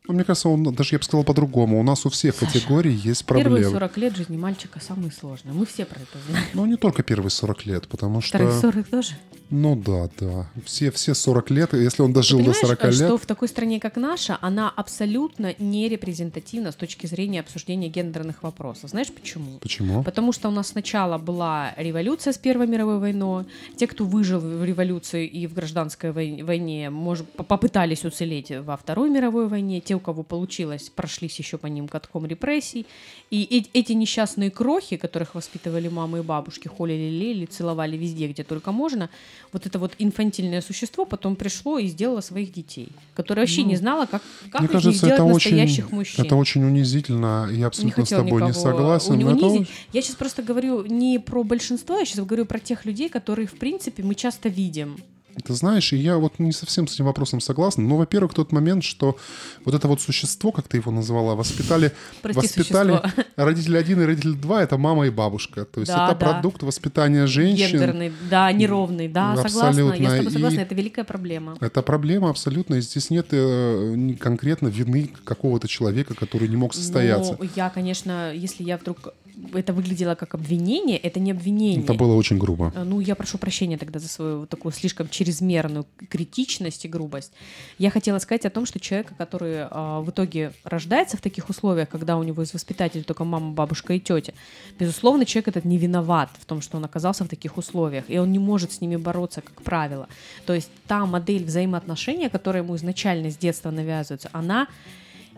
Ну, 0.07 0.15
мне 0.15 0.23
кажется, 0.23 0.49
он, 0.49 0.63
даже 0.73 0.95
я 0.95 0.97
бы 0.99 1.03
сказал 1.05 1.23
по-другому. 1.23 1.79
У 1.79 1.83
нас 1.83 2.05
у 2.05 2.09
всех 2.09 2.35
Саша, 2.35 2.51
категорий 2.53 2.91
есть 2.93 3.23
Первые 3.25 3.45
проблемы. 3.45 3.71
40 3.71 3.97
лет 3.97 4.15
жизни 4.15 4.35
мальчика 4.35 4.79
самые 4.79 5.11
сложные. 5.11 5.53
Мы 5.53 5.65
все 5.65 5.85
про 5.85 5.99
это 5.99 6.17
знаем. 6.27 6.45
Ну, 6.53 6.65
не 6.65 6.75
только 6.75 7.03
первые 7.03 7.29
40 7.29 7.65
лет, 7.65 7.87
потому 7.87 8.19
что... 8.19 8.37
Вторые 8.37 8.59
40 8.59 8.87
тоже. 8.87 9.11
Ну 9.51 9.75
да, 9.75 10.09
да. 10.17 10.49
Все, 10.65 10.91
все 10.91 11.13
40 11.13 11.49
лет, 11.51 11.73
если 11.73 12.01
он 12.01 12.13
дожил 12.13 12.37
до 12.39 12.45
понимаешь, 12.45 12.61
40 12.79 12.93
что 12.93 13.07
лет... 13.09 13.21
в 13.21 13.25
такой 13.25 13.47
стране, 13.49 13.79
как 13.81 13.97
наша, 13.97 14.37
она 14.41 14.69
абсолютно 14.69 15.53
не 15.59 15.89
репрезентативна 15.89 16.71
с 16.71 16.75
точки 16.75 17.05
зрения 17.05 17.41
обсуждения 17.41 17.89
гендерных 17.89 18.43
вопросов. 18.43 18.91
Знаешь 18.91 19.11
почему? 19.11 19.59
Почему? 19.59 20.03
Потому 20.03 20.31
что 20.31 20.47
у 20.47 20.51
нас 20.51 20.69
сначала 20.69 21.17
была 21.17 21.73
революция 21.77 22.31
с 22.31 22.37
Первой 22.37 22.65
мировой 22.65 22.99
войной. 22.99 23.43
Те, 23.75 23.87
кто 23.87 24.05
выжил 24.05 24.39
в 24.39 24.63
революции 24.63 25.27
и 25.27 25.47
в 25.47 25.53
гражданской 25.53 26.11
вой- 26.11 26.43
войне, 26.43 26.89
может, 26.89 27.29
по- 27.33 27.43
попытались 27.43 28.05
уцелеть 28.05 28.51
во 28.51 28.77
Второй 28.77 29.09
мировой 29.09 29.49
войне. 29.49 29.81
Те, 29.81 29.95
у 29.95 29.99
кого 29.99 30.23
получилось, 30.23 30.89
прошлись 30.95 31.37
еще 31.39 31.57
по 31.57 31.67
ним 31.67 31.89
катком 31.89 32.25
репрессий. 32.25 32.87
И 33.29 33.43
э- 33.43 33.69
эти 33.77 33.91
несчастные 33.91 34.49
крохи, 34.49 34.95
которых 34.95 35.35
воспитывали 35.35 35.89
мамы 35.89 36.19
и 36.19 36.21
бабушки, 36.21 36.69
холили, 36.69 37.09
лелеяли, 37.09 37.45
целовали 37.47 37.97
везде, 37.97 38.27
где 38.29 38.45
только 38.45 38.71
можно, 38.71 39.09
вот 39.53 39.65
это 39.65 39.79
вот 39.79 39.93
инфантильное 39.99 40.61
существо 40.61 41.05
потом 41.05 41.35
пришло 41.35 41.77
и 41.77 41.87
сделало 41.87 42.21
своих 42.21 42.53
детей, 42.53 42.89
которое 43.15 43.41
вообще 43.41 43.63
не 43.63 43.75
знало, 43.75 44.05
как, 44.05 44.21
как 44.51 44.61
Ну, 44.61 44.67
Мне 44.67 44.67
из 44.67 44.71
кажется, 44.71 44.97
сделать 44.97 45.13
это 45.15 45.23
очень, 45.25 45.51
настоящих 45.51 45.91
мужчин. 45.91 46.25
это 46.25 46.35
очень 46.35 46.63
унизительно. 46.63 47.47
Я 47.51 47.57
Не 47.57 47.63
абсолютно 47.63 48.05
с 48.05 48.09
хотела 48.09 48.23
тобой 48.23 48.41
не 48.43 48.47
никого 48.49 48.63
согласен. 48.63 49.13
уни- 49.13 49.23
но 49.25 49.31
это 49.35 49.45
очень- 49.47 49.67
Я 49.93 50.01
сейчас 50.01 50.15
просто 50.15 50.41
говорю 50.43 50.85
не 50.85 51.19
про 51.19 51.43
большинство, 51.43 51.97
я 51.97 52.05
сейчас 52.05 52.25
говорю 52.25 52.45
про 52.45 52.59
тех 52.59 52.85
людей, 52.85 53.09
которые, 53.09 53.47
в 53.47 53.53
принципе, 53.53 54.03
мы 54.03 54.15
часто 54.15 54.49
видим. 54.49 54.97
Ты 55.43 55.53
знаешь, 55.53 55.93
и 55.93 55.97
я 55.97 56.17
вот 56.17 56.39
не 56.39 56.51
совсем 56.51 56.87
с 56.87 56.93
этим 56.95 57.05
вопросом 57.05 57.39
согласен. 57.39 57.87
Но, 57.87 57.97
во-первых, 57.97 58.33
тот 58.33 58.51
момент, 58.51 58.83
что 58.83 59.17
вот 59.65 59.73
это 59.75 59.87
вот 59.87 60.01
существо, 60.01 60.51
как 60.51 60.67
ты 60.67 60.77
его 60.77 60.91
назвала, 60.91 61.35
воспитали, 61.35 61.91
Прости, 62.21 62.39
воспитали 62.41 62.97
существо. 63.01 63.23
родитель 63.35 63.77
один 63.77 64.01
и 64.01 64.05
родитель 64.05 64.33
два, 64.35 64.61
это 64.63 64.77
мама 64.77 65.07
и 65.07 65.09
бабушка. 65.09 65.65
То 65.65 65.79
есть 65.81 65.91
Да, 65.91 66.09
это 66.11 66.19
да. 66.19 66.31
продукт 66.31 66.63
воспитания 66.63 67.25
женщин. 67.27 67.71
Гендерный, 67.71 68.13
да, 68.29 68.51
неровный, 68.51 69.07
да, 69.07 69.35
согласна. 69.37 69.79
Я 69.81 69.87
Абсолютно. 69.89 70.09
с 70.09 70.17
тобой 70.17 70.31
согласна, 70.31 70.59
И- 70.59 70.61
это 70.63 70.75
великая 70.75 71.03
проблема. 71.03 71.57
Это 71.59 71.81
проблема 71.81 72.29
абсолютно. 72.29 72.75
И 72.75 72.81
здесь 72.81 73.09
нет 73.09 73.27
э, 73.31 74.13
конкретно 74.19 74.67
вины 74.67 75.09
какого-то 75.23 75.67
человека, 75.67 76.13
который 76.15 76.47
не 76.47 76.55
мог 76.55 76.73
состояться. 76.73 77.35
Но 77.39 77.45
я, 77.55 77.69
конечно, 77.69 78.33
если 78.33 78.63
я 78.63 78.77
вдруг 78.77 79.13
это 79.53 79.73
выглядело 79.73 80.15
как 80.15 80.33
обвинение, 80.35 80.97
это 80.97 81.19
не 81.19 81.31
обвинение. 81.31 81.83
Это 81.83 81.93
было 81.93 82.15
очень 82.15 82.37
грубо. 82.37 82.71
Э, 82.75 82.83
Ну, 82.83 82.99
я 82.99 83.15
прошу 83.15 83.37
прощения 83.37 83.77
тогда 83.77 83.99
за 83.99 84.07
свою 84.07 84.39
вот 84.41 84.49
такую 84.49 84.71
слишком 84.71 85.09
чрезмерную 85.09 85.85
критичность 86.09 86.85
и 86.85 86.87
грубость. 86.87 87.31
Я 87.77 87.89
хотела 87.89 88.19
сказать 88.19 88.45
о 88.45 88.49
том, 88.49 88.65
что 88.65 88.79
человека, 88.79 89.13
который 89.17 89.63
а, 89.69 90.01
в 90.01 90.09
итоге 90.09 90.53
рождается 90.63 91.17
в 91.17 91.21
таких 91.21 91.49
условиях, 91.49 91.89
когда 91.89 92.17
у 92.17 92.23
него 92.23 92.43
из 92.43 92.53
воспитателей 92.53 93.03
только 93.03 93.23
мама, 93.23 93.51
бабушка 93.53 93.93
и 93.93 93.99
тетя, 93.99 94.33
безусловно, 94.79 95.25
человек 95.25 95.49
этот 95.49 95.65
не 95.65 95.77
виноват 95.77 96.29
в 96.39 96.45
том, 96.45 96.61
что 96.61 96.77
он 96.77 96.85
оказался 96.85 97.23
в 97.23 97.27
таких 97.27 97.57
условиях, 97.57 98.05
и 98.07 98.17
он 98.17 98.31
не 98.31 98.39
может 98.39 98.71
с 98.71 98.81
ними 98.81 98.95
бороться, 98.95 99.41
как 99.41 99.61
правило. 99.61 100.07
То 100.45 100.53
есть 100.53 100.69
та 100.87 101.05
модель 101.05 101.45
взаимоотношения, 101.45 102.29
которая 102.29 102.63
ему 102.63 102.75
изначально 102.75 103.31
с 103.31 103.37
детства 103.37 103.71
навязывается, 103.71 104.29
она 104.33 104.67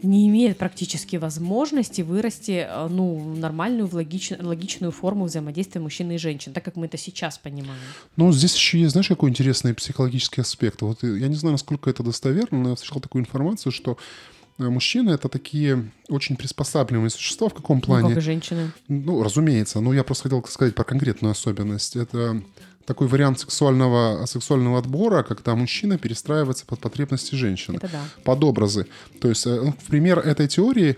не 0.04 0.28
имеет 0.28 0.58
практически 0.58 1.16
возможности 1.16 2.02
вырасти 2.02 2.66
э, 2.70 2.88
ну, 2.90 3.36
нормальную, 3.36 3.88
в 3.88 3.94
логич- 3.96 4.38
логичную 4.42 4.92
форму 4.92 5.26
взаимодействия 5.26 5.82
мужчины 5.82 6.16
и 6.16 6.18
женщин, 6.18 6.54
так 6.54 6.64
как 6.64 6.76
мы 6.76 6.86
это 6.86 6.98
сейчас 6.98 7.38
понимаем. 7.38 7.80
Ну, 8.18 8.32
здесь 8.32 8.54
еще 8.56 8.80
есть, 8.80 8.92
знаешь, 8.92 9.08
какой 9.08 9.30
интересный 9.30 9.74
психологический 9.74 10.42
аспект. 10.42 10.82
Вот 10.82 11.04
э, 11.04 11.18
я 11.20 11.28
не 11.28 11.36
знаю, 11.36 11.54
насколько 11.54 11.90
это 11.90 12.04
достоверно, 12.04 12.60
но 12.62 12.70
я 12.70 12.76
встречал 12.76 13.00
такую 13.02 13.22
информацию, 13.22 13.72
что 13.72 13.98
э, 14.60 14.64
мужчины 14.70 15.12
это 15.12 15.30
такие 15.30 15.92
очень 16.10 16.36
приспосабливаемые 16.36 17.10
существа. 17.10 17.50
В 17.50 17.54
каком 17.54 17.78
Ну, 17.78 17.82
плане? 17.84 18.10
как 18.10 18.18
и 18.18 18.22
женщины. 18.22 18.72
Ну, 18.88 19.24
разумеется. 19.24 19.80
Но 19.80 19.94
я 19.94 20.04
просто 20.04 20.24
хотел 20.24 20.44
сказать 20.46 20.76
про 20.76 20.84
конкретную 20.84 21.32
особенность. 21.32 21.96
Это 21.96 22.42
такой 22.86 23.08
вариант 23.08 23.40
сексуального, 23.40 24.26
сексуального 24.26 24.80
отбора, 24.80 25.24
когда 25.24 25.56
мужчина 25.56 25.98
перестраивается 25.98 26.66
под 26.66 26.80
потребности 26.80 27.36
женщины. 27.36 27.78
Это 27.78 27.90
да. 27.90 28.02
под 28.24 28.44
образы. 28.44 28.88
То 29.22 29.30
есть, 29.30 29.46
э, 29.48 29.62
ну, 29.62 29.72
в 29.72 29.86
пример 29.86 30.20
этой 30.20 30.48
теории, 30.48 30.98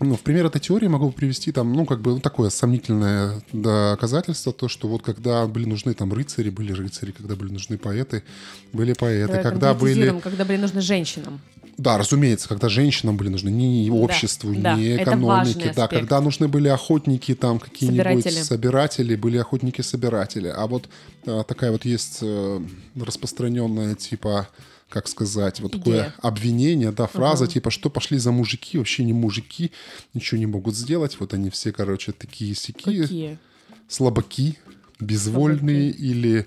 ну, 0.00 0.14
в 0.14 0.20
пример 0.20 0.46
этой 0.46 0.60
теории 0.60 0.86
могу 0.86 1.10
привести 1.10 1.50
там, 1.50 1.72
ну, 1.72 1.84
как 1.84 2.00
бы 2.00 2.12
ну, 2.12 2.20
такое 2.20 2.50
сомнительное 2.50 3.42
доказательство, 3.52 4.52
то, 4.52 4.68
что 4.68 4.86
вот 4.88 5.02
когда 5.02 5.46
были 5.46 5.64
нужны 5.64 5.94
там 5.94 6.12
рыцари, 6.12 6.50
были 6.50 6.72
рыцари, 6.72 7.10
когда 7.10 7.34
были 7.34 7.52
нужны 7.52 7.78
поэты, 7.78 8.22
были 8.72 8.92
поэты, 8.92 9.28
Давай 9.28 9.42
когда 9.42 9.74
были... 9.74 10.20
когда 10.20 10.44
были 10.44 10.58
нужны 10.58 10.80
женщинам. 10.80 11.40
Да, 11.78 11.96
разумеется, 11.96 12.48
когда 12.48 12.68
женщинам 12.68 13.16
были 13.16 13.28
нужны 13.28 13.50
ни 13.50 13.88
обществу, 13.88 14.52
да, 14.52 14.74
ни 14.74 14.88
это 14.88 15.12
экономике, 15.12 15.72
да, 15.76 15.84
аспект. 15.84 15.90
когда 15.90 16.20
нужны 16.20 16.48
были 16.48 16.66
охотники, 16.66 17.36
там 17.36 17.60
какие-нибудь 17.60 18.24
Собиратели. 18.24 18.42
собиратели, 18.42 19.14
были 19.14 19.38
охотники-собиратели. 19.38 20.48
А 20.48 20.66
вот 20.66 20.88
а, 21.24 21.44
такая 21.44 21.70
вот 21.70 21.84
есть 21.84 22.18
э, 22.22 22.60
распространенная 22.96 23.94
типа 23.94 24.48
как 24.88 25.06
сказать, 25.06 25.60
вот 25.60 25.72
такое 25.72 25.98
Идея. 25.98 26.14
обвинение, 26.22 26.92
да, 26.92 27.06
фраза 27.06 27.46
типа, 27.46 27.70
что 27.70 27.90
пошли 27.90 28.16
за 28.16 28.32
мужики, 28.32 28.78
вообще 28.78 29.04
не 29.04 29.12
мужики, 29.12 29.70
ничего 30.14 30.38
не 30.38 30.46
могут 30.46 30.74
сделать, 30.76 31.18
вот 31.20 31.34
они 31.34 31.50
все, 31.50 31.72
короче, 31.72 32.12
такие 32.12 32.54
сики, 32.54 33.38
слабаки, 33.86 34.56
безвольные 34.98 35.90
или 35.90 36.46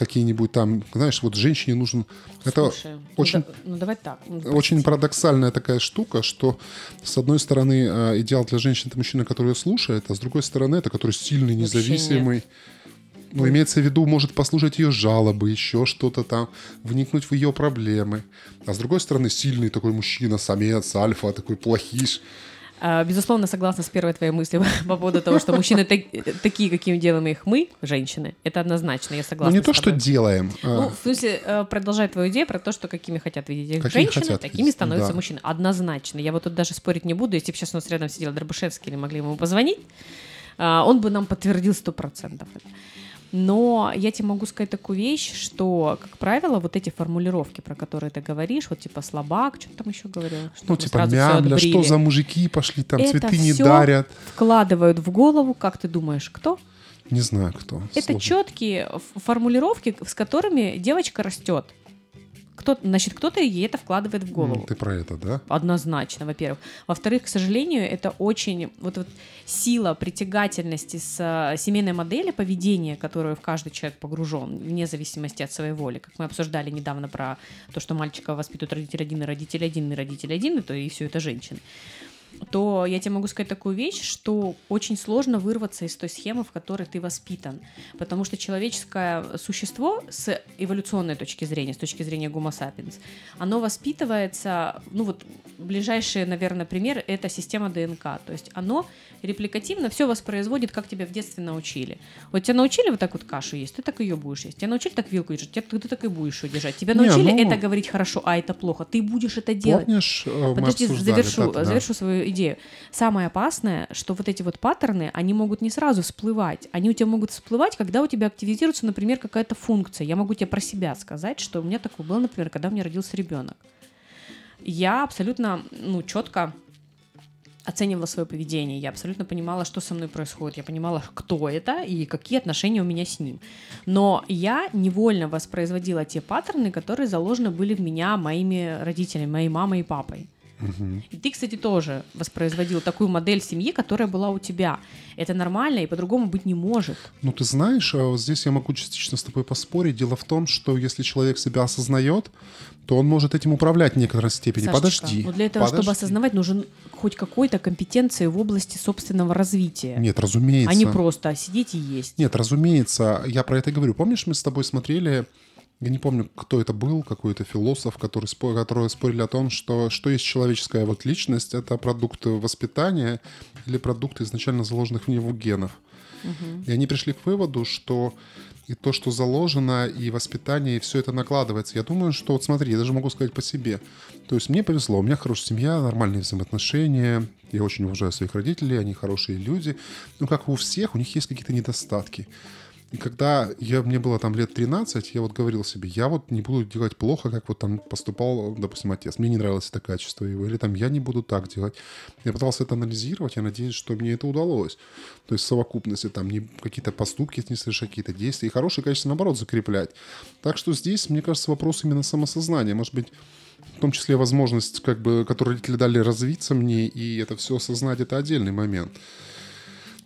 какие-нибудь 0.00 0.50
там, 0.50 0.82
знаешь, 0.94 1.22
вот 1.22 1.34
женщине 1.34 1.76
нужен... 1.76 2.06
Это 2.44 2.70
Слушай, 2.70 2.94
ну 2.94 3.00
очень 3.16 3.44
ну, 3.64 3.76
давай 3.76 3.96
так. 3.96 4.18
ну, 4.26 4.38
очень 4.56 4.82
парадоксальная 4.82 5.50
такая 5.50 5.78
штука, 5.78 6.22
что 6.22 6.58
с 7.04 7.18
одной 7.18 7.38
стороны 7.38 7.86
э, 7.86 8.20
идеал 8.20 8.46
для 8.46 8.58
женщины 8.58 8.88
это 8.88 8.96
мужчина, 8.96 9.26
который 9.26 9.48
ее 9.48 9.54
слушает, 9.54 10.04
а 10.08 10.14
с 10.14 10.18
другой 10.18 10.42
стороны 10.42 10.76
это 10.76 10.88
который 10.88 11.12
сильный, 11.12 11.54
Вообще 11.54 11.78
независимый. 11.78 12.44
Ну, 13.32 13.46
имеется 13.46 13.80
в 13.80 13.84
виду, 13.84 14.06
может 14.06 14.32
послушать 14.32 14.78
ее 14.78 14.90
жалобы, 14.90 15.50
еще 15.50 15.84
что-то 15.86 16.24
там, 16.24 16.48
вникнуть 16.82 17.24
в 17.24 17.32
ее 17.32 17.52
проблемы. 17.52 18.24
А 18.66 18.72
с 18.72 18.78
другой 18.78 19.00
стороны, 19.00 19.30
сильный 19.30 19.68
такой 19.68 19.92
мужчина, 19.92 20.38
самец, 20.38 20.96
альфа, 20.96 21.32
такой 21.32 21.56
плохиш. 21.56 22.22
А, 22.82 23.04
Безусловно, 23.04 23.46
согласна 23.46 23.82
с 23.82 23.88
первой 23.90 24.12
твоей 24.14 24.32
мыслью 24.32 24.64
по 24.88 24.96
поводу 24.96 25.20
того, 25.20 25.38
что 25.38 25.52
мужчины 25.52 25.84
так- 25.84 26.04
такие, 26.42 26.70
какими 26.70 26.96
делаем 26.96 27.26
их 27.26 27.44
мы, 27.46 27.68
женщины. 27.82 28.34
Это 28.42 28.60
однозначно, 28.60 29.14
я 29.14 29.20
Ну, 29.20 29.24
согласна. 29.28 29.56
не 29.56 29.62
с 29.62 29.66
то, 29.66 29.72
что 29.74 29.90
делаем. 29.90 30.50
Ну, 30.62 30.82
а, 30.86 30.88
в 30.88 30.94
смысле, 31.02 31.40
э, 31.44 31.64
продолжать 31.68 32.12
твою 32.12 32.30
идею 32.30 32.46
про 32.46 32.58
то, 32.58 32.72
что 32.72 32.88
какими 32.88 33.18
хотят 33.18 33.48
видеть 33.48 33.76
их 33.76 33.82
Какими 33.82 34.02
женщины, 34.04 34.24
хотят 34.24 34.40
такими 34.40 34.58
видеть, 34.62 34.74
становятся 34.74 35.08
да. 35.10 35.14
мужчины. 35.14 35.40
Однозначно. 35.42 36.18
Я 36.18 36.32
вот 36.32 36.44
тут 36.44 36.54
даже 36.54 36.74
спорить 36.74 37.04
не 37.04 37.14
буду. 37.14 37.34
Если 37.34 37.52
бы 37.52 37.56
сейчас 37.58 37.74
у 37.74 37.76
нас 37.76 37.88
рядом 37.90 38.08
сидел 38.08 38.32
Дробышевский 38.32 38.90
или 38.90 38.96
могли 38.96 39.18
ему 39.18 39.36
позвонить, 39.36 39.78
а, 40.56 40.84
он 40.84 41.00
бы 41.00 41.10
нам 41.10 41.26
подтвердил 41.26 41.74
сто 41.74 41.92
процентов. 41.92 42.48
это. 42.54 42.64
Но 43.32 43.92
я 43.94 44.10
тебе 44.10 44.28
могу 44.28 44.44
сказать 44.46 44.70
такую 44.70 44.98
вещь, 44.98 45.32
что, 45.34 45.98
как 46.00 46.18
правило, 46.18 46.58
вот 46.58 46.74
эти 46.74 46.90
формулировки, 46.90 47.60
про 47.60 47.74
которые 47.74 48.10
ты 48.10 48.20
говоришь, 48.20 48.68
вот 48.70 48.80
типа 48.80 49.02
слабак, 49.02 49.56
что 49.60 49.68
ты 49.70 49.76
там 49.76 49.88
еще 49.88 50.08
говорил? 50.08 50.50
Что 50.56 50.66
ну, 50.68 50.76
типа, 50.76 51.06
мямля, 51.06 51.58
что 51.58 51.82
за 51.82 51.98
мужики 51.98 52.48
пошли, 52.48 52.82
там 52.82 53.00
Это 53.00 53.12
цветы 53.12 53.38
не 53.38 53.52
дарят. 53.52 54.08
Вкладывают 54.34 54.98
в 54.98 55.10
голову, 55.10 55.54
как 55.54 55.78
ты 55.78 55.86
думаешь, 55.86 56.28
кто? 56.30 56.58
Не 57.10 57.20
знаю, 57.20 57.52
кто. 57.52 57.82
Это 57.94 58.12
Сложно. 58.12 58.20
четкие 58.20 58.88
формулировки, 59.16 59.96
с 60.04 60.14
которыми 60.14 60.76
девочка 60.78 61.22
растет. 61.22 61.66
Кто, 62.60 62.76
значит, 62.82 63.14
кто-то 63.14 63.40
ей 63.40 63.64
это 63.64 63.78
вкладывает 63.78 64.22
в 64.22 64.32
голову. 64.32 64.66
Ты 64.66 64.74
про 64.74 64.94
это, 64.94 65.16
да? 65.16 65.40
Однозначно, 65.48 66.26
во-первых. 66.26 66.58
Во-вторых, 66.86 67.22
к 67.22 67.26
сожалению, 67.26 67.90
это 67.90 68.10
очень 68.18 68.70
вот, 68.80 68.98
вот 68.98 69.08
сила 69.46 69.94
притягательности 69.94 70.98
с 70.98 71.16
э, 71.18 71.56
семейной 71.56 71.94
модели 71.94 72.32
поведения, 72.32 72.96
которую 72.96 73.34
в 73.34 73.40
каждый 73.40 73.70
человек 73.70 73.98
погружен, 73.98 74.58
вне 74.58 74.86
зависимости 74.86 75.42
от 75.42 75.50
своей 75.50 75.72
воли. 75.72 76.00
Как 76.00 76.18
мы 76.18 76.26
обсуждали 76.26 76.68
недавно 76.68 77.08
про 77.08 77.38
то, 77.72 77.80
что 77.80 77.94
мальчика 77.94 78.34
воспитывают 78.34 78.74
родитель 78.74 79.02
один 79.02 79.22
и 79.22 79.24
родитель 79.24 79.64
один 79.64 79.90
и 79.90 79.94
родитель 79.94 80.34
один, 80.34 80.58
и 80.58 80.60
то 80.60 80.74
и 80.74 80.90
все 80.90 81.06
это 81.06 81.18
женщины. 81.18 81.60
То 82.50 82.86
я 82.86 82.98
тебе 82.98 83.12
могу 83.12 83.26
сказать 83.26 83.48
такую 83.48 83.74
вещь, 83.74 84.02
что 84.02 84.54
очень 84.68 84.96
сложно 84.96 85.38
вырваться 85.38 85.84
из 85.84 85.96
той 85.96 86.08
схемы, 86.08 86.44
в 86.44 86.52
которой 86.52 86.84
ты 86.84 87.00
воспитан. 87.00 87.60
Потому 87.98 88.24
что 88.24 88.36
человеческое 88.36 89.24
существо 89.36 90.02
с 90.08 90.40
эволюционной 90.58 91.16
точки 91.16 91.44
зрения, 91.44 91.74
с 91.74 91.76
точки 91.76 92.02
зрения 92.02 92.28
Homo 92.28 92.50
sapiens, 92.50 92.94
оно 93.38 93.60
воспитывается, 93.60 94.82
ну 94.90 95.04
вот 95.04 95.24
ближайший, 95.58 96.24
наверное, 96.26 96.66
пример— 96.66 97.04
это 97.06 97.28
система 97.28 97.70
ДНК. 97.70 98.02
То 98.02 98.32
есть 98.32 98.50
оно 98.54 98.86
репликативно 99.22 99.90
все 99.90 100.06
воспроизводит, 100.06 100.72
как 100.72 100.88
тебя 100.88 101.06
в 101.06 101.12
детстве 101.12 101.44
научили. 101.44 101.98
Вот 102.32 102.42
тебя 102.42 102.54
научили 102.54 102.90
вот 102.90 102.98
так 102.98 103.12
вот 103.12 103.24
кашу 103.24 103.56
есть, 103.56 103.76
ты 103.76 103.82
так 103.82 104.00
ее 104.00 104.16
будешь 104.16 104.44
есть. 104.44 104.58
Тебя 104.58 104.68
научили 104.68 104.94
так 104.94 105.12
вилку 105.12 105.34
держать, 105.34 105.52
ты, 105.52 105.60
ты 105.60 105.88
так 105.88 106.04
и 106.04 106.08
будешь 106.08 106.42
ее 106.42 106.50
держать. 106.50 106.76
Тебя 106.76 106.94
научили 106.94 107.30
Не, 107.30 107.44
ну, 107.44 107.48
это 107.48 107.56
говорить 107.60 107.88
хорошо, 107.88 108.22
а 108.24 108.38
это 108.38 108.54
плохо. 108.54 108.84
Ты 108.84 109.02
будешь 109.02 109.36
это 109.36 109.54
делать. 109.54 109.86
Помнишь, 109.86 110.24
э, 110.26 110.54
Подожди, 110.54 110.86
завершу, 110.86 111.52
да. 111.52 111.64
завершу 111.64 111.94
свою 111.94 112.29
идею. 112.30 112.56
Самое 112.90 113.26
опасное, 113.26 113.88
что 113.92 114.14
вот 114.14 114.28
эти 114.28 114.42
вот 114.42 114.58
паттерны, 114.58 115.10
они 115.12 115.34
могут 115.34 115.60
не 115.60 115.70
сразу 115.70 116.02
всплывать. 116.02 116.68
Они 116.72 116.90
у 116.90 116.92
тебя 116.92 117.06
могут 117.06 117.30
всплывать, 117.30 117.76
когда 117.76 118.02
у 118.02 118.06
тебя 118.06 118.28
активизируется, 118.28 118.86
например, 118.86 119.18
какая-то 119.18 119.54
функция. 119.54 120.06
Я 120.06 120.16
могу 120.16 120.34
тебе 120.34 120.46
про 120.46 120.60
себя 120.60 120.94
сказать, 120.94 121.40
что 121.40 121.60
у 121.60 121.62
меня 121.62 121.78
такое 121.78 122.06
было, 122.06 122.18
например, 122.18 122.50
когда 122.50 122.68
у 122.68 122.72
меня 122.72 122.82
родился 122.82 123.16
ребенок. 123.16 123.56
Я 124.62 125.04
абсолютно, 125.04 125.62
ну, 125.70 126.02
четко 126.02 126.52
оценивала 127.64 128.06
свое 128.06 128.26
поведение, 128.26 128.78
я 128.78 128.88
абсолютно 128.90 129.24
понимала, 129.24 129.64
что 129.64 129.80
со 129.80 129.94
мной 129.94 130.08
происходит, 130.08 130.58
я 130.58 130.62
понимала, 130.64 131.02
кто 131.14 131.48
это 131.48 131.82
и 131.82 132.04
какие 132.04 132.38
отношения 132.38 132.80
у 132.80 132.84
меня 132.84 133.04
с 133.04 133.20
ним. 133.20 133.40
Но 133.86 134.24
я 134.28 134.68
невольно 134.72 135.28
воспроизводила 135.28 136.04
те 136.04 136.20
паттерны, 136.20 136.70
которые 136.70 137.06
заложены 137.06 137.50
были 137.50 137.74
в 137.74 137.80
меня 137.80 138.16
моими 138.16 138.78
родителями, 138.82 139.30
моей 139.30 139.48
мамой 139.48 139.80
и 139.80 139.84
папой. 139.84 140.28
И 141.10 141.16
ты, 141.16 141.30
кстати, 141.30 141.56
тоже 141.56 142.04
воспроизводил 142.14 142.80
такую 142.80 143.08
модель 143.08 143.40
семьи, 143.40 143.72
которая 143.72 144.08
была 144.08 144.30
у 144.30 144.38
тебя. 144.38 144.78
Это 145.16 145.34
нормально 145.34 145.80
и 145.80 145.86
по-другому 145.86 146.26
быть 146.26 146.46
не 146.46 146.54
может. 146.54 146.96
Ну, 147.22 147.32
ты 147.32 147.44
знаешь, 147.44 147.94
а 147.94 148.04
вот 148.04 148.20
здесь 148.20 148.46
я 148.46 148.52
могу 148.52 148.72
частично 148.72 149.16
с 149.16 149.22
тобой 149.22 149.44
поспорить. 149.44 149.96
Дело 149.96 150.16
в 150.16 150.24
том, 150.24 150.46
что 150.46 150.76
если 150.76 151.02
человек 151.02 151.38
себя 151.38 151.62
осознает, 151.62 152.30
то 152.86 152.96
он 152.96 153.06
может 153.06 153.34
этим 153.34 153.52
управлять 153.52 153.94
в 153.94 153.98
некоторой 153.98 154.30
степени. 154.30 154.64
Сашечка, 154.64 155.02
Подожди. 155.02 155.22
Но 155.24 155.32
для 155.32 155.46
этого, 155.46 155.64
подожди. 155.64 155.82
чтобы 155.82 155.92
осознавать, 155.92 156.34
нужен 156.34 156.66
хоть 156.90 157.14
какой-то 157.16 157.58
компетенции 157.58 158.26
в 158.26 158.36
области 158.38 158.78
собственного 158.78 159.32
развития. 159.32 159.96
Нет, 159.98 160.18
разумеется. 160.18 160.70
А 160.70 160.74
не 160.74 160.86
просто 160.86 161.34
сидеть 161.36 161.74
и 161.74 161.78
есть. 161.78 162.18
Нет, 162.18 162.34
разумеется, 162.34 163.22
я 163.26 163.42
про 163.44 163.58
это 163.58 163.70
говорю. 163.70 163.94
Помнишь, 163.94 164.26
мы 164.26 164.34
с 164.34 164.42
тобой 164.42 164.64
смотрели, 164.64 165.26
я 165.80 165.88
не 165.88 165.98
помню, 165.98 166.30
кто 166.34 166.60
это 166.60 166.72
был, 166.72 167.02
какой-то 167.02 167.44
философ, 167.44 167.96
который, 167.96 168.26
спо- 168.26 168.54
которые 168.54 168.88
спорили 168.90 169.22
о 169.22 169.26
том, 169.26 169.48
что 169.50 169.88
что 169.90 170.10
есть 170.10 170.24
человеческая 170.24 170.84
вот 170.84 171.04
личность, 171.04 171.54
это 171.54 171.76
продукт 171.78 172.26
воспитания 172.26 173.20
или 173.66 173.78
продукт 173.78 174.20
изначально 174.20 174.64
заложенных 174.64 175.06
в 175.06 175.08
него 175.08 175.32
генов. 175.32 175.72
И 176.66 176.70
они 176.70 176.86
пришли 176.86 177.14
к 177.14 177.24
выводу, 177.24 177.64
что 177.64 178.12
и 178.66 178.74
то, 178.74 178.92
что 178.92 179.10
заложено, 179.10 179.86
и 179.86 180.10
воспитание, 180.10 180.76
и 180.76 180.80
все 180.80 181.00
это 181.00 181.12
накладывается. 181.12 181.76
Я 181.76 181.82
думаю, 181.82 182.12
что 182.12 182.34
вот 182.34 182.44
смотри, 182.44 182.70
я 182.70 182.78
даже 182.78 182.92
могу 182.92 183.10
сказать 183.10 183.32
по 183.32 183.42
себе. 183.42 183.80
То 184.28 184.36
есть 184.36 184.48
мне 184.48 184.62
повезло, 184.62 184.98
у 184.98 185.02
меня 185.02 185.16
хорошая 185.16 185.46
семья, 185.48 185.80
нормальные 185.80 186.20
взаимоотношения, 186.20 187.26
я 187.50 187.64
очень 187.64 187.84
уважаю 187.86 188.12
своих 188.12 188.34
родителей, 188.34 188.78
они 188.78 188.94
хорошие 188.94 189.38
люди. 189.38 189.76
Ну, 190.20 190.28
как 190.28 190.48
у 190.48 190.54
всех, 190.54 190.94
у 190.94 190.98
них 190.98 191.12
есть 191.16 191.26
какие-то 191.26 191.52
недостатки. 191.52 192.28
Когда 192.98 193.48
я, 193.60 193.82
мне 193.82 194.00
было 194.00 194.18
там 194.18 194.34
лет 194.34 194.52
13, 194.52 195.14
я 195.14 195.20
вот 195.20 195.32
говорил 195.32 195.62
себе, 195.62 195.88
я 195.88 196.08
вот 196.08 196.32
не 196.32 196.42
буду 196.42 196.64
делать 196.64 196.96
плохо, 196.96 197.30
как 197.30 197.48
вот 197.48 197.60
там 197.60 197.78
поступал, 197.78 198.56
допустим, 198.56 198.90
отец. 198.90 199.18
Мне 199.18 199.28
не 199.28 199.36
нравилось 199.36 199.68
это 199.68 199.78
качество 199.78 200.24
его. 200.24 200.44
Или 200.46 200.56
там 200.56 200.74
я 200.74 200.88
не 200.88 200.98
буду 200.98 201.22
так 201.22 201.48
делать. 201.48 201.74
Я 202.24 202.32
пытался 202.32 202.64
это 202.64 202.74
анализировать, 202.74 203.36
я 203.36 203.42
надеюсь, 203.42 203.74
что 203.74 203.94
мне 203.94 204.12
это 204.12 204.26
удалось. 204.26 204.76
То 205.26 205.36
есть 205.36 205.46
совокупности 205.46 206.08
там 206.08 206.28
не 206.28 206.40
какие-то 206.40 206.90
поступки 206.90 207.44
не 207.48 207.54
совершать, 207.54 207.90
какие-то 207.90 208.12
действия. 208.12 208.48
И 208.48 208.50
хорошее 208.50 208.84
качество, 208.84 209.08
наоборот, 209.08 209.38
закреплять. 209.38 209.90
Так 210.42 210.56
что 210.56 210.72
здесь, 210.72 211.08
мне 211.08 211.22
кажется, 211.22 211.52
вопрос 211.52 211.84
именно 211.84 212.02
самосознания. 212.02 212.74
Может 212.74 212.94
быть, 212.94 213.12
в 213.76 213.80
том 213.80 213.92
числе 213.92 214.16
возможность, 214.16 214.80
как 214.80 215.00
бы, 215.00 215.24
которую 215.26 215.54
родители 215.54 215.76
дали 215.76 215.98
развиться 215.98 216.54
мне, 216.54 216.86
и 216.86 217.18
это 217.18 217.36
все 217.36 217.56
осознать, 217.56 218.00
это 218.00 218.16
отдельный 218.16 218.52
момент. 218.52 218.90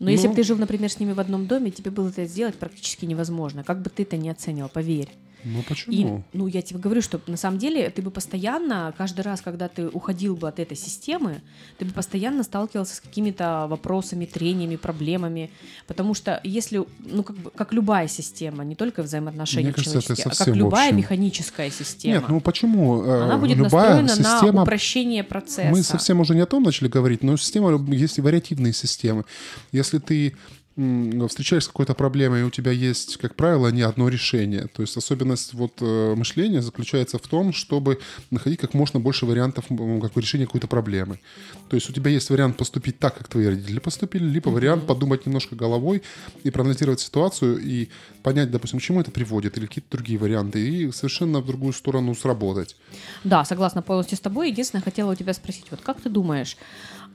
Но 0.05 0.11
если 0.11 0.27
Ну. 0.27 0.33
бы 0.35 0.37
ты 0.37 0.43
жил, 0.43 0.59
например, 0.59 0.91
с 0.91 1.01
ними 1.01 1.13
в 1.13 1.21
одном 1.21 1.47
доме, 1.47 1.71
тебе 1.71 1.91
было 1.91 2.11
это 2.11 2.27
сделать 2.27 2.57
практически 2.57 3.07
невозможно. 3.07 3.65
Как 3.65 3.81
бы 3.81 3.89
ты 3.89 4.03
это 4.03 4.19
не 4.19 4.29
оценил, 4.29 4.69
поверь. 4.69 5.09
Ну, 5.45 5.61
И, 5.61 5.63
почему? 5.63 6.25
ну, 6.33 6.47
я 6.47 6.63
тебе 6.63 6.81
говорю, 6.81 7.03
что 7.03 7.21
на 7.27 7.37
самом 7.37 7.59
деле 7.59 7.91
ты 7.91 8.03
бы 8.03 8.11
постоянно, 8.11 8.95
каждый 8.97 9.21
раз, 9.21 9.41
когда 9.41 9.69
ты 9.69 9.89
уходил 9.89 10.37
бы 10.37 10.49
от 10.49 10.59
этой 10.59 10.77
системы, 10.77 11.43
ты 11.79 11.85
бы 11.85 11.93
постоянно 11.93 12.43
сталкивался 12.43 12.97
с 12.97 13.01
какими-то 13.01 13.67
вопросами, 13.69 14.25
трениями, 14.25 14.77
проблемами. 14.77 15.51
Потому 15.87 16.15
что 16.15 16.41
если, 16.45 16.85
ну, 16.99 17.23
как, 17.23 17.37
бы, 17.37 17.51
как 17.51 17.73
любая 17.73 18.09
система, 18.09 18.65
не 18.65 18.75
только 18.75 19.03
взаимоотношения 19.03 19.67
Мне 19.67 19.73
кажется, 19.75 20.01
человеческие, 20.01 20.33
а 20.33 20.45
как 20.45 20.57
любая 20.57 20.89
общем. 20.89 20.99
механическая 20.99 21.71
система, 21.71 22.15
Нет, 22.15 22.29
ну 22.29 22.41
почему? 22.41 23.03
Э, 23.03 23.23
она 23.25 23.37
будет 23.39 23.59
Любая 23.59 24.01
настроена 24.01 24.17
на 24.17 24.39
система 24.39 24.63
упрощение 24.63 25.25
процесса. 25.25 25.71
Мы 25.71 25.83
совсем 25.83 26.21
уже 26.21 26.35
не 26.35 26.41
о 26.41 26.47
том 26.47 26.63
начали 26.63 26.89
говорить, 26.89 27.23
но 27.23 27.37
система, 27.37 27.79
есть 27.93 28.19
и 28.19 28.21
вариативные 28.21 28.73
системы. 28.73 29.25
Если 29.73 29.99
ты 29.99 30.35
встречаешься 30.77 31.69
с 31.69 31.73
какой-то 31.73 31.95
проблемой, 31.95 32.41
и 32.41 32.45
у 32.45 32.51
тебя 32.51 32.73
есть, 32.73 33.17
как 33.19 33.37
правило, 33.37 33.69
не 33.69 33.83
одно 33.83 34.09
решение. 34.09 34.67
То 34.75 34.83
есть 34.83 34.97
особенность 34.97 35.55
вот 35.55 35.75
э, 35.81 36.15
мышления 36.17 36.63
заключается 36.63 37.19
в 37.19 37.29
том, 37.29 37.53
чтобы 37.53 38.01
находить 38.31 38.59
как 38.59 38.75
можно 38.75 38.99
больше 38.99 39.25
вариантов 39.25 39.67
как 39.69 39.77
бы 39.77 40.21
решения 40.21 40.47
какой-то 40.47 40.67
проблемы. 40.67 41.21
То 41.69 41.77
есть 41.77 41.89
у 41.89 41.93
тебя 41.93 42.11
есть 42.11 42.29
вариант 42.31 42.57
поступить 42.57 42.99
так, 42.99 43.17
как 43.17 43.29
твои 43.29 43.47
родители 43.47 43.79
поступили, 43.79 44.25
либо 44.25 44.49
вариант 44.49 44.87
подумать 44.87 45.27
немножко 45.27 45.55
головой 45.55 46.03
и 46.43 46.51
проанализировать 46.51 47.01
ситуацию 47.01 47.59
и 47.59 47.89
понять, 48.25 48.51
допустим, 48.51 48.81
к 48.81 48.83
чему 48.83 49.01
это 49.01 49.13
приводит, 49.13 49.57
или 49.57 49.67
какие-то 49.67 49.97
другие 49.97 50.19
варианты, 50.19 50.67
и 50.67 50.91
совершенно 50.91 51.41
в 51.41 51.47
другую 51.47 51.73
сторону 51.73 52.15
сработать. 52.15 52.77
Да, 53.23 53.45
согласна 53.45 53.83
полностью 53.83 54.17
с 54.17 54.21
тобой. 54.21 54.51
Единственное, 54.51 54.83
хотела 54.83 55.13
у 55.13 55.15
тебя 55.15 55.35
спросить, 55.35 55.67
вот 55.71 55.81
как 55.83 56.01
ты 56.01 56.09
думаешь, 56.09 56.57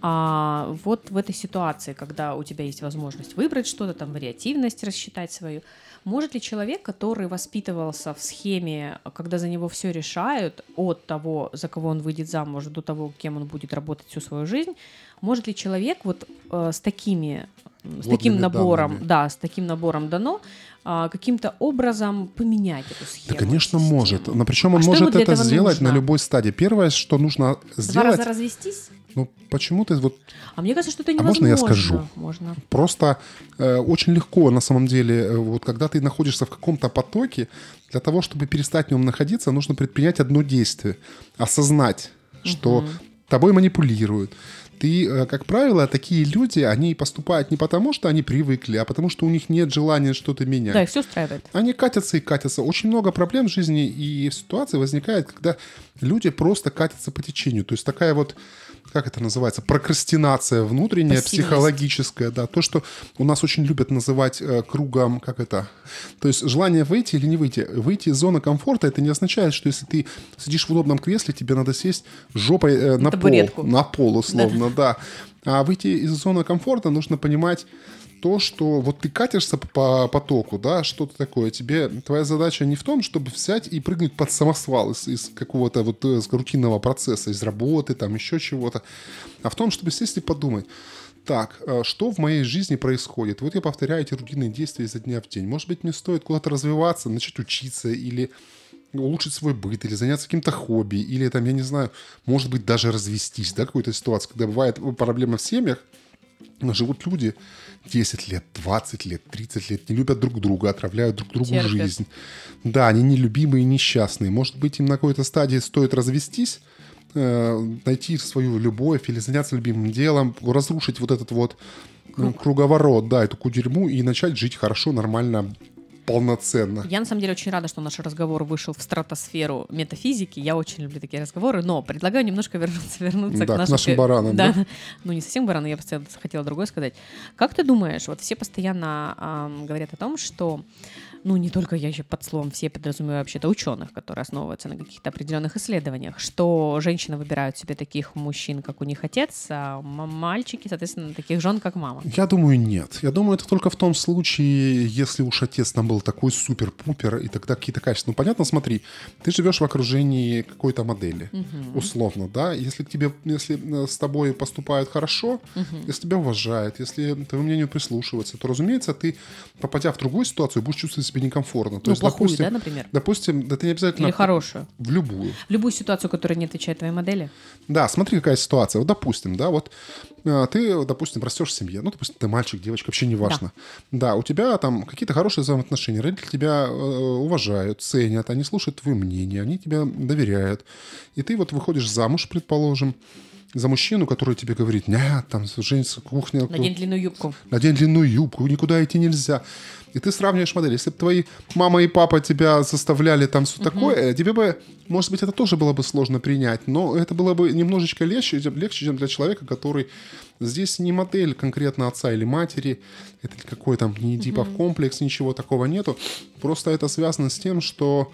а, 0.01 0.75
вот 0.85 1.11
в 1.11 1.17
этой 1.17 1.35
ситуации, 1.35 1.93
когда 1.93 2.35
у 2.35 2.43
тебя 2.43 2.63
есть 2.65 2.81
возможность 2.81 3.35
выбрать 3.35 3.67
что-то, 3.67 3.93
там, 3.93 4.13
вариативность 4.13 4.83
рассчитать 4.83 5.31
свою, 5.31 5.61
может 6.05 6.33
ли 6.33 6.41
человек, 6.41 6.81
который 6.81 7.27
воспитывался 7.27 8.13
в 8.13 8.21
схеме, 8.21 8.99
когда 9.13 9.37
за 9.37 9.49
него 9.49 9.67
все 9.67 9.91
решают, 9.91 10.63
от 10.77 11.05
того, 11.05 11.49
за 11.53 11.67
кого 11.67 11.89
он 11.89 11.99
выйдет 12.01 12.29
замуж, 12.29 12.65
до 12.65 12.81
того, 12.81 13.11
кем 13.17 13.37
он 13.37 13.45
будет 13.45 13.73
работать 13.73 14.07
всю 14.07 14.21
свою 14.21 14.45
жизнь, 14.45 14.71
может 15.21 15.47
ли 15.47 15.53
человек 15.55 15.97
вот 16.05 16.27
э, 16.51 16.71
с 16.73 16.79
такими 16.79 17.47
с 18.01 18.07
таким 18.07 18.39
набором, 18.39 18.91
данными. 18.91 19.07
да, 19.07 19.29
с 19.29 19.35
таким 19.37 19.65
набором 19.65 20.09
дано, 20.09 20.41
а, 20.83 21.07
каким-то 21.07 21.55
образом 21.59 22.27
поменять 22.27 22.85
эту 22.85 22.99
Да, 23.01 23.05
схему? 23.05 23.37
конечно, 23.39 23.79
систему? 23.79 23.97
может. 23.99 24.27
Но 24.27 24.43
причем 24.45 24.73
он 24.75 24.81
А 24.81 24.85
может 24.85 25.15
это 25.15 25.35
сделать 25.35 25.79
на 25.79 25.87
нужно? 25.89 25.95
любой 25.95 26.19
стадии. 26.19 26.51
Первое, 26.51 26.89
что 26.89 27.17
нужно 27.17 27.55
Два 27.75 27.83
сделать, 27.83 28.17
раза 28.17 28.23
развестись? 28.25 28.89
Ну 29.15 29.29
почему 29.49 29.85
ты 29.85 29.95
вот 29.95 30.15
А 30.55 30.61
мне 30.61 30.73
кажется, 30.73 30.91
что 30.91 31.03
это 31.03 31.11
А 31.11 31.13
невозможно. 31.13 31.47
можно 31.47 31.47
я 31.47 31.57
скажу? 31.57 32.07
Можно. 32.15 32.55
просто 32.69 33.17
э, 33.57 33.77
очень 33.77 34.13
легко 34.13 34.51
на 34.51 34.61
самом 34.61 34.87
деле, 34.87 35.15
э, 35.15 35.37
вот 35.37 35.65
когда 35.65 35.87
ты 35.87 36.01
находишься 36.01 36.45
в 36.45 36.49
каком-то 36.49 36.89
потоке, 36.89 37.47
для 37.91 37.99
того, 37.99 38.21
чтобы 38.21 38.45
перестать 38.45 38.87
в 38.87 38.91
нем 38.91 39.01
находиться, 39.01 39.51
нужно 39.51 39.75
предпринять 39.75 40.19
одно 40.19 40.41
действие, 40.43 40.97
осознать, 41.37 42.11
что 42.43 42.85
тобой 43.27 43.53
манипулируют. 43.53 44.31
Ты, 44.79 45.07
э, 45.07 45.25
как 45.25 45.45
правило, 45.45 45.87
такие 45.87 46.23
люди, 46.23 46.61
они 46.61 46.95
поступают 46.95 47.51
не 47.51 47.57
потому, 47.57 47.91
что 47.91 48.07
они 48.07 48.21
привыкли, 48.23 48.77
а 48.77 48.85
потому, 48.85 49.09
что 49.09 49.25
у 49.25 49.29
них 49.29 49.49
нет 49.49 49.73
желания 49.73 50.13
что-то 50.13 50.45
менять. 50.45 50.73
Да, 50.73 50.83
их 50.83 50.89
все 50.89 51.01
устраивает. 51.01 51.45
Они 51.51 51.73
катятся 51.73 52.15
и 52.15 52.21
катятся. 52.21 52.61
Очень 52.61 52.87
много 52.89 53.11
проблем 53.11 53.47
в 53.47 53.51
жизни 53.51 53.87
и 53.87 54.31
ситуаций 54.31 54.79
возникает, 54.79 55.27
когда 55.33 55.57
люди 55.99 56.29
просто 56.29 56.69
катятся 56.69 57.11
по 57.11 57.21
течению. 57.21 57.65
То 57.65 57.73
есть 57.73 57.85
такая 57.85 58.13
вот, 58.13 58.35
как 58.89 59.07
это 59.07 59.21
называется, 59.21 59.61
прокрастинация 59.61 60.63
внутренняя, 60.63 61.21
психологическая, 61.21 62.31
да. 62.31 62.47
То, 62.47 62.61
что 62.61 62.83
у 63.17 63.23
нас 63.23 63.43
очень 63.43 63.65
любят 63.65 63.91
называть 63.91 64.41
э, 64.41 64.63
кругом, 64.63 65.19
как 65.19 65.39
это, 65.39 65.67
то 66.19 66.27
есть 66.27 66.47
желание 66.47 66.83
выйти 66.83 67.15
или 67.15 67.25
не 67.25 67.37
выйти. 67.37 67.67
Выйти 67.69 68.09
из 68.09 68.17
зоны 68.17 68.41
комфорта, 68.41 68.87
это 68.87 69.01
не 69.01 69.09
означает, 69.09 69.53
что 69.53 69.67
если 69.67 69.85
ты 69.85 70.05
сидишь 70.37 70.67
в 70.67 70.71
удобном 70.71 70.97
кресле, 70.97 71.33
тебе 71.33 71.55
надо 71.55 71.73
сесть 71.73 72.05
жопой 72.33 72.75
э, 72.75 72.97
на, 72.97 73.11
пол, 73.11 73.11
табуретку. 73.11 73.63
на 73.63 73.83
пол, 73.83 74.17
условно, 74.17 74.69
да. 74.69 74.97
А 75.45 75.63
выйти 75.63 75.87
из 75.87 76.11
зоны 76.11 76.43
комфорта 76.43 76.89
нужно 76.89 77.17
понимать, 77.17 77.65
то, 78.21 78.39
что 78.39 78.81
вот 78.81 78.99
ты 78.99 79.09
катишься 79.09 79.57
по 79.57 80.07
потоку, 80.07 80.57
да, 80.57 80.83
что-то 80.83 81.15
такое, 81.15 81.51
тебе 81.51 81.89
твоя 81.89 82.23
задача 82.23 82.65
не 82.65 82.75
в 82.75 82.83
том, 82.83 83.01
чтобы 83.01 83.31
взять 83.31 83.67
и 83.67 83.79
прыгнуть 83.79 84.13
под 84.13 84.31
самосвал 84.31 84.91
из, 84.91 85.07
из 85.07 85.29
какого-то 85.33 85.83
вот 85.83 86.03
э, 86.05 86.21
с 86.21 86.31
рутинного 86.31 86.79
процесса, 86.79 87.31
из 87.31 87.43
работы, 87.43 87.95
там 87.95 88.15
еще 88.15 88.39
чего-то, 88.39 88.81
а 89.43 89.49
в 89.49 89.55
том, 89.55 89.71
чтобы 89.71 89.91
сесть 89.91 90.17
и 90.17 90.21
подумать, 90.21 90.65
так, 91.25 91.61
э, 91.65 91.81
что 91.83 92.11
в 92.11 92.17
моей 92.17 92.43
жизни 92.43 92.75
происходит? 92.75 93.41
Вот 93.41 93.55
я 93.55 93.61
повторяю 93.61 94.01
эти 94.01 94.13
рутинные 94.13 94.49
действия 94.49 94.85
изо 94.85 94.99
дня 94.99 95.21
в 95.21 95.27
день. 95.27 95.47
Может 95.47 95.67
быть, 95.67 95.83
мне 95.83 95.93
стоит 95.93 96.23
куда-то 96.23 96.49
развиваться, 96.49 97.09
начать 97.09 97.37
учиться 97.39 97.89
или 97.89 98.31
улучшить 98.93 99.33
свой 99.33 99.53
быт 99.53 99.85
или 99.85 99.93
заняться 99.93 100.25
каким-то 100.25 100.51
хобби, 100.51 100.97
или 100.97 101.27
там, 101.29 101.45
я 101.45 101.51
не 101.51 101.61
знаю, 101.61 101.91
может 102.25 102.49
быть, 102.49 102.65
даже 102.65 102.91
развестись, 102.91 103.53
да, 103.53 103.65
какой-то 103.65 103.93
ситуации, 103.93 104.29
когда 104.29 104.47
бывает 104.47 104.79
проблема 104.97 105.37
в 105.37 105.41
семьях, 105.41 105.83
живут 106.73 107.05
люди 107.05 107.35
10 107.85 108.27
лет, 108.29 108.43
20 108.55 109.05
лет, 109.05 109.23
30 109.29 109.69
лет, 109.69 109.89
не 109.89 109.95
любят 109.95 110.19
друг 110.19 110.39
друга, 110.39 110.69
отравляют 110.69 111.15
друг 111.17 111.29
другу 111.29 111.49
Терпят. 111.49 111.69
жизнь. 111.71 112.05
Да, 112.63 112.87
они 112.87 113.03
нелюбимые 113.03 113.63
и 113.63 113.65
несчастные. 113.65 114.31
Может 114.31 114.57
быть, 114.57 114.79
им 114.79 114.85
на 114.85 114.95
какой-то 114.95 115.23
стадии 115.23 115.57
стоит 115.57 115.93
развестись, 115.93 116.61
э, 117.13 117.77
найти 117.85 118.17
свою 118.17 118.59
любовь 118.59 119.09
или 119.09 119.19
заняться 119.19 119.55
любимым 119.55 119.91
делом, 119.91 120.35
разрушить 120.41 120.99
вот 120.99 121.11
этот 121.11 121.31
вот 121.31 121.57
э, 122.17 122.33
круговорот, 122.33 123.09
да, 123.09 123.23
эту 123.23 123.37
кудерьму 123.37 123.87
и 123.87 124.01
начать 124.03 124.37
жить 124.37 124.55
хорошо, 124.55 124.91
нормально, 124.91 125.55
полноценно. 126.13 126.83
Я 126.89 126.99
на 126.99 127.05
самом 127.05 127.21
деле 127.21 127.33
очень 127.33 127.51
рада, 127.51 127.67
что 127.67 127.81
наш 127.81 127.99
разговор 127.99 128.43
вышел 128.43 128.73
в 128.73 128.81
стратосферу 128.81 129.65
метафизики. 129.69 130.39
Я 130.39 130.55
очень 130.55 130.83
люблю 130.83 130.99
такие 130.99 131.21
разговоры, 131.21 131.61
но 131.63 131.81
предлагаю 131.81 132.25
немножко 132.25 132.57
вернуться, 132.57 133.03
вернуться 133.03 133.45
Да, 133.45 133.55
к 133.55 133.69
нашим 133.69 133.93
пе- 133.93 133.95
баранам, 133.95 134.35
да? 134.35 134.53
Ну, 135.03 135.13
не 135.13 135.21
совсем 135.21 135.45
бараны, 135.45 135.67
я 135.67 135.77
просто 135.77 136.01
хотела 136.21 136.43
другое 136.43 136.65
сказать. 136.65 136.93
Как 137.35 137.53
ты 137.53 137.63
думаешь, 137.63 138.07
вот 138.07 138.21
все 138.21 138.35
постоянно 138.35 139.15
ам, 139.17 139.65
говорят 139.65 139.93
о 139.93 139.97
том, 139.97 140.17
что 140.17 140.61
ну, 141.23 141.37
не 141.37 141.49
только 141.49 141.75
я 141.75 141.87
еще 141.87 142.03
под 142.03 142.23
словом 142.23 142.51
все 142.51 142.69
подразумеваю 142.69 143.19
вообще-то 143.19 143.47
ученых, 143.47 143.91
которые 143.93 144.23
основываются 144.23 144.69
на 144.69 144.77
каких-то 144.77 145.09
определенных 145.09 145.57
исследованиях, 145.57 146.19
что 146.19 146.79
женщины 146.81 147.17
выбирают 147.17 147.57
себе 147.57 147.75
таких 147.75 148.15
мужчин, 148.15 148.61
как 148.61 148.81
у 148.81 148.85
них 148.85 149.03
отец, 149.03 149.47
а 149.49 149.81
мальчики, 149.81 150.67
соответственно, 150.67 151.13
таких 151.13 151.41
жен, 151.41 151.59
как 151.59 151.75
мама. 151.75 152.01
Я 152.05 152.27
думаю, 152.27 152.59
нет. 152.59 152.99
Я 153.01 153.11
думаю, 153.11 153.35
это 153.35 153.47
только 153.47 153.69
в 153.69 153.75
том 153.75 153.93
случае, 153.93 154.87
если 154.87 155.23
уж 155.23 155.43
отец 155.43 155.71
там 155.71 155.87
был 155.87 156.01
такой 156.01 156.31
супер-пупер, 156.31 157.17
и 157.17 157.27
тогда 157.27 157.55
какие-то 157.55 157.81
качества. 157.81 158.11
Ну, 158.11 158.15
понятно, 158.15 158.45
смотри, 158.45 158.81
ты 159.23 159.31
живешь 159.31 159.61
в 159.61 159.63
окружении 159.63 160.41
какой-то 160.41 160.83
модели, 160.83 161.29
условно, 161.75 162.27
да? 162.27 162.53
Если 162.53 162.83
к 162.83 162.89
тебе, 162.89 163.11
если 163.25 163.83
э, 163.83 163.87
с 163.87 163.97
тобой 163.97 164.33
поступают 164.33 164.89
хорошо, 164.89 165.41
если 165.87 166.03
тебя 166.03 166.17
уважают, 166.17 166.79
если 166.79 167.13
твоему 167.13 167.47
мнению 167.47 167.67
прислушиваются, 167.67 168.37
то, 168.37 168.47
разумеется, 168.47 168.93
ты, 168.93 169.17
попадя 169.59 169.91
в 169.91 169.97
другую 169.97 170.25
ситуацию, 170.25 170.63
будешь 170.63 170.79
чувствовать 170.79 171.08
себя 171.09 171.21
некомфортно. 171.21 171.79
То 171.79 171.87
ну, 171.87 171.91
есть, 171.91 172.01
плохую, 172.01 172.29
допустим, 172.29 172.45
да, 172.45 172.51
например? 172.51 172.87
допустим, 172.91 173.47
да 173.47 173.57
ты 173.57 173.65
не 173.67 173.71
обязательно... 173.71 174.05
Или 174.07 174.11
хорошую. 174.11 174.67
В 174.77 174.91
любую. 174.91 175.33
В 175.47 175.51
любую 175.51 175.71
ситуацию, 175.71 176.09
которая 176.09 176.37
не 176.37 176.45
отвечает 176.45 176.79
твоей 176.79 176.93
модели. 176.93 177.29
Да, 177.67 177.87
смотри, 177.87 178.17
какая 178.17 178.35
ситуация. 178.35 178.79
Вот, 178.79 178.87
допустим, 178.87 179.35
да, 179.35 179.49
вот 179.49 179.71
э, 180.23 180.47
ты, 180.51 180.85
допустим, 180.85 181.23
растешь 181.23 181.49
в 181.49 181.51
семье, 181.51 181.81
ну, 181.81 181.91
допустим, 181.91 182.15
ты 182.17 182.27
мальчик, 182.27 182.61
девочка, 182.61 182.89
вообще 182.89 183.07
не 183.07 183.15
важно. 183.15 183.51
Да. 183.91 184.15
у 184.15 184.23
тебя 184.23 184.57
там 184.57 184.83
какие-то 184.83 185.13
хорошие 185.13 185.43
взаимоотношения, 185.43 186.01
родители 186.01 186.29
тебя 186.31 186.67
э, 186.67 186.71
уважают, 186.71 187.81
ценят, 187.81 188.29
они 188.29 188.43
слушают 188.43 188.81
твое 188.81 188.95
мнение, 188.95 189.41
они 189.41 189.57
тебя 189.57 189.85
доверяют. 189.85 190.65
И 191.15 191.23
ты 191.23 191.37
вот 191.37 191.51
выходишь 191.51 191.89
замуж, 191.89 192.27
предположим, 192.29 192.95
за 193.53 193.67
мужчину, 193.67 194.05
который 194.05 194.35
тебе 194.35 194.53
говорит, 194.53 194.87
нет, 194.87 195.25
там, 195.29 195.45
женится 195.57 196.01
кухня, 196.01 196.47
Надень 196.47 196.75
длинную 196.75 197.01
юбку. 197.01 197.33
надень 197.49 197.73
длинную 197.73 198.09
юбку, 198.09 198.45
никуда 198.47 198.83
идти 198.83 198.99
нельзя. 198.99 199.41
И 199.93 199.99
ты 199.99 200.11
сравниваешь 200.11 200.53
модель. 200.53 200.73
Если 200.73 200.91
бы 200.91 200.97
твои 200.97 201.23
мама 201.55 201.81
и 201.81 201.87
папа 201.87 202.19
тебя 202.19 202.61
заставляли 202.61 203.25
там 203.25 203.45
все 203.45 203.61
такое, 203.61 204.13
тебе 204.13 204.33
бы, 204.33 204.61
может 204.87 205.09
быть, 205.09 205.23
это 205.23 205.31
тоже 205.31 205.57
было 205.57 205.73
бы 205.73 205.83
сложно 205.83 206.19
принять, 206.19 206.67
но 206.67 206.95
это 206.95 207.15
было 207.15 207.33
бы 207.33 207.51
немножечко 207.51 208.05
легче, 208.05 208.37
легче, 208.37 208.85
чем 208.85 208.97
для 208.97 209.07
человека, 209.07 209.47
который 209.47 209.87
здесь 210.39 210.77
не 210.77 210.91
модель 210.91 211.33
конкретно 211.33 211.87
отца 211.87 212.13
или 212.13 212.23
матери, 212.23 212.79
это 213.23 213.35
какой 213.47 213.77
там 213.77 213.95
не 213.99 214.15
Эдипов 214.15 214.47
комплекс, 214.55 215.01
ничего 215.01 215.33
такого 215.33 215.65
нету. 215.65 215.97
Просто 216.39 216.69
это 216.69 216.87
связано 216.87 217.29
с 217.29 217.39
тем, 217.39 217.59
что 217.59 218.11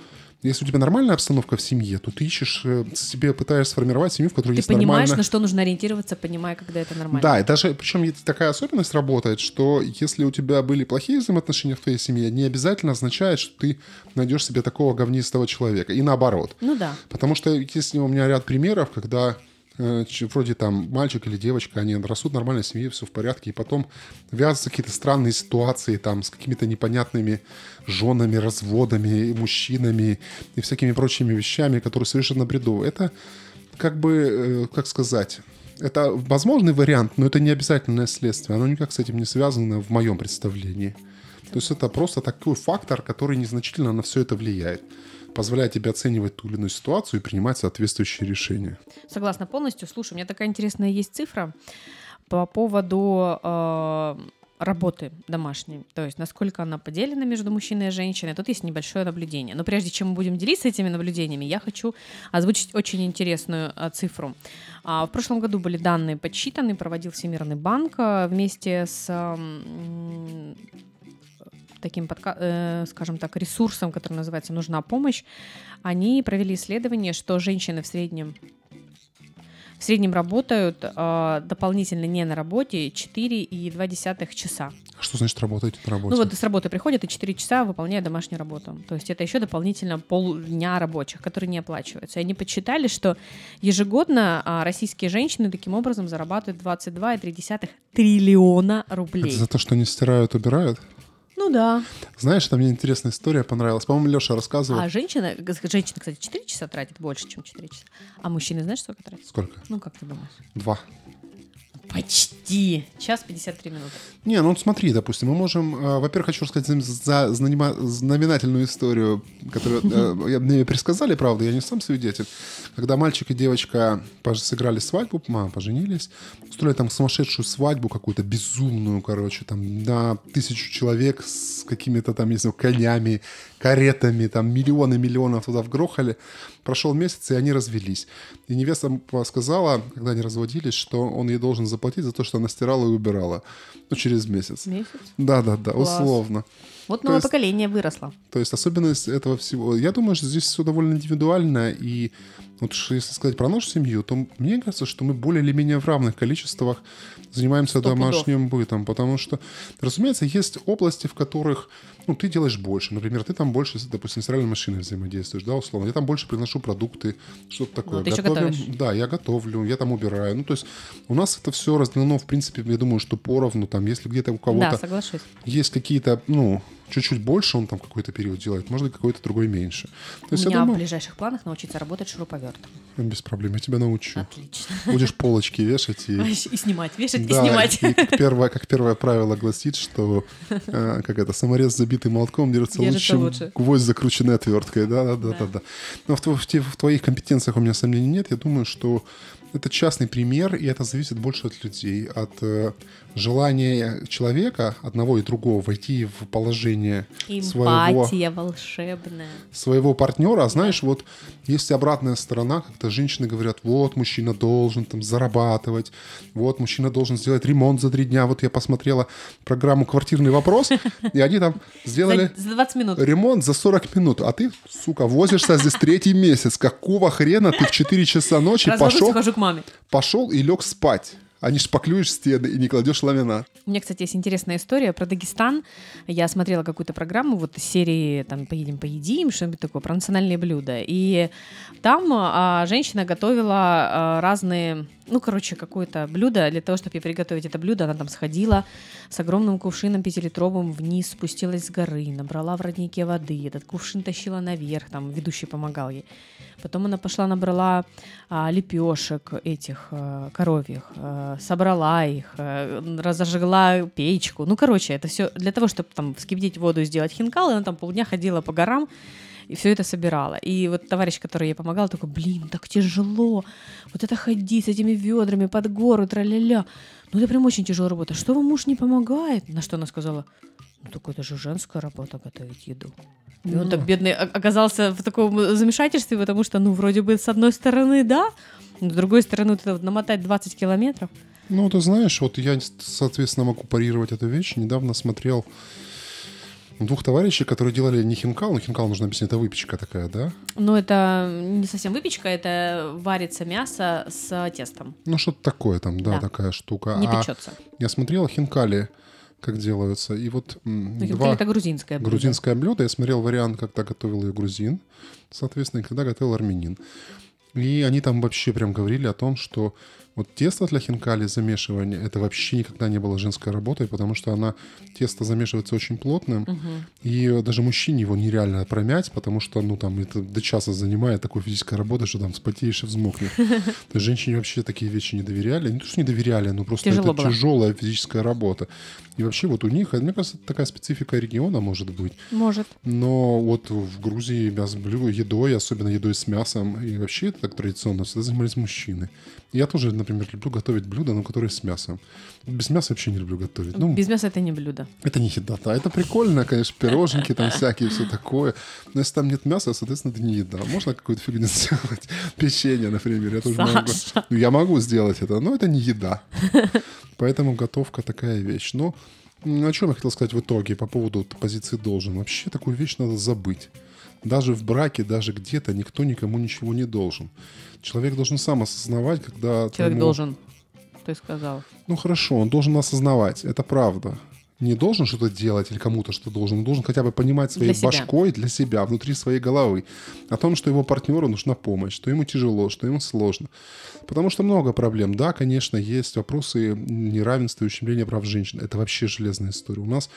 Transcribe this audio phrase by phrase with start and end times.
[0.48, 4.30] если у тебя нормальная обстановка в семье, то ты ищешь, э, себе пытаешься сформировать семью,
[4.30, 5.18] в которой Ты есть понимаешь, нормальная...
[5.18, 7.22] на что нужно ориентироваться, понимая, когда это нормально.
[7.22, 11.76] Да, и даже, причем есть такая особенность работает, что если у тебя были плохие взаимоотношения
[11.76, 13.80] в твоей семье, не обязательно означает, что ты
[14.16, 15.94] найдешь себе такого говнистого человека.
[15.94, 16.56] И наоборот.
[16.62, 16.96] Ну да.
[17.10, 19.38] Потому что есть у меня ряд примеров, когда
[19.78, 23.88] вроде там мальчик или девочка, они растут в нормальной семье, все в порядке, и потом
[24.32, 27.42] вязываются какие-то странные ситуации там с какими-то непонятными
[27.86, 30.20] женами, разводами, мужчинами
[30.56, 32.90] и всякими прочими вещами, которые совершенно бредовые.
[32.90, 33.12] Это
[33.78, 35.42] как бы, э, как сказать,
[35.80, 38.56] это возможный вариант, но это не обязательное следствие.
[38.56, 40.96] Оно никак с этим не связано в моем представлении.
[41.52, 44.82] То есть это просто такой фактор, который незначительно на все это влияет.
[45.36, 48.80] Позволяет тебе оценивать ту или иную ситуацию и принимать соответствующие решения.
[49.10, 49.86] Согласна полностью.
[49.88, 51.54] Слушай, у меня такая интересная есть цифра
[52.30, 54.16] по поводу э,
[54.60, 55.84] работы домашней.
[55.94, 58.34] То есть, насколько она поделена между мужчиной и женщиной.
[58.34, 59.56] Тут есть небольшое наблюдение.
[59.56, 61.94] Но прежде чем мы будем делиться этими наблюдениями, я хочу
[62.32, 64.34] озвучить очень интересную э, цифру.
[64.84, 70.56] А, в прошлом году были данные подсчитаны, проводил Всемирный банк э, вместе с м,
[71.86, 75.24] таким, подка- э, скажем так, ресурсом, который называется «Нужна помощь»,
[75.84, 78.34] они провели исследование, что женщины в среднем
[79.78, 84.72] в среднем работают э, дополнительно не на работе 4,2 часа.
[85.00, 86.16] Что значит работаете на работе?
[86.16, 88.82] Ну вот с работы приходят и 4 часа выполняют домашнюю работу.
[88.88, 92.20] То есть это еще дополнительно полдня рабочих, которые не оплачиваются.
[92.20, 93.18] И они подсчитали, что
[93.62, 99.28] ежегодно а, российские женщины таким образом зарабатывают 22,3 триллиона рублей.
[99.30, 100.80] Это за то, что они стирают, убирают?
[101.38, 101.84] Ну да.
[102.18, 103.86] Знаешь, там мне интересная история понравилась.
[103.86, 104.80] По-моему, Леша рассказывал.
[104.80, 107.84] А женщина, женщина, кстати, 4 часа тратит больше, чем 4 часа.
[108.22, 109.26] А мужчины, знаешь, сколько тратят?
[109.28, 109.60] Сколько?
[109.70, 110.30] Ну, как ты думаешь?
[110.56, 110.80] Два.
[111.90, 112.86] Почти.
[113.00, 113.92] Час 53 минуты.
[114.26, 115.76] Не, ну смотри, допустим, мы можем...
[115.76, 121.62] э, во-первых, хочу рассказать за, знанима- знаменательную историю, которую э, мне предсказали, правда, я не
[121.62, 122.26] сам свидетель.
[122.76, 124.04] Когда мальчик и девочка
[124.36, 126.10] сыграли свадьбу, мама поженились,
[126.50, 132.38] устроили там сумасшедшую свадьбу какую-то, безумную, короче, там на тысячу человек с какими-то там, не
[132.38, 133.22] знаю, конями,
[133.60, 136.18] каретами, там миллионы миллионов туда вгрохали.
[136.64, 138.08] Прошел месяц, и они развелись.
[138.48, 142.48] И невеста сказала, когда они разводились, что он ей должен заплатить за то, что она
[142.48, 143.42] стирала и убирала.
[143.90, 144.66] Ну, через месяц.
[144.66, 144.88] Месяц.
[145.18, 146.44] Да-да-да, условно.
[146.88, 148.14] Вот То новое есть- поколение выросло.
[148.32, 149.76] То есть особенность этого всего...
[149.76, 152.12] Я думаю, что здесь все довольно индивидуально, и
[152.60, 155.86] вот если сказать про нашу семью, то мне кажется, что мы более или менее в
[155.86, 156.82] равных количествах
[157.36, 158.00] занимаемся Сто пудов.
[158.00, 159.40] домашним бытом, потому что,
[159.82, 161.70] разумеется, есть области, в которых
[162.08, 162.94] ну, ты делаешь больше.
[162.94, 165.88] Например, ты там больше, допустим, с стиральной машиной взаимодействуешь, да, условно.
[165.88, 167.16] Я там больше приношу продукты,
[167.50, 167.98] что-то такое.
[168.00, 168.76] Ну, ты еще Готовим- готовишь.
[168.78, 170.36] Да, я готовлю, я там убираю.
[170.38, 170.66] Ну, то есть
[171.08, 173.66] у нас это все разделено, в принципе, я думаю, что поровну.
[173.66, 175.22] Там, если где-то у кого-то Да, соглашусь.
[175.46, 179.88] есть какие-то, ну, чуть-чуть больше он там какой-то период делает, быть, какой-то другой меньше.
[180.22, 182.70] То У есть я меня в думаю, ближайших планах научиться работать шуруповертом.
[182.98, 184.20] без проблем, я тебя научу.
[184.20, 184.76] Отлично.
[184.86, 186.14] Будешь полочки вешать и...
[186.56, 187.80] И снимать, вешать Да, и снимать.
[187.82, 192.80] и как первое, как первое правило гласит, что э, как это, саморез, забитый молотком, держится,
[192.80, 193.52] Держится лучше, лучше.
[193.56, 194.88] гвоздь, закрученный отверткой.
[194.88, 195.38] Да, да, да, да.
[195.40, 195.46] Да.
[195.54, 195.62] да.
[196.08, 198.28] Но в, в в твоих компетенциях у меня сомнений нет.
[198.32, 199.04] Я думаю, что
[199.56, 202.72] это частный пример, и это зависит больше от людей, от э,
[203.16, 207.08] желания человека, одного и другого, войти в положение
[207.42, 209.28] своего Эмпатия волшебная.
[209.52, 211.06] своего партнера, а знаешь, вот
[211.46, 215.92] есть обратная сторона, когда женщины говорят, вот мужчина должен там зарабатывать,
[216.34, 218.26] вот мужчина должен сделать ремонт за три дня.
[218.26, 219.08] Вот я посмотрела
[219.46, 220.72] программу «Квартирный вопрос»,
[221.14, 223.00] и они там сделали За, за 20 минут.
[223.00, 226.58] ремонт за 40 минут, а ты, сука, возишься здесь третий месяц.
[226.58, 229.14] Какого хрена ты в 4 часа ночи пошел,
[229.46, 229.64] маме.
[229.90, 233.48] пошел и лег спать, а не шпаклюешь стены и не кладешь ламинат?
[233.66, 235.64] У меня, кстати, есть интересная история про Дагестан.
[236.08, 240.80] Я смотрела какую-то программу вот из серии там «Поедем, поедим», что-нибудь такое, про национальные блюда.
[240.80, 241.30] И
[241.82, 246.50] там а, женщина готовила а, разные, ну, короче, какое-то блюдо.
[246.50, 248.66] Для того, чтобы ей приготовить это блюдо, она там сходила
[249.10, 254.40] с огромным кувшином пятилитровым вниз, спустилась с горы, набрала в роднике воды, этот кувшин тащила
[254.40, 256.06] наверх, там ведущий помогал ей.
[256.62, 257.86] Потом она пошла, набрала
[258.30, 264.46] а, лепешек этих а, коровьих, а, собрала их, а, разожгла печку.
[264.46, 267.76] Ну, короче, это все для того, чтобы там вскипятить воду и сделать хинкал, она там
[267.76, 268.88] полдня ходила по горам
[269.48, 270.36] и все это собирала.
[270.36, 273.44] И вот товарищ, который ей помогал, такой, блин, так тяжело,
[273.94, 276.66] вот это ходить с этими ведрами под гору, тра-ля-ля.
[277.14, 278.14] Ну, это прям очень тяжелая работа.
[278.14, 279.48] Что вам муж не помогает?
[279.50, 280.26] На что она сказала,
[280.84, 282.92] ну, так это же женская работа готовить еду.
[283.44, 287.30] И он так бедный о- оказался в таком замешательстве, потому что, ну, вроде бы, с
[287.30, 288.30] одной стороны, да,
[288.82, 291.10] но с другой стороны, вот это вот намотать 20 километров.
[291.50, 294.56] Ну, ты знаешь, вот я, соответственно, могу парировать эту вещь.
[294.56, 295.46] Недавно смотрел
[296.80, 300.32] двух товарищей, которые делали не хинкал, но хинкал, нужно объяснить, это выпечка такая, да?
[300.56, 306.12] Но это не совсем выпечка, это варится мясо с тестом, Ну, что-то такое там, да,
[306.14, 306.20] Да.
[306.22, 306.96] такая штука.
[307.00, 307.52] не а печется.
[307.80, 308.90] я смотрел хинкали,
[309.40, 312.12] как делаются, и вот Ну, два Это грузинское блюдо.
[312.12, 312.84] грузинское блюдо.
[312.84, 314.80] Я смотрел вариант, когда готовил ее грузин,
[315.32, 316.78] соответственно, и когда готовил армянин.
[317.54, 319.76] И они там вообще прям говорили о том, что
[320.16, 324.56] вот тесто для хинкали замешивание, это вообще никогда не было женской работой, потому что она,
[324.98, 326.48] тесто замешивается очень плотным,
[327.04, 331.42] и даже мужчине его нереально промять, потому что, ну, там, это до часа занимает такой
[331.42, 333.32] физической работы, что там вспотеешь и взмокнешь.
[333.38, 335.72] То есть женщине вообще такие вещи не доверяли.
[335.72, 337.32] Не то, что не доверяли, но просто Тяжело это было.
[337.32, 338.68] тяжелая физическая работа.
[339.18, 342.14] И вообще вот у них, мне кажется, такая специфика региона может быть.
[342.32, 342.68] Может.
[342.84, 348.04] Но вот в Грузии мясо, едой, особенно едой с мясом, и вообще это так традиционно,
[348.04, 349.10] всегда занимались мужчины.
[349.56, 351.98] Я тоже, например, люблю готовить блюда, но которые с мясом.
[352.46, 353.78] Без мяса вообще не люблю готовить.
[353.78, 354.86] Ну, Без мяса это не блюдо.
[355.02, 355.74] это не еда, да.
[355.74, 358.54] Это прикольно, конечно, пироженки там всякие, все такое.
[358.94, 360.58] Но если там нет мяса, соответственно, это не еда.
[360.68, 362.10] Можно какую-то фигню сделать.
[362.36, 363.92] Печенье, например, я тоже могу.
[364.30, 366.22] Ну, я могу сделать это, но это не еда.
[367.16, 368.74] Поэтому готовка такая вещь.
[368.74, 368.94] Но
[369.46, 372.18] о чем я хотел сказать в итоге по поводу позиции должен.
[372.18, 373.70] Вообще такую вещь надо забыть.
[374.26, 377.30] Даже в браке, даже где-то никто никому ничего не должен.
[377.82, 379.70] Человек должен сам осознавать, когда...
[379.70, 380.36] Человек твоему- должен.
[381.06, 381.64] Ты сказал.
[381.88, 384.18] ну хорошо, он должен осознавать, это правда.
[384.62, 387.74] Не должен что-то делать или кому-то что должен, он должен хотя бы понимать своей Для
[387.74, 387.88] себя.
[387.88, 389.84] башкой для себя, внутри своей головы,
[390.30, 393.50] о том, что его партнеру нужна помощь, что ему тяжело, что ему сложно.
[394.08, 395.16] Потому что много проблем.
[395.16, 398.60] Да, конечно, есть вопросы неравенства и ущемления прав женщин.
[398.62, 399.82] Это вообще железная история.
[399.82, 400.10] У нас,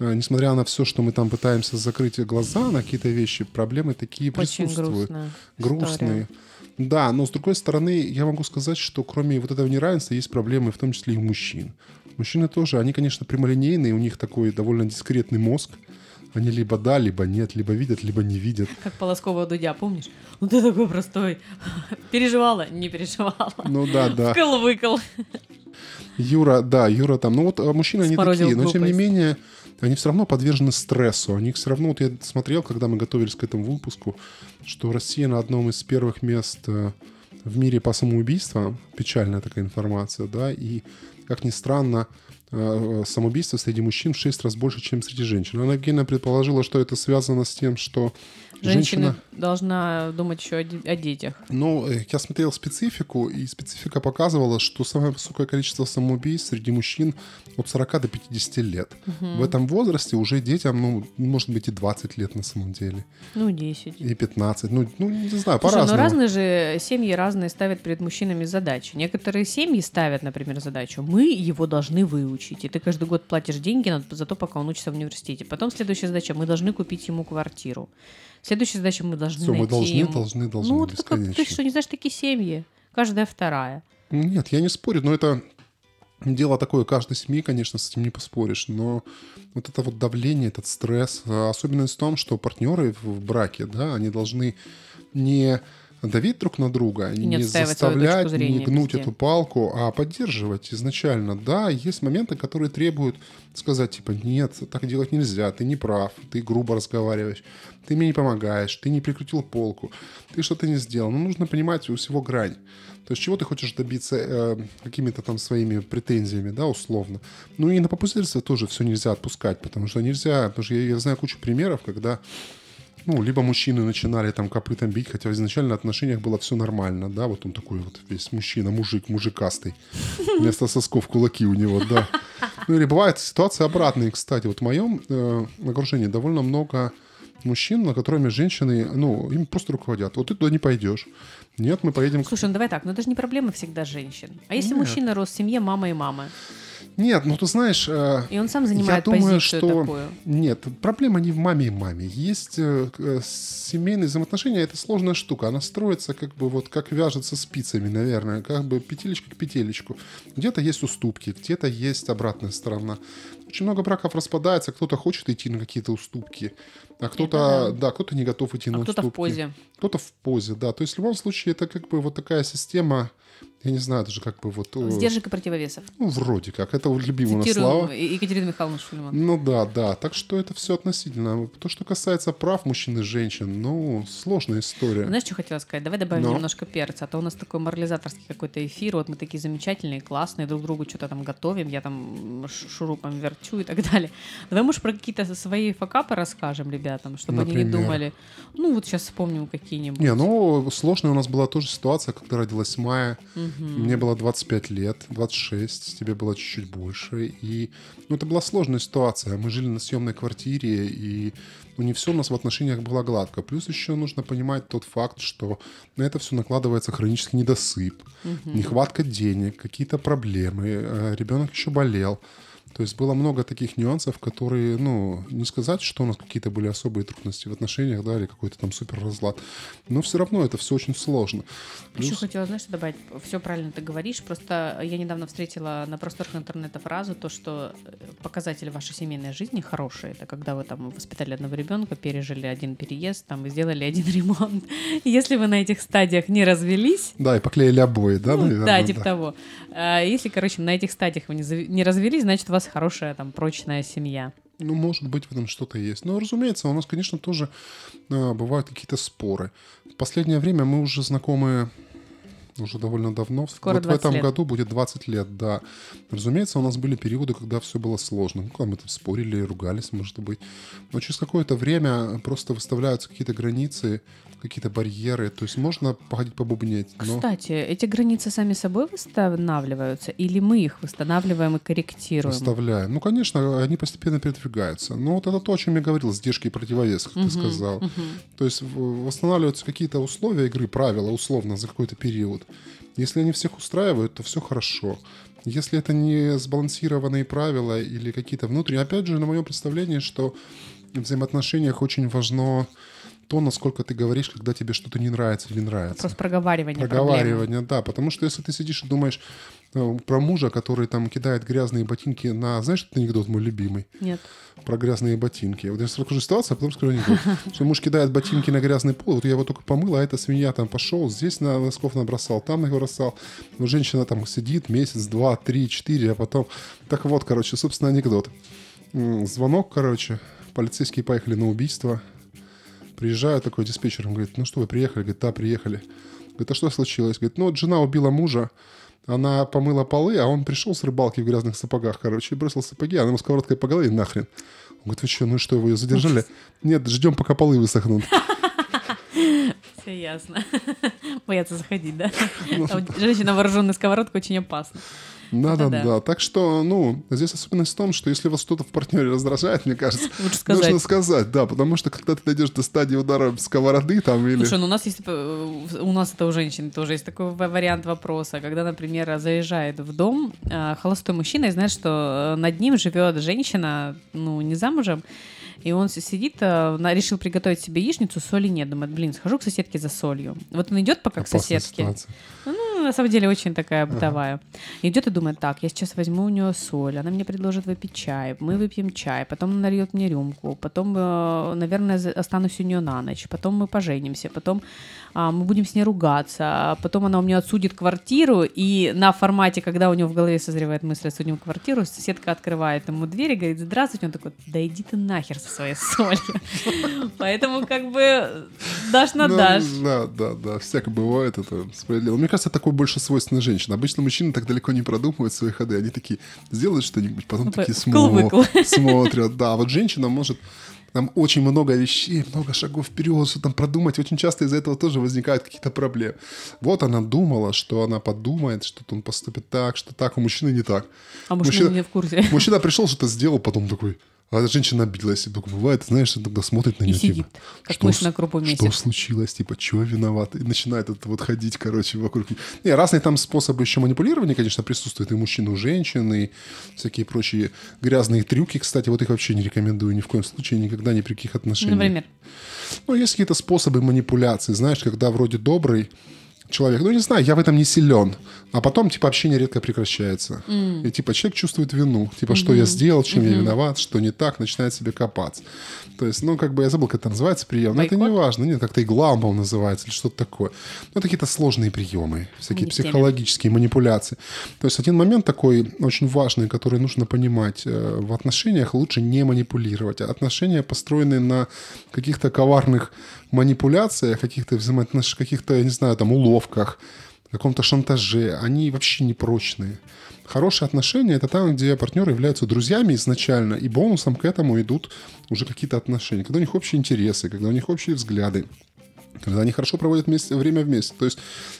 [0.00, 4.32] э, несмотря на все, что мы там пытаемся закрыть глаза на какие-то вещи, проблемы такие
[4.32, 5.12] Очень присутствуют
[5.58, 6.26] грустные.
[6.78, 10.72] Да, но с другой стороны, я могу сказать, что кроме вот этого неравенства есть проблемы,
[10.72, 11.72] в том числе и у мужчин.
[12.16, 15.70] Мужчины тоже, они, конечно, прямолинейные, у них такой довольно дискретный мозг.
[16.34, 18.68] Они либо да, либо нет, либо видят, либо не видят.
[18.82, 20.10] Как Полоскова Дудя, помнишь?
[20.40, 21.38] Ну ты такой простой.
[22.10, 22.68] Переживала?
[22.70, 23.52] Не переживала.
[23.64, 24.32] Ну да, да.
[24.32, 24.98] Вкл-выкл.
[26.18, 27.34] Юра, да, Юра там.
[27.34, 28.98] Ну вот а мужчины, они Сморозил такие, но тем не глупость.
[28.98, 29.36] менее,
[29.80, 31.36] они все равно подвержены стрессу.
[31.36, 34.16] Они все равно, вот я смотрел, когда мы готовились к этому выпуску,
[34.64, 36.92] что Россия на одном из первых мест э,
[37.44, 38.78] в мире по самоубийствам.
[38.96, 40.82] Печальная такая информация, да, и,
[41.26, 42.06] как ни странно,
[42.50, 45.60] э, самоубийство среди мужчин в 6 раз больше, чем среди женщин.
[45.60, 48.12] Она Евгения предположила, что это связано с тем, что
[48.72, 51.34] Женщина, должна думать еще о, о детях.
[51.48, 57.14] Ну, э, я смотрел специфику, и специфика показывала, что самое высокое количество самоубийств среди мужчин
[57.56, 58.92] от 40 до 50 лет.
[59.20, 63.04] В этом возрасте уже детям, ну, может быть, и 20 лет на самом деле,
[63.34, 64.00] Ну, 10.
[64.00, 64.70] и 15.
[64.70, 65.90] Ну, ну не знаю, Слушай, по-разному.
[65.90, 68.96] ну разные же семьи разные ставят перед мужчинами задачи.
[68.96, 73.92] Некоторые семьи ставят, например, задачу, мы его должны выучить, и ты каждый год платишь деньги
[74.10, 75.44] за то, пока он учится в университете.
[75.44, 77.88] Потом следующая задача, мы должны купить ему квартиру.
[78.44, 81.64] Следующая задача, мы должны мы найти должны, ему- должны, должны, Ну, ты, как- ты что,
[81.64, 82.64] не знаешь такие семьи?
[82.94, 83.82] Каждая вторая.
[84.10, 85.42] Нет, я не спорю, но это
[86.24, 89.02] дело такое, каждой семьи, конечно, с этим не поспоришь, но
[89.54, 94.10] вот это вот давление, этот стресс, особенность в том, что партнеры в браке, да, они
[94.10, 94.54] должны
[95.14, 95.60] не
[96.08, 99.02] давить друг на друга, И не заставлять, зрения не гнуть везде.
[99.02, 101.36] эту палку, а поддерживать изначально.
[101.36, 103.16] Да, есть моменты, которые требуют
[103.54, 107.42] сказать, типа, нет, так делать нельзя, ты не прав, ты грубо разговариваешь,
[107.86, 109.90] ты мне не помогаешь, ты не прикрутил полку,
[110.34, 111.10] ты что-то не сделал.
[111.10, 112.56] Но нужно понимать у всего грань.
[113.06, 117.20] То есть чего ты хочешь добиться э, какими-то там своими претензиями, да, условно.
[117.58, 120.98] Ну и на попустительство тоже все нельзя отпускать, потому что нельзя, потому что я, я
[120.98, 122.18] знаю кучу примеров, когда
[123.06, 127.26] ну, либо мужчины начинали там копытом бить, хотя изначально в отношениях было все нормально, да,
[127.26, 129.74] вот он такой вот весь мужчина, мужик, мужикастый.
[130.38, 132.08] Вместо сосков кулаки у него, да.
[132.68, 134.46] Ну или бывают ситуации обратные, кстати.
[134.46, 136.92] Вот в моем э, окружении довольно много
[137.44, 140.16] мужчин, на которыми женщины, ну, им просто руководят.
[140.16, 141.06] Вот ты туда не пойдешь.
[141.58, 142.24] Нет, мы поедем...
[142.24, 144.30] Слушай, ну давай так, но это же не проблема всегда женщин.
[144.48, 144.78] А если Нет.
[144.78, 146.28] мужчина рос в семье мамы и мамы,
[146.96, 147.88] Нет, ну ты знаешь...
[147.88, 149.80] э, и он сам занимает я думаю, позицию что...
[149.80, 150.08] такую?
[150.24, 152.06] Нет, проблема не в маме и маме.
[152.06, 155.48] Есть э, э, семейные взаимоотношения, это сложная штука.
[155.48, 159.96] Она строится как бы вот как вяжется спицами, наверное, как бы петелечка к петелечку.
[160.36, 162.98] Где-то есть уступки, где-то есть обратная сторона.
[163.48, 166.54] Очень много браков распадается, кто-то хочет идти на какие-то уступки,
[166.98, 167.90] а кто-то, да.
[167.92, 169.14] кто-то не готов идти А на кто-то уступки.
[169.14, 169.52] в позе.
[169.78, 170.72] Кто-то в позе, да.
[170.72, 173.10] То есть в любом случае это как бы вот такая система,
[173.62, 174.76] я не знаю, даже как бы вот...
[174.76, 175.84] э, Сдержек и противовесов.
[175.98, 176.74] Ну, вроде как.
[176.74, 177.92] Это нас Цитирую слова.
[177.92, 179.26] Е- Екатерину Михайловну Шульман.
[179.26, 179.94] Ну да, да.
[179.94, 181.48] Так что это все относительно.
[181.48, 185.06] То, что касается прав мужчин и женщин, ну, сложная история.
[185.06, 185.82] Знаешь, что хотела сказать?
[185.82, 186.34] Давай добавим Но.
[186.34, 187.06] немножко перца.
[187.06, 188.96] А то у нас такой морализаторский какой-то эфир.
[188.96, 191.68] Вот мы такие замечательные, классные, друг другу что-то там готовим.
[191.68, 194.10] Я там шурупом верчу и так далее.
[194.50, 197.80] Давай, может, про какие-то свои факапы расскажем ребятам, чтобы они не Например?
[197.82, 198.12] думали.
[198.52, 200.00] Ну, вот сейчас вспомним какие-нибудь.
[200.00, 203.16] Не, ну, сложная у нас была тоже ситуация, когда родилась Майя.
[203.34, 207.34] Мне было 25 лет, 26, тебе было чуть-чуть больше.
[207.42, 207.70] И,
[208.08, 209.36] ну, это была сложная ситуация.
[209.36, 211.32] Мы жили на съемной квартире, и
[211.76, 213.42] ну, не все у нас в отношениях было гладко.
[213.42, 215.58] Плюс еще нужно понимать тот факт, что
[215.96, 218.02] на это все накладывается хронический недосып,
[218.44, 222.20] нехватка денег, какие-то проблемы, э, ребенок еще болел.
[222.74, 226.66] То есть было много таких нюансов, которые, ну, не сказать, что у нас какие-то были
[226.66, 229.38] особые трудности в отношениях, да, или какой-то там супер разлад.
[229.88, 231.44] Но все равно это все очень сложно.
[231.96, 232.96] Еще Плюс- хотела, знаешь, добавить?
[233.22, 234.22] Все правильно ты говоришь.
[234.22, 239.60] Просто я недавно встретила на просторах интернета фразу, то, что э, показатель вашей семейной жизни
[239.60, 240.10] хороший.
[240.10, 244.64] Это когда вы там воспитали одного ребенка, пережили один переезд, там, и сделали один ремонт.
[245.04, 248.66] Если вы на этих стадиях не развелись, Да, и поклеили обои, да, ну, наверное?
[248.66, 249.34] да, типа того.
[249.72, 253.82] А Если, короче, на этих стадиях вы не развелись, значит, у вас хорошая, там, прочная
[253.82, 254.32] семья.
[254.58, 256.04] Ну, может быть, в этом что-то есть.
[256.04, 257.48] Но, разумеется, у нас, конечно, тоже
[258.10, 259.50] а, бывают какие-то споры.
[259.84, 261.70] В последнее время мы уже знакомы
[262.58, 263.46] уже довольно давно.
[263.46, 264.22] Скоро вот в 20 этом лет.
[264.22, 265.60] году будет 20 лет, да.
[266.10, 268.42] Разумеется, у нас были периоды, когда все было сложно.
[268.42, 270.38] Ну, когда мы там спорили, ругались, может быть.
[270.92, 274.00] Но через какое-то время просто выставляются какие-то границы,
[274.40, 275.30] какие-то барьеры.
[275.30, 277.16] То есть можно походить побубнеть, но...
[277.16, 282.34] Кстати, эти границы сами собой восстанавливаются, или мы их восстанавливаем и корректируем?
[282.34, 282.92] Выставляем.
[282.92, 284.96] Ну, конечно, они постепенно передвигаются.
[284.96, 287.82] Но вот это то, о чем я говорил, сдержки и противовес, как ты сказал.
[288.36, 292.43] То есть восстанавливаются какие-то условия игры, правила, условно, за какой-то период.
[292.96, 294.98] Если они всех устраивают, то все хорошо.
[295.44, 298.82] Если это не сбалансированные правила или какие-то внутренние...
[298.82, 300.34] Опять же, на моем представлении, что
[300.94, 302.66] в взаимоотношениях очень важно
[303.28, 306.02] то, насколько ты говоришь, когда тебе что-то не нравится или нравится.
[306.02, 307.06] Вопрос проговаривания проблемы.
[307.06, 307.82] Проговаривание, да.
[307.82, 309.20] Потому что если ты сидишь и думаешь
[309.74, 312.62] э, про мужа, который там кидает грязные ботинки на...
[312.62, 313.86] Знаешь, этот анекдот мой любимый?
[314.00, 314.20] Нет.
[314.64, 315.66] Про грязные ботинки.
[315.66, 317.18] Вот я расскажу ситуацию, а потом скажу анекдот.
[317.54, 320.52] Что муж кидает ботинки на грязный пол, вот я его только помыл, а эта свинья
[320.52, 323.16] там пошел, здесь на носков набросал, там набросал.
[323.58, 326.46] Но женщина там сидит месяц, два, три, четыре, а потом...
[326.88, 328.30] Так вот, короче, собственно, анекдот.
[328.92, 330.20] Звонок, короче,
[330.54, 332.00] полицейские поехали на убийство.
[332.96, 335.02] Приезжаю такой диспетчер, он говорит, ну что, вы приехали?
[335.02, 335.82] Говорит, да, приехали.
[336.28, 337.18] Говорит, а что случилось?
[337.18, 338.50] Говорит, ну вот жена убила мужа,
[339.06, 342.96] она помыла полы, а он пришел с рыбалки в грязных сапогах, короче, и бросил сапоги,
[342.96, 344.26] она ему сковородкой по голове нахрен.
[344.70, 346.24] Он говорит, вы что, ну что, вы ее задержали?
[346.62, 348.04] Нет, ждем, пока полы высохнут.
[349.80, 350.42] Все ясно.
[351.26, 352.10] Боятся заходить, да?
[352.98, 354.80] Женщина, вооруженная сковородкой, очень опасна.
[355.42, 358.68] Да, да, да, Так что, ну, здесь особенность в том, что если вас что-то в
[358.68, 360.62] партнере раздражает, мне кажется, Лучше сказать.
[360.64, 364.36] нужно сказать, да, потому что когда ты дойдешь до стадии удара сковороды там или...
[364.36, 367.86] Слушай, ну у нас есть, э, у нас это у женщин тоже есть такой вариант
[367.86, 372.78] вопроса, когда, например, заезжает в дом э, холостой мужчина и знает, что э, над ним
[372.78, 375.02] живет женщина, ну, не замужем,
[375.62, 378.68] и он сидит, решил приготовить себе яичницу, соли нет.
[378.68, 380.36] Думает, блин, схожу к соседке за солью.
[380.50, 381.82] Вот он идет пока Опасная к соседке.
[381.82, 382.14] Ситуация.
[382.44, 384.40] Ну, на самом деле, очень такая бытовая.
[384.82, 388.36] Идет и думает, так, я сейчас возьму у нее соль, она мне предложит выпить чай,
[388.40, 393.54] мы выпьем чай, потом нальет мне рюмку, потом, наверное, останусь у нее на ночь, потом
[393.54, 394.62] мы поженимся, потом
[395.14, 399.62] мы будем с ней ругаться, а потом она у меня отсудит квартиру, и на формате,
[399.62, 403.60] когда у него в голове созревает мысль отсудим квартиру, соседка открывает ему дверь и говорит,
[403.60, 406.18] здравствуйте, он такой, да иди ты нахер со своей солью.
[407.18, 408.48] Поэтому как бы
[408.90, 409.64] дашь на ну, дашь.
[409.82, 412.16] Да, да, да, всяко бывает, это справедливо.
[412.16, 413.72] Мне кажется, такое больше свойственно женщин.
[413.72, 416.18] Обычно мужчины так далеко не продумывают свои ходы, они такие
[416.50, 419.36] сделают что-нибудь, потом такие смотрят.
[419.36, 420.38] Да, вот женщина может
[420.94, 423.98] там очень много вещей, много шагов вперед, что там продумать.
[423.98, 426.14] Очень часто из-за этого тоже возникают какие-то проблемы.
[426.60, 430.62] Вот она думала, что она подумает, что он поступит так, что так, у мужчины не
[430.62, 430.86] так.
[431.28, 432.24] А мужчина, мужчина не в курсе.
[432.30, 433.98] Мужчина пришел, что-то сделал, потом такой,
[434.34, 437.26] а женщина обиделась, и только бывает, знаешь, тогда смотрит на нее, типа, сидит,
[437.62, 441.98] как что, на крупу что случилось, типа, чего виноват, и начинает это вот ходить, короче,
[441.98, 442.26] вокруг.
[442.64, 446.30] Не, разные там способы еще манипулирования, конечно, присутствуют и мужчин, и женщин, и
[446.76, 450.92] всякие прочие грязные трюки, кстати, вот их вообще не рекомендую ни в коем случае, никогда,
[450.92, 451.78] ни при каких отношениях.
[451.78, 452.04] Например?
[452.86, 455.90] Ну, есть какие-то способы манипуляции, знаешь, когда вроде добрый,
[456.50, 458.14] человек, ну не знаю, я в этом не силен.
[458.54, 460.44] А потом, типа, общение редко прекращается.
[460.46, 460.86] Mm.
[460.86, 462.08] И, типа, человек чувствует вину.
[462.20, 462.36] Типа, mm-hmm.
[462.36, 463.30] что я сделал, чем mm-hmm.
[463.30, 465.42] я виноват, что не так, начинает себе копаться.
[465.98, 467.74] То есть, ну, как бы, я забыл, как это называется прием.
[467.74, 468.44] Но это не важно.
[468.44, 470.50] Нет, как-то игла, мол, называется, или что-то такое.
[470.94, 474.18] Ну, это какие-то сложные приемы, всякие психологические манипуляции.
[474.60, 477.62] То есть, один момент такой очень важный, который нужно понимать.
[477.66, 480.00] Э, в отношениях лучше не манипулировать.
[480.00, 481.48] Отношения построены на
[481.90, 482.92] каких-то коварных
[483.34, 486.78] манипуляциях, каких-то взаимоотношениях, каких-то, я не знаю, там, уловках,
[487.30, 489.78] каком-то шантаже, они вообще непрочные.
[490.24, 494.90] Хорошие отношения— это там, где партнеры являются друзьями изначально, и бонусом к этому идут
[495.30, 498.46] уже какие-то отношения, когда у них общие интересы, когда у них общие взгляды,
[499.20, 500.94] когда они хорошо проводят вместе, время вместе.
[500.98, 501.18] То есть,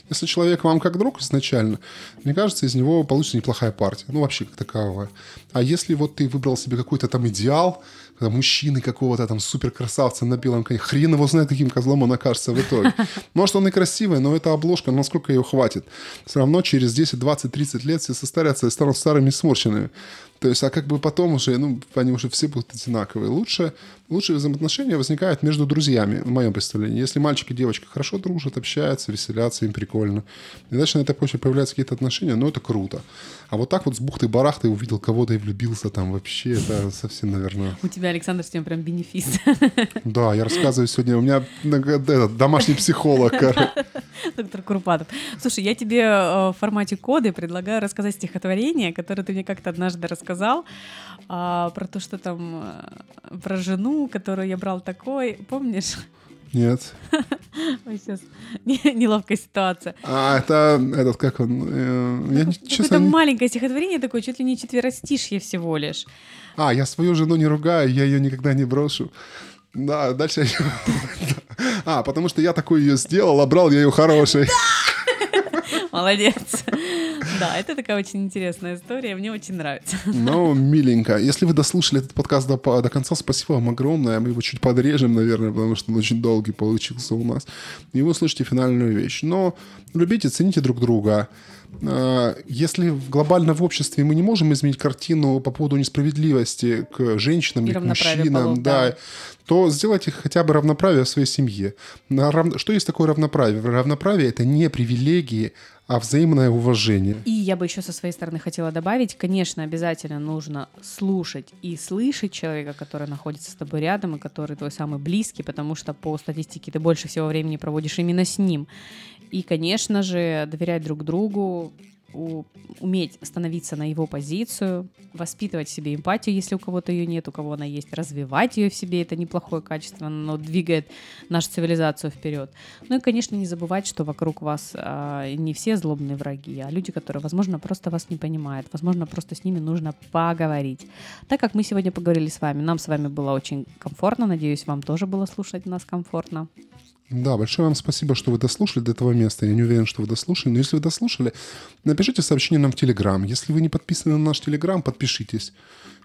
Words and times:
если 0.09 0.27
человек 0.27 0.65
вам 0.65 0.81
как 0.81 0.99
друг 0.99 1.21
изначально, 1.21 1.79
мне 2.23 2.35
кажется, 2.35 2.67
из 2.67 2.75
него 2.75 3.05
получится 3.05 3.37
неплохая 3.37 3.73
партия. 3.73 4.07
Ну, 4.09 4.21
вообще 4.21 4.45
как 4.45 4.57
таковая. 4.57 5.09
А 5.53 5.63
если 5.63 5.95
вот 5.95 6.17
ты 6.17 6.29
выбрал 6.29 6.57
себе 6.57 6.77
какой-то 6.77 7.09
там 7.09 7.27
идеал, 7.29 7.83
мужчины 8.31 8.81
какого-то 8.81 9.27
там 9.27 9.41
супер 9.41 9.71
красавца 9.71 10.25
на 10.25 10.37
белом 10.37 10.65
коне. 10.65 10.79
Хрен 10.79 11.15
его 11.15 11.27
знает, 11.27 11.49
каким 11.49 11.71
козлом 11.71 12.03
он 12.03 12.13
окажется 12.13 12.53
в 12.53 12.61
итоге. 12.61 12.95
Может, 13.35 13.57
он 13.57 13.69
и 13.69 13.71
красивый, 13.71 14.21
но 14.21 14.35
эта 14.35 14.53
обложка, 14.53 14.91
насколько 14.93 15.33
ее 15.33 15.43
хватит. 15.43 15.85
Все 16.27 16.41
равно 16.41 16.63
через 16.63 16.95
10, 16.95 17.19
20, 17.19 17.53
30 17.53 17.85
лет 17.85 18.03
все 18.03 18.15
состарятся 18.15 18.67
и 18.67 18.71
станут 18.71 18.97
старыми 18.97 19.31
сморщенными. 19.31 19.91
То 20.45 20.49
есть, 20.49 20.63
а 20.63 20.69
как 20.69 20.87
бы 20.87 20.99
потом 20.99 21.35
уже, 21.35 21.57
ну, 21.57 21.81
они 21.95 22.13
уже 22.13 22.29
все 22.29 22.49
будут 22.49 22.75
одинаковые. 22.75 23.31
Лучше, 23.31 23.73
лучшие 24.11 24.37
взаимоотношения 24.37 24.97
возникают 24.97 25.43
между 25.43 25.65
друзьями, 25.65 26.21
в 26.21 26.29
моем 26.29 26.53
представлении. 26.53 27.01
Если 27.01 27.19
мальчик 27.19 27.51
и 27.51 27.55
девочка 27.55 27.87
хорошо 27.87 28.19
дружат, 28.19 28.59
общаются, 28.59 29.11
веселятся, 29.11 29.65
им 29.65 29.73
прикольно. 29.73 30.23
И 30.71 30.77
дальше 30.77 30.99
на 30.99 31.03
этой 31.03 31.15
почве 31.15 31.39
появляются 31.39 31.75
какие-то 31.75 31.95
отношения, 31.95 32.35
ну, 32.35 32.49
это 32.49 32.61
круто. 32.61 33.01
А 33.55 33.57
вот 33.57 33.69
так 33.69 33.87
вот 33.87 33.97
с 33.97 34.01
бухты-барахты 34.01 34.69
увидел 34.69 34.99
кого-то 34.99 35.35
и 35.35 35.39
влюбился 35.39 35.89
там 35.89 36.13
вообще, 36.13 36.55
это 36.55 36.91
совсем, 36.93 37.31
наверное... 37.31 37.77
У 37.83 37.89
тебя, 37.89 38.09
Александр, 38.09 38.43
сегодня 38.43 38.65
прям 38.65 38.81
бенефис. 38.81 39.39
Да, 40.05 40.35
я 40.35 40.45
рассказываю 40.45 40.89
сегодня, 40.89 41.17
у 41.17 41.21
меня 41.21 41.43
домашний 42.29 42.75
психолог. 42.75 43.33
Доктор 44.37 44.63
Курпатов. 44.63 45.07
Слушай, 45.41 45.65
я 45.65 45.75
тебе 45.75 46.01
э, 46.01 46.49
в 46.49 46.57
формате 46.59 46.97
коды 46.97 47.33
предлагаю 47.33 47.81
рассказать 47.81 48.15
стихотворение, 48.15 48.93
которое 48.93 49.23
ты 49.23 49.33
мне 49.33 49.45
как-то 49.45 49.71
однажды 49.71 50.09
рассказал 50.09 50.35
рассказал 50.45 50.65
а, 51.29 51.71
про 51.71 51.87
то, 51.87 52.01
что 52.01 52.19
там 52.19 52.63
э, 52.65 53.39
про 53.39 53.57
жену, 53.57 54.09
которую 54.09 54.49
я 54.49 54.57
брал 54.57 54.81
такой, 54.81 55.39
помнишь? 55.49 55.97
Нет. 56.55 56.95
Ой, 57.87 57.99
сейчас 57.99 58.21
неловкая 58.65 59.37
ситуация. 59.37 59.95
А, 60.05 60.39
это 60.39 60.81
этот, 60.97 61.17
как 61.17 61.41
он? 61.41 61.69
Э, 61.69 62.47
не... 62.47 62.99
маленькое 62.99 63.49
стихотворение 63.49 63.99
такое, 63.99 64.23
чуть 64.23 64.39
ли 64.39 64.45
не 64.45 64.57
четверостишье 64.57 65.41
всего 65.41 65.77
лишь. 65.77 66.07
А, 66.57 66.73
я 66.73 66.87
свою 66.87 67.15
жену 67.17 67.35
не 67.37 67.47
ругаю, 67.47 67.93
я 67.93 68.05
ее 68.05 68.21
никогда 68.21 68.55
не 68.55 68.65
брошу. 68.65 69.13
Да, 69.75 70.13
дальше 70.13 70.43
я... 70.43 70.73
А, 71.85 72.03
потому 72.03 72.29
что 72.29 72.41
я 72.41 72.53
такой 72.53 72.81
ее 72.81 72.97
сделал, 72.97 73.41
а 73.41 73.47
брал 73.47 73.71
я 73.71 73.81
ее 73.81 73.91
хорошей. 73.91 74.49
Молодец. 75.93 76.65
Да, 77.41 77.57
это 77.57 77.75
такая 77.75 77.99
очень 77.99 78.25
интересная 78.25 78.77
история, 78.77 79.17
мне 79.17 79.33
очень 79.33 79.55
нравится. 79.55 79.97
Ну, 80.07 80.55
миленько. 80.55 81.17
Если 81.17 81.45
вы 81.45 81.53
дослушали 81.53 82.01
этот 82.01 82.15
подкаст 82.15 82.47
до, 82.49 82.57
до 82.57 82.89
конца, 82.89 83.15
спасибо 83.15 83.53
вам 83.55 83.71
огромное. 83.71 84.21
Мы 84.21 84.31
его 84.31 84.41
чуть 84.41 84.61
подрежем, 84.61 85.15
наверное, 85.15 85.51
потому 85.51 85.75
что 85.75 85.91
он 85.93 85.99
очень 85.99 86.23
долгий 86.23 86.53
получился 86.53 87.15
у 87.15 87.25
нас. 87.25 87.47
И 87.93 88.03
вы 88.03 88.11
услышите 88.11 88.45
финальную 88.45 88.95
вещь. 88.95 89.23
Но 89.23 89.57
любите, 89.95 90.29
цените 90.29 90.61
друг 90.61 90.81
друга. 90.81 91.29
А, 91.83 92.37
если 92.47 92.91
глобально 93.09 93.55
в 93.55 93.63
обществе 93.63 94.05
мы 94.05 94.15
не 94.15 94.23
можем 94.23 94.53
изменить 94.53 94.79
картину 94.79 95.41
по 95.41 95.51
поводу 95.51 95.77
несправедливости 95.77 96.87
к 96.95 97.19
женщинам 97.19 97.67
и 97.67 97.73
к 97.73 97.81
мужчинам, 97.81 98.45
полов, 98.45 98.63
да, 98.63 98.89
да, 98.91 98.97
то 99.47 99.71
сделайте 99.71 100.11
хотя 100.11 100.45
бы 100.45 100.55
равноправие 100.55 101.05
в 101.05 101.09
своей 101.09 101.27
семье. 101.27 101.75
Что 102.57 102.73
есть 102.73 102.87
такое 102.87 103.09
равноправие? 103.09 103.61
Равноправие— 103.61 104.29
это 104.31 104.45
не 104.45 104.71
привилегии, 104.71 105.53
а 105.87 106.01
взаимное 106.01 106.49
уважение. 106.49 107.17
И 107.27 107.31
я 107.31 107.57
бы 107.57 107.67
еще 107.67 107.83
со 107.83 107.93
своей 107.93 108.13
стороны 108.13 108.39
хотела 108.39 108.73
добавить, 108.73 109.17
конечно, 109.17 109.63
обязательно 109.63 110.19
нужно 110.19 110.71
слушать 110.83 111.49
и 111.61 111.77
слышать 111.77 112.33
человека, 112.33 112.73
который 112.73 113.07
находится 113.07 113.51
с 113.51 113.55
тобой 113.55 113.81
рядом 113.81 114.17
и 114.17 114.19
который 114.19 114.57
твой 114.57 114.71
самый 114.71 114.99
близкий, 114.99 115.43
потому 115.43 115.75
что 115.75 115.93
по 115.93 116.17
статистике 116.17 116.73
ты 116.73 116.81
больше 116.81 117.09
всего 117.09 117.27
времени 117.27 117.59
проводишь 117.59 117.99
именно 117.99 118.25
с 118.25 118.39
ним. 118.39 118.67
И, 119.35 119.43
конечно 119.43 120.05
же, 120.05 120.47
доверять 120.49 120.85
друг 120.85 121.03
другу, 121.03 121.73
уметь 122.79 123.19
становиться 123.21 123.75
на 123.75 123.91
его 123.91 124.07
позицию, 124.07 124.87
воспитывать 125.13 125.67
в 125.67 125.73
себе 125.73 125.97
эмпатию, 125.97 126.37
если 126.37 126.55
у 126.55 126.61
кого-то 126.61 126.93
ее 126.93 127.05
нет, 127.05 127.27
у 127.27 127.33
кого 127.33 127.55
она 127.55 127.65
есть, 127.65 127.93
развивать 127.93 128.57
ее 128.57 128.71
в 128.71 128.75
себе, 128.75 129.03
это 129.03 129.17
неплохое 129.17 129.61
качество, 129.61 130.09
но 130.09 130.37
двигает 130.37 130.87
нашу 131.29 131.51
цивилизацию 131.51 132.13
вперед. 132.13 132.53
Ну 132.89 132.99
и, 132.99 133.01
конечно, 133.01 133.35
не 133.35 133.47
забывать, 133.47 133.89
что 133.89 134.05
вокруг 134.05 134.41
вас 134.41 134.71
а, 134.77 135.29
не 135.35 135.53
все 135.53 135.77
злобные 135.77 136.17
враги, 136.17 136.61
а 136.61 136.71
люди, 136.71 136.93
которые, 136.93 137.21
возможно, 137.21 137.59
просто 137.59 137.91
вас 137.91 138.11
не 138.11 138.17
понимают, 138.17 138.69
возможно, 138.71 139.05
просто 139.05 139.35
с 139.35 139.43
ними 139.43 139.59
нужно 139.59 139.97
поговорить. 140.13 140.87
Так 141.27 141.41
как 141.41 141.55
мы 141.55 141.65
сегодня 141.65 141.91
поговорили 141.91 142.29
с 142.29 142.41
вами, 142.41 142.63
нам 142.63 142.79
с 142.79 142.87
вами 142.87 143.09
было 143.09 143.33
очень 143.33 143.67
комфортно, 143.81 144.29
надеюсь, 144.29 144.65
вам 144.69 144.81
тоже 144.81 145.09
было 145.09 145.27
слушать 145.27 145.67
нас 145.67 145.85
комфортно. 145.85 146.47
Да, 147.11 147.37
большое 147.37 147.67
вам 147.67 147.75
спасибо, 147.75 148.15
что 148.15 148.31
вы 148.31 148.39
дослушали 148.39 148.83
до 148.83 148.93
этого 148.93 149.13
места. 149.13 149.47
Я 149.47 149.55
не 149.55 149.63
уверен, 149.63 149.87
что 149.87 150.03
вы 150.03 150.09
дослушали. 150.09 150.53
Но 150.53 150.59
если 150.59 150.77
вы 150.77 150.83
дослушали, 150.83 151.33
напишите 151.85 152.23
сообщение 152.23 152.61
нам 152.61 152.73
в 152.73 152.77
Телеграм. 152.77 153.23
Если 153.25 153.53
вы 153.53 153.61
не 153.61 153.69
подписаны 153.69 154.17
на 154.17 154.25
наш 154.25 154.41
Телеграм, 154.41 154.83
подпишитесь. 154.83 155.53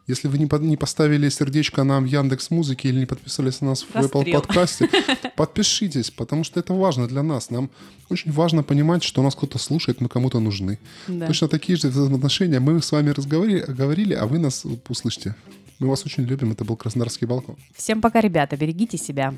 Если 0.08 0.28
вы 0.28 0.40
не, 0.40 0.48
под, 0.48 0.64
не 0.64 0.76
поставили 0.76 1.30
сердечко 1.30 1.84
нам 1.84 2.04
в 2.04 2.08
Яндекс 2.08 2.50
Музыке 2.50 2.90
или 2.90 3.00
не 3.00 3.06
подписались 3.06 3.62
на 3.62 3.70
нас 3.70 3.84
в 3.84 3.94
Расстрел. 3.94 4.24
Apple 4.24 4.32
подкасте, 4.42 4.90
подпишитесь, 5.36 6.10
потому 6.10 6.44
что 6.44 6.60
это 6.60 6.74
важно 6.74 7.08
для 7.08 7.22
нас. 7.22 7.52
Нам 7.52 7.70
очень 8.10 8.32
важно 8.32 8.64
понимать, 8.64 9.04
что 9.04 9.22
нас 9.22 9.36
кто-то 9.36 9.60
слушает, 9.60 10.02
мы 10.02 10.10
кому-то 10.10 10.40
нужны. 10.40 10.80
Да. 11.08 11.28
Точно 11.28 11.48
такие 11.48 11.78
же 11.78 11.90
взаимоотношения. 11.90 12.60
Мы 12.60 12.82
с 12.82 12.92
вами 12.92 13.12
разговаривали, 13.12 13.72
говорили, 13.72 14.16
а 14.16 14.26
вы 14.26 14.40
нас 14.40 14.66
услышите. 14.88 15.36
Мы 15.78 15.88
вас 15.88 16.04
очень 16.06 16.24
любим. 16.24 16.52
Это 16.52 16.66
был 16.66 16.76
Краснодарский 16.76 17.28
балкон. 17.28 17.56
Всем 17.76 18.02
пока, 18.02 18.20
ребята, 18.20 18.58
берегите 18.58 18.98
себя. 18.98 19.36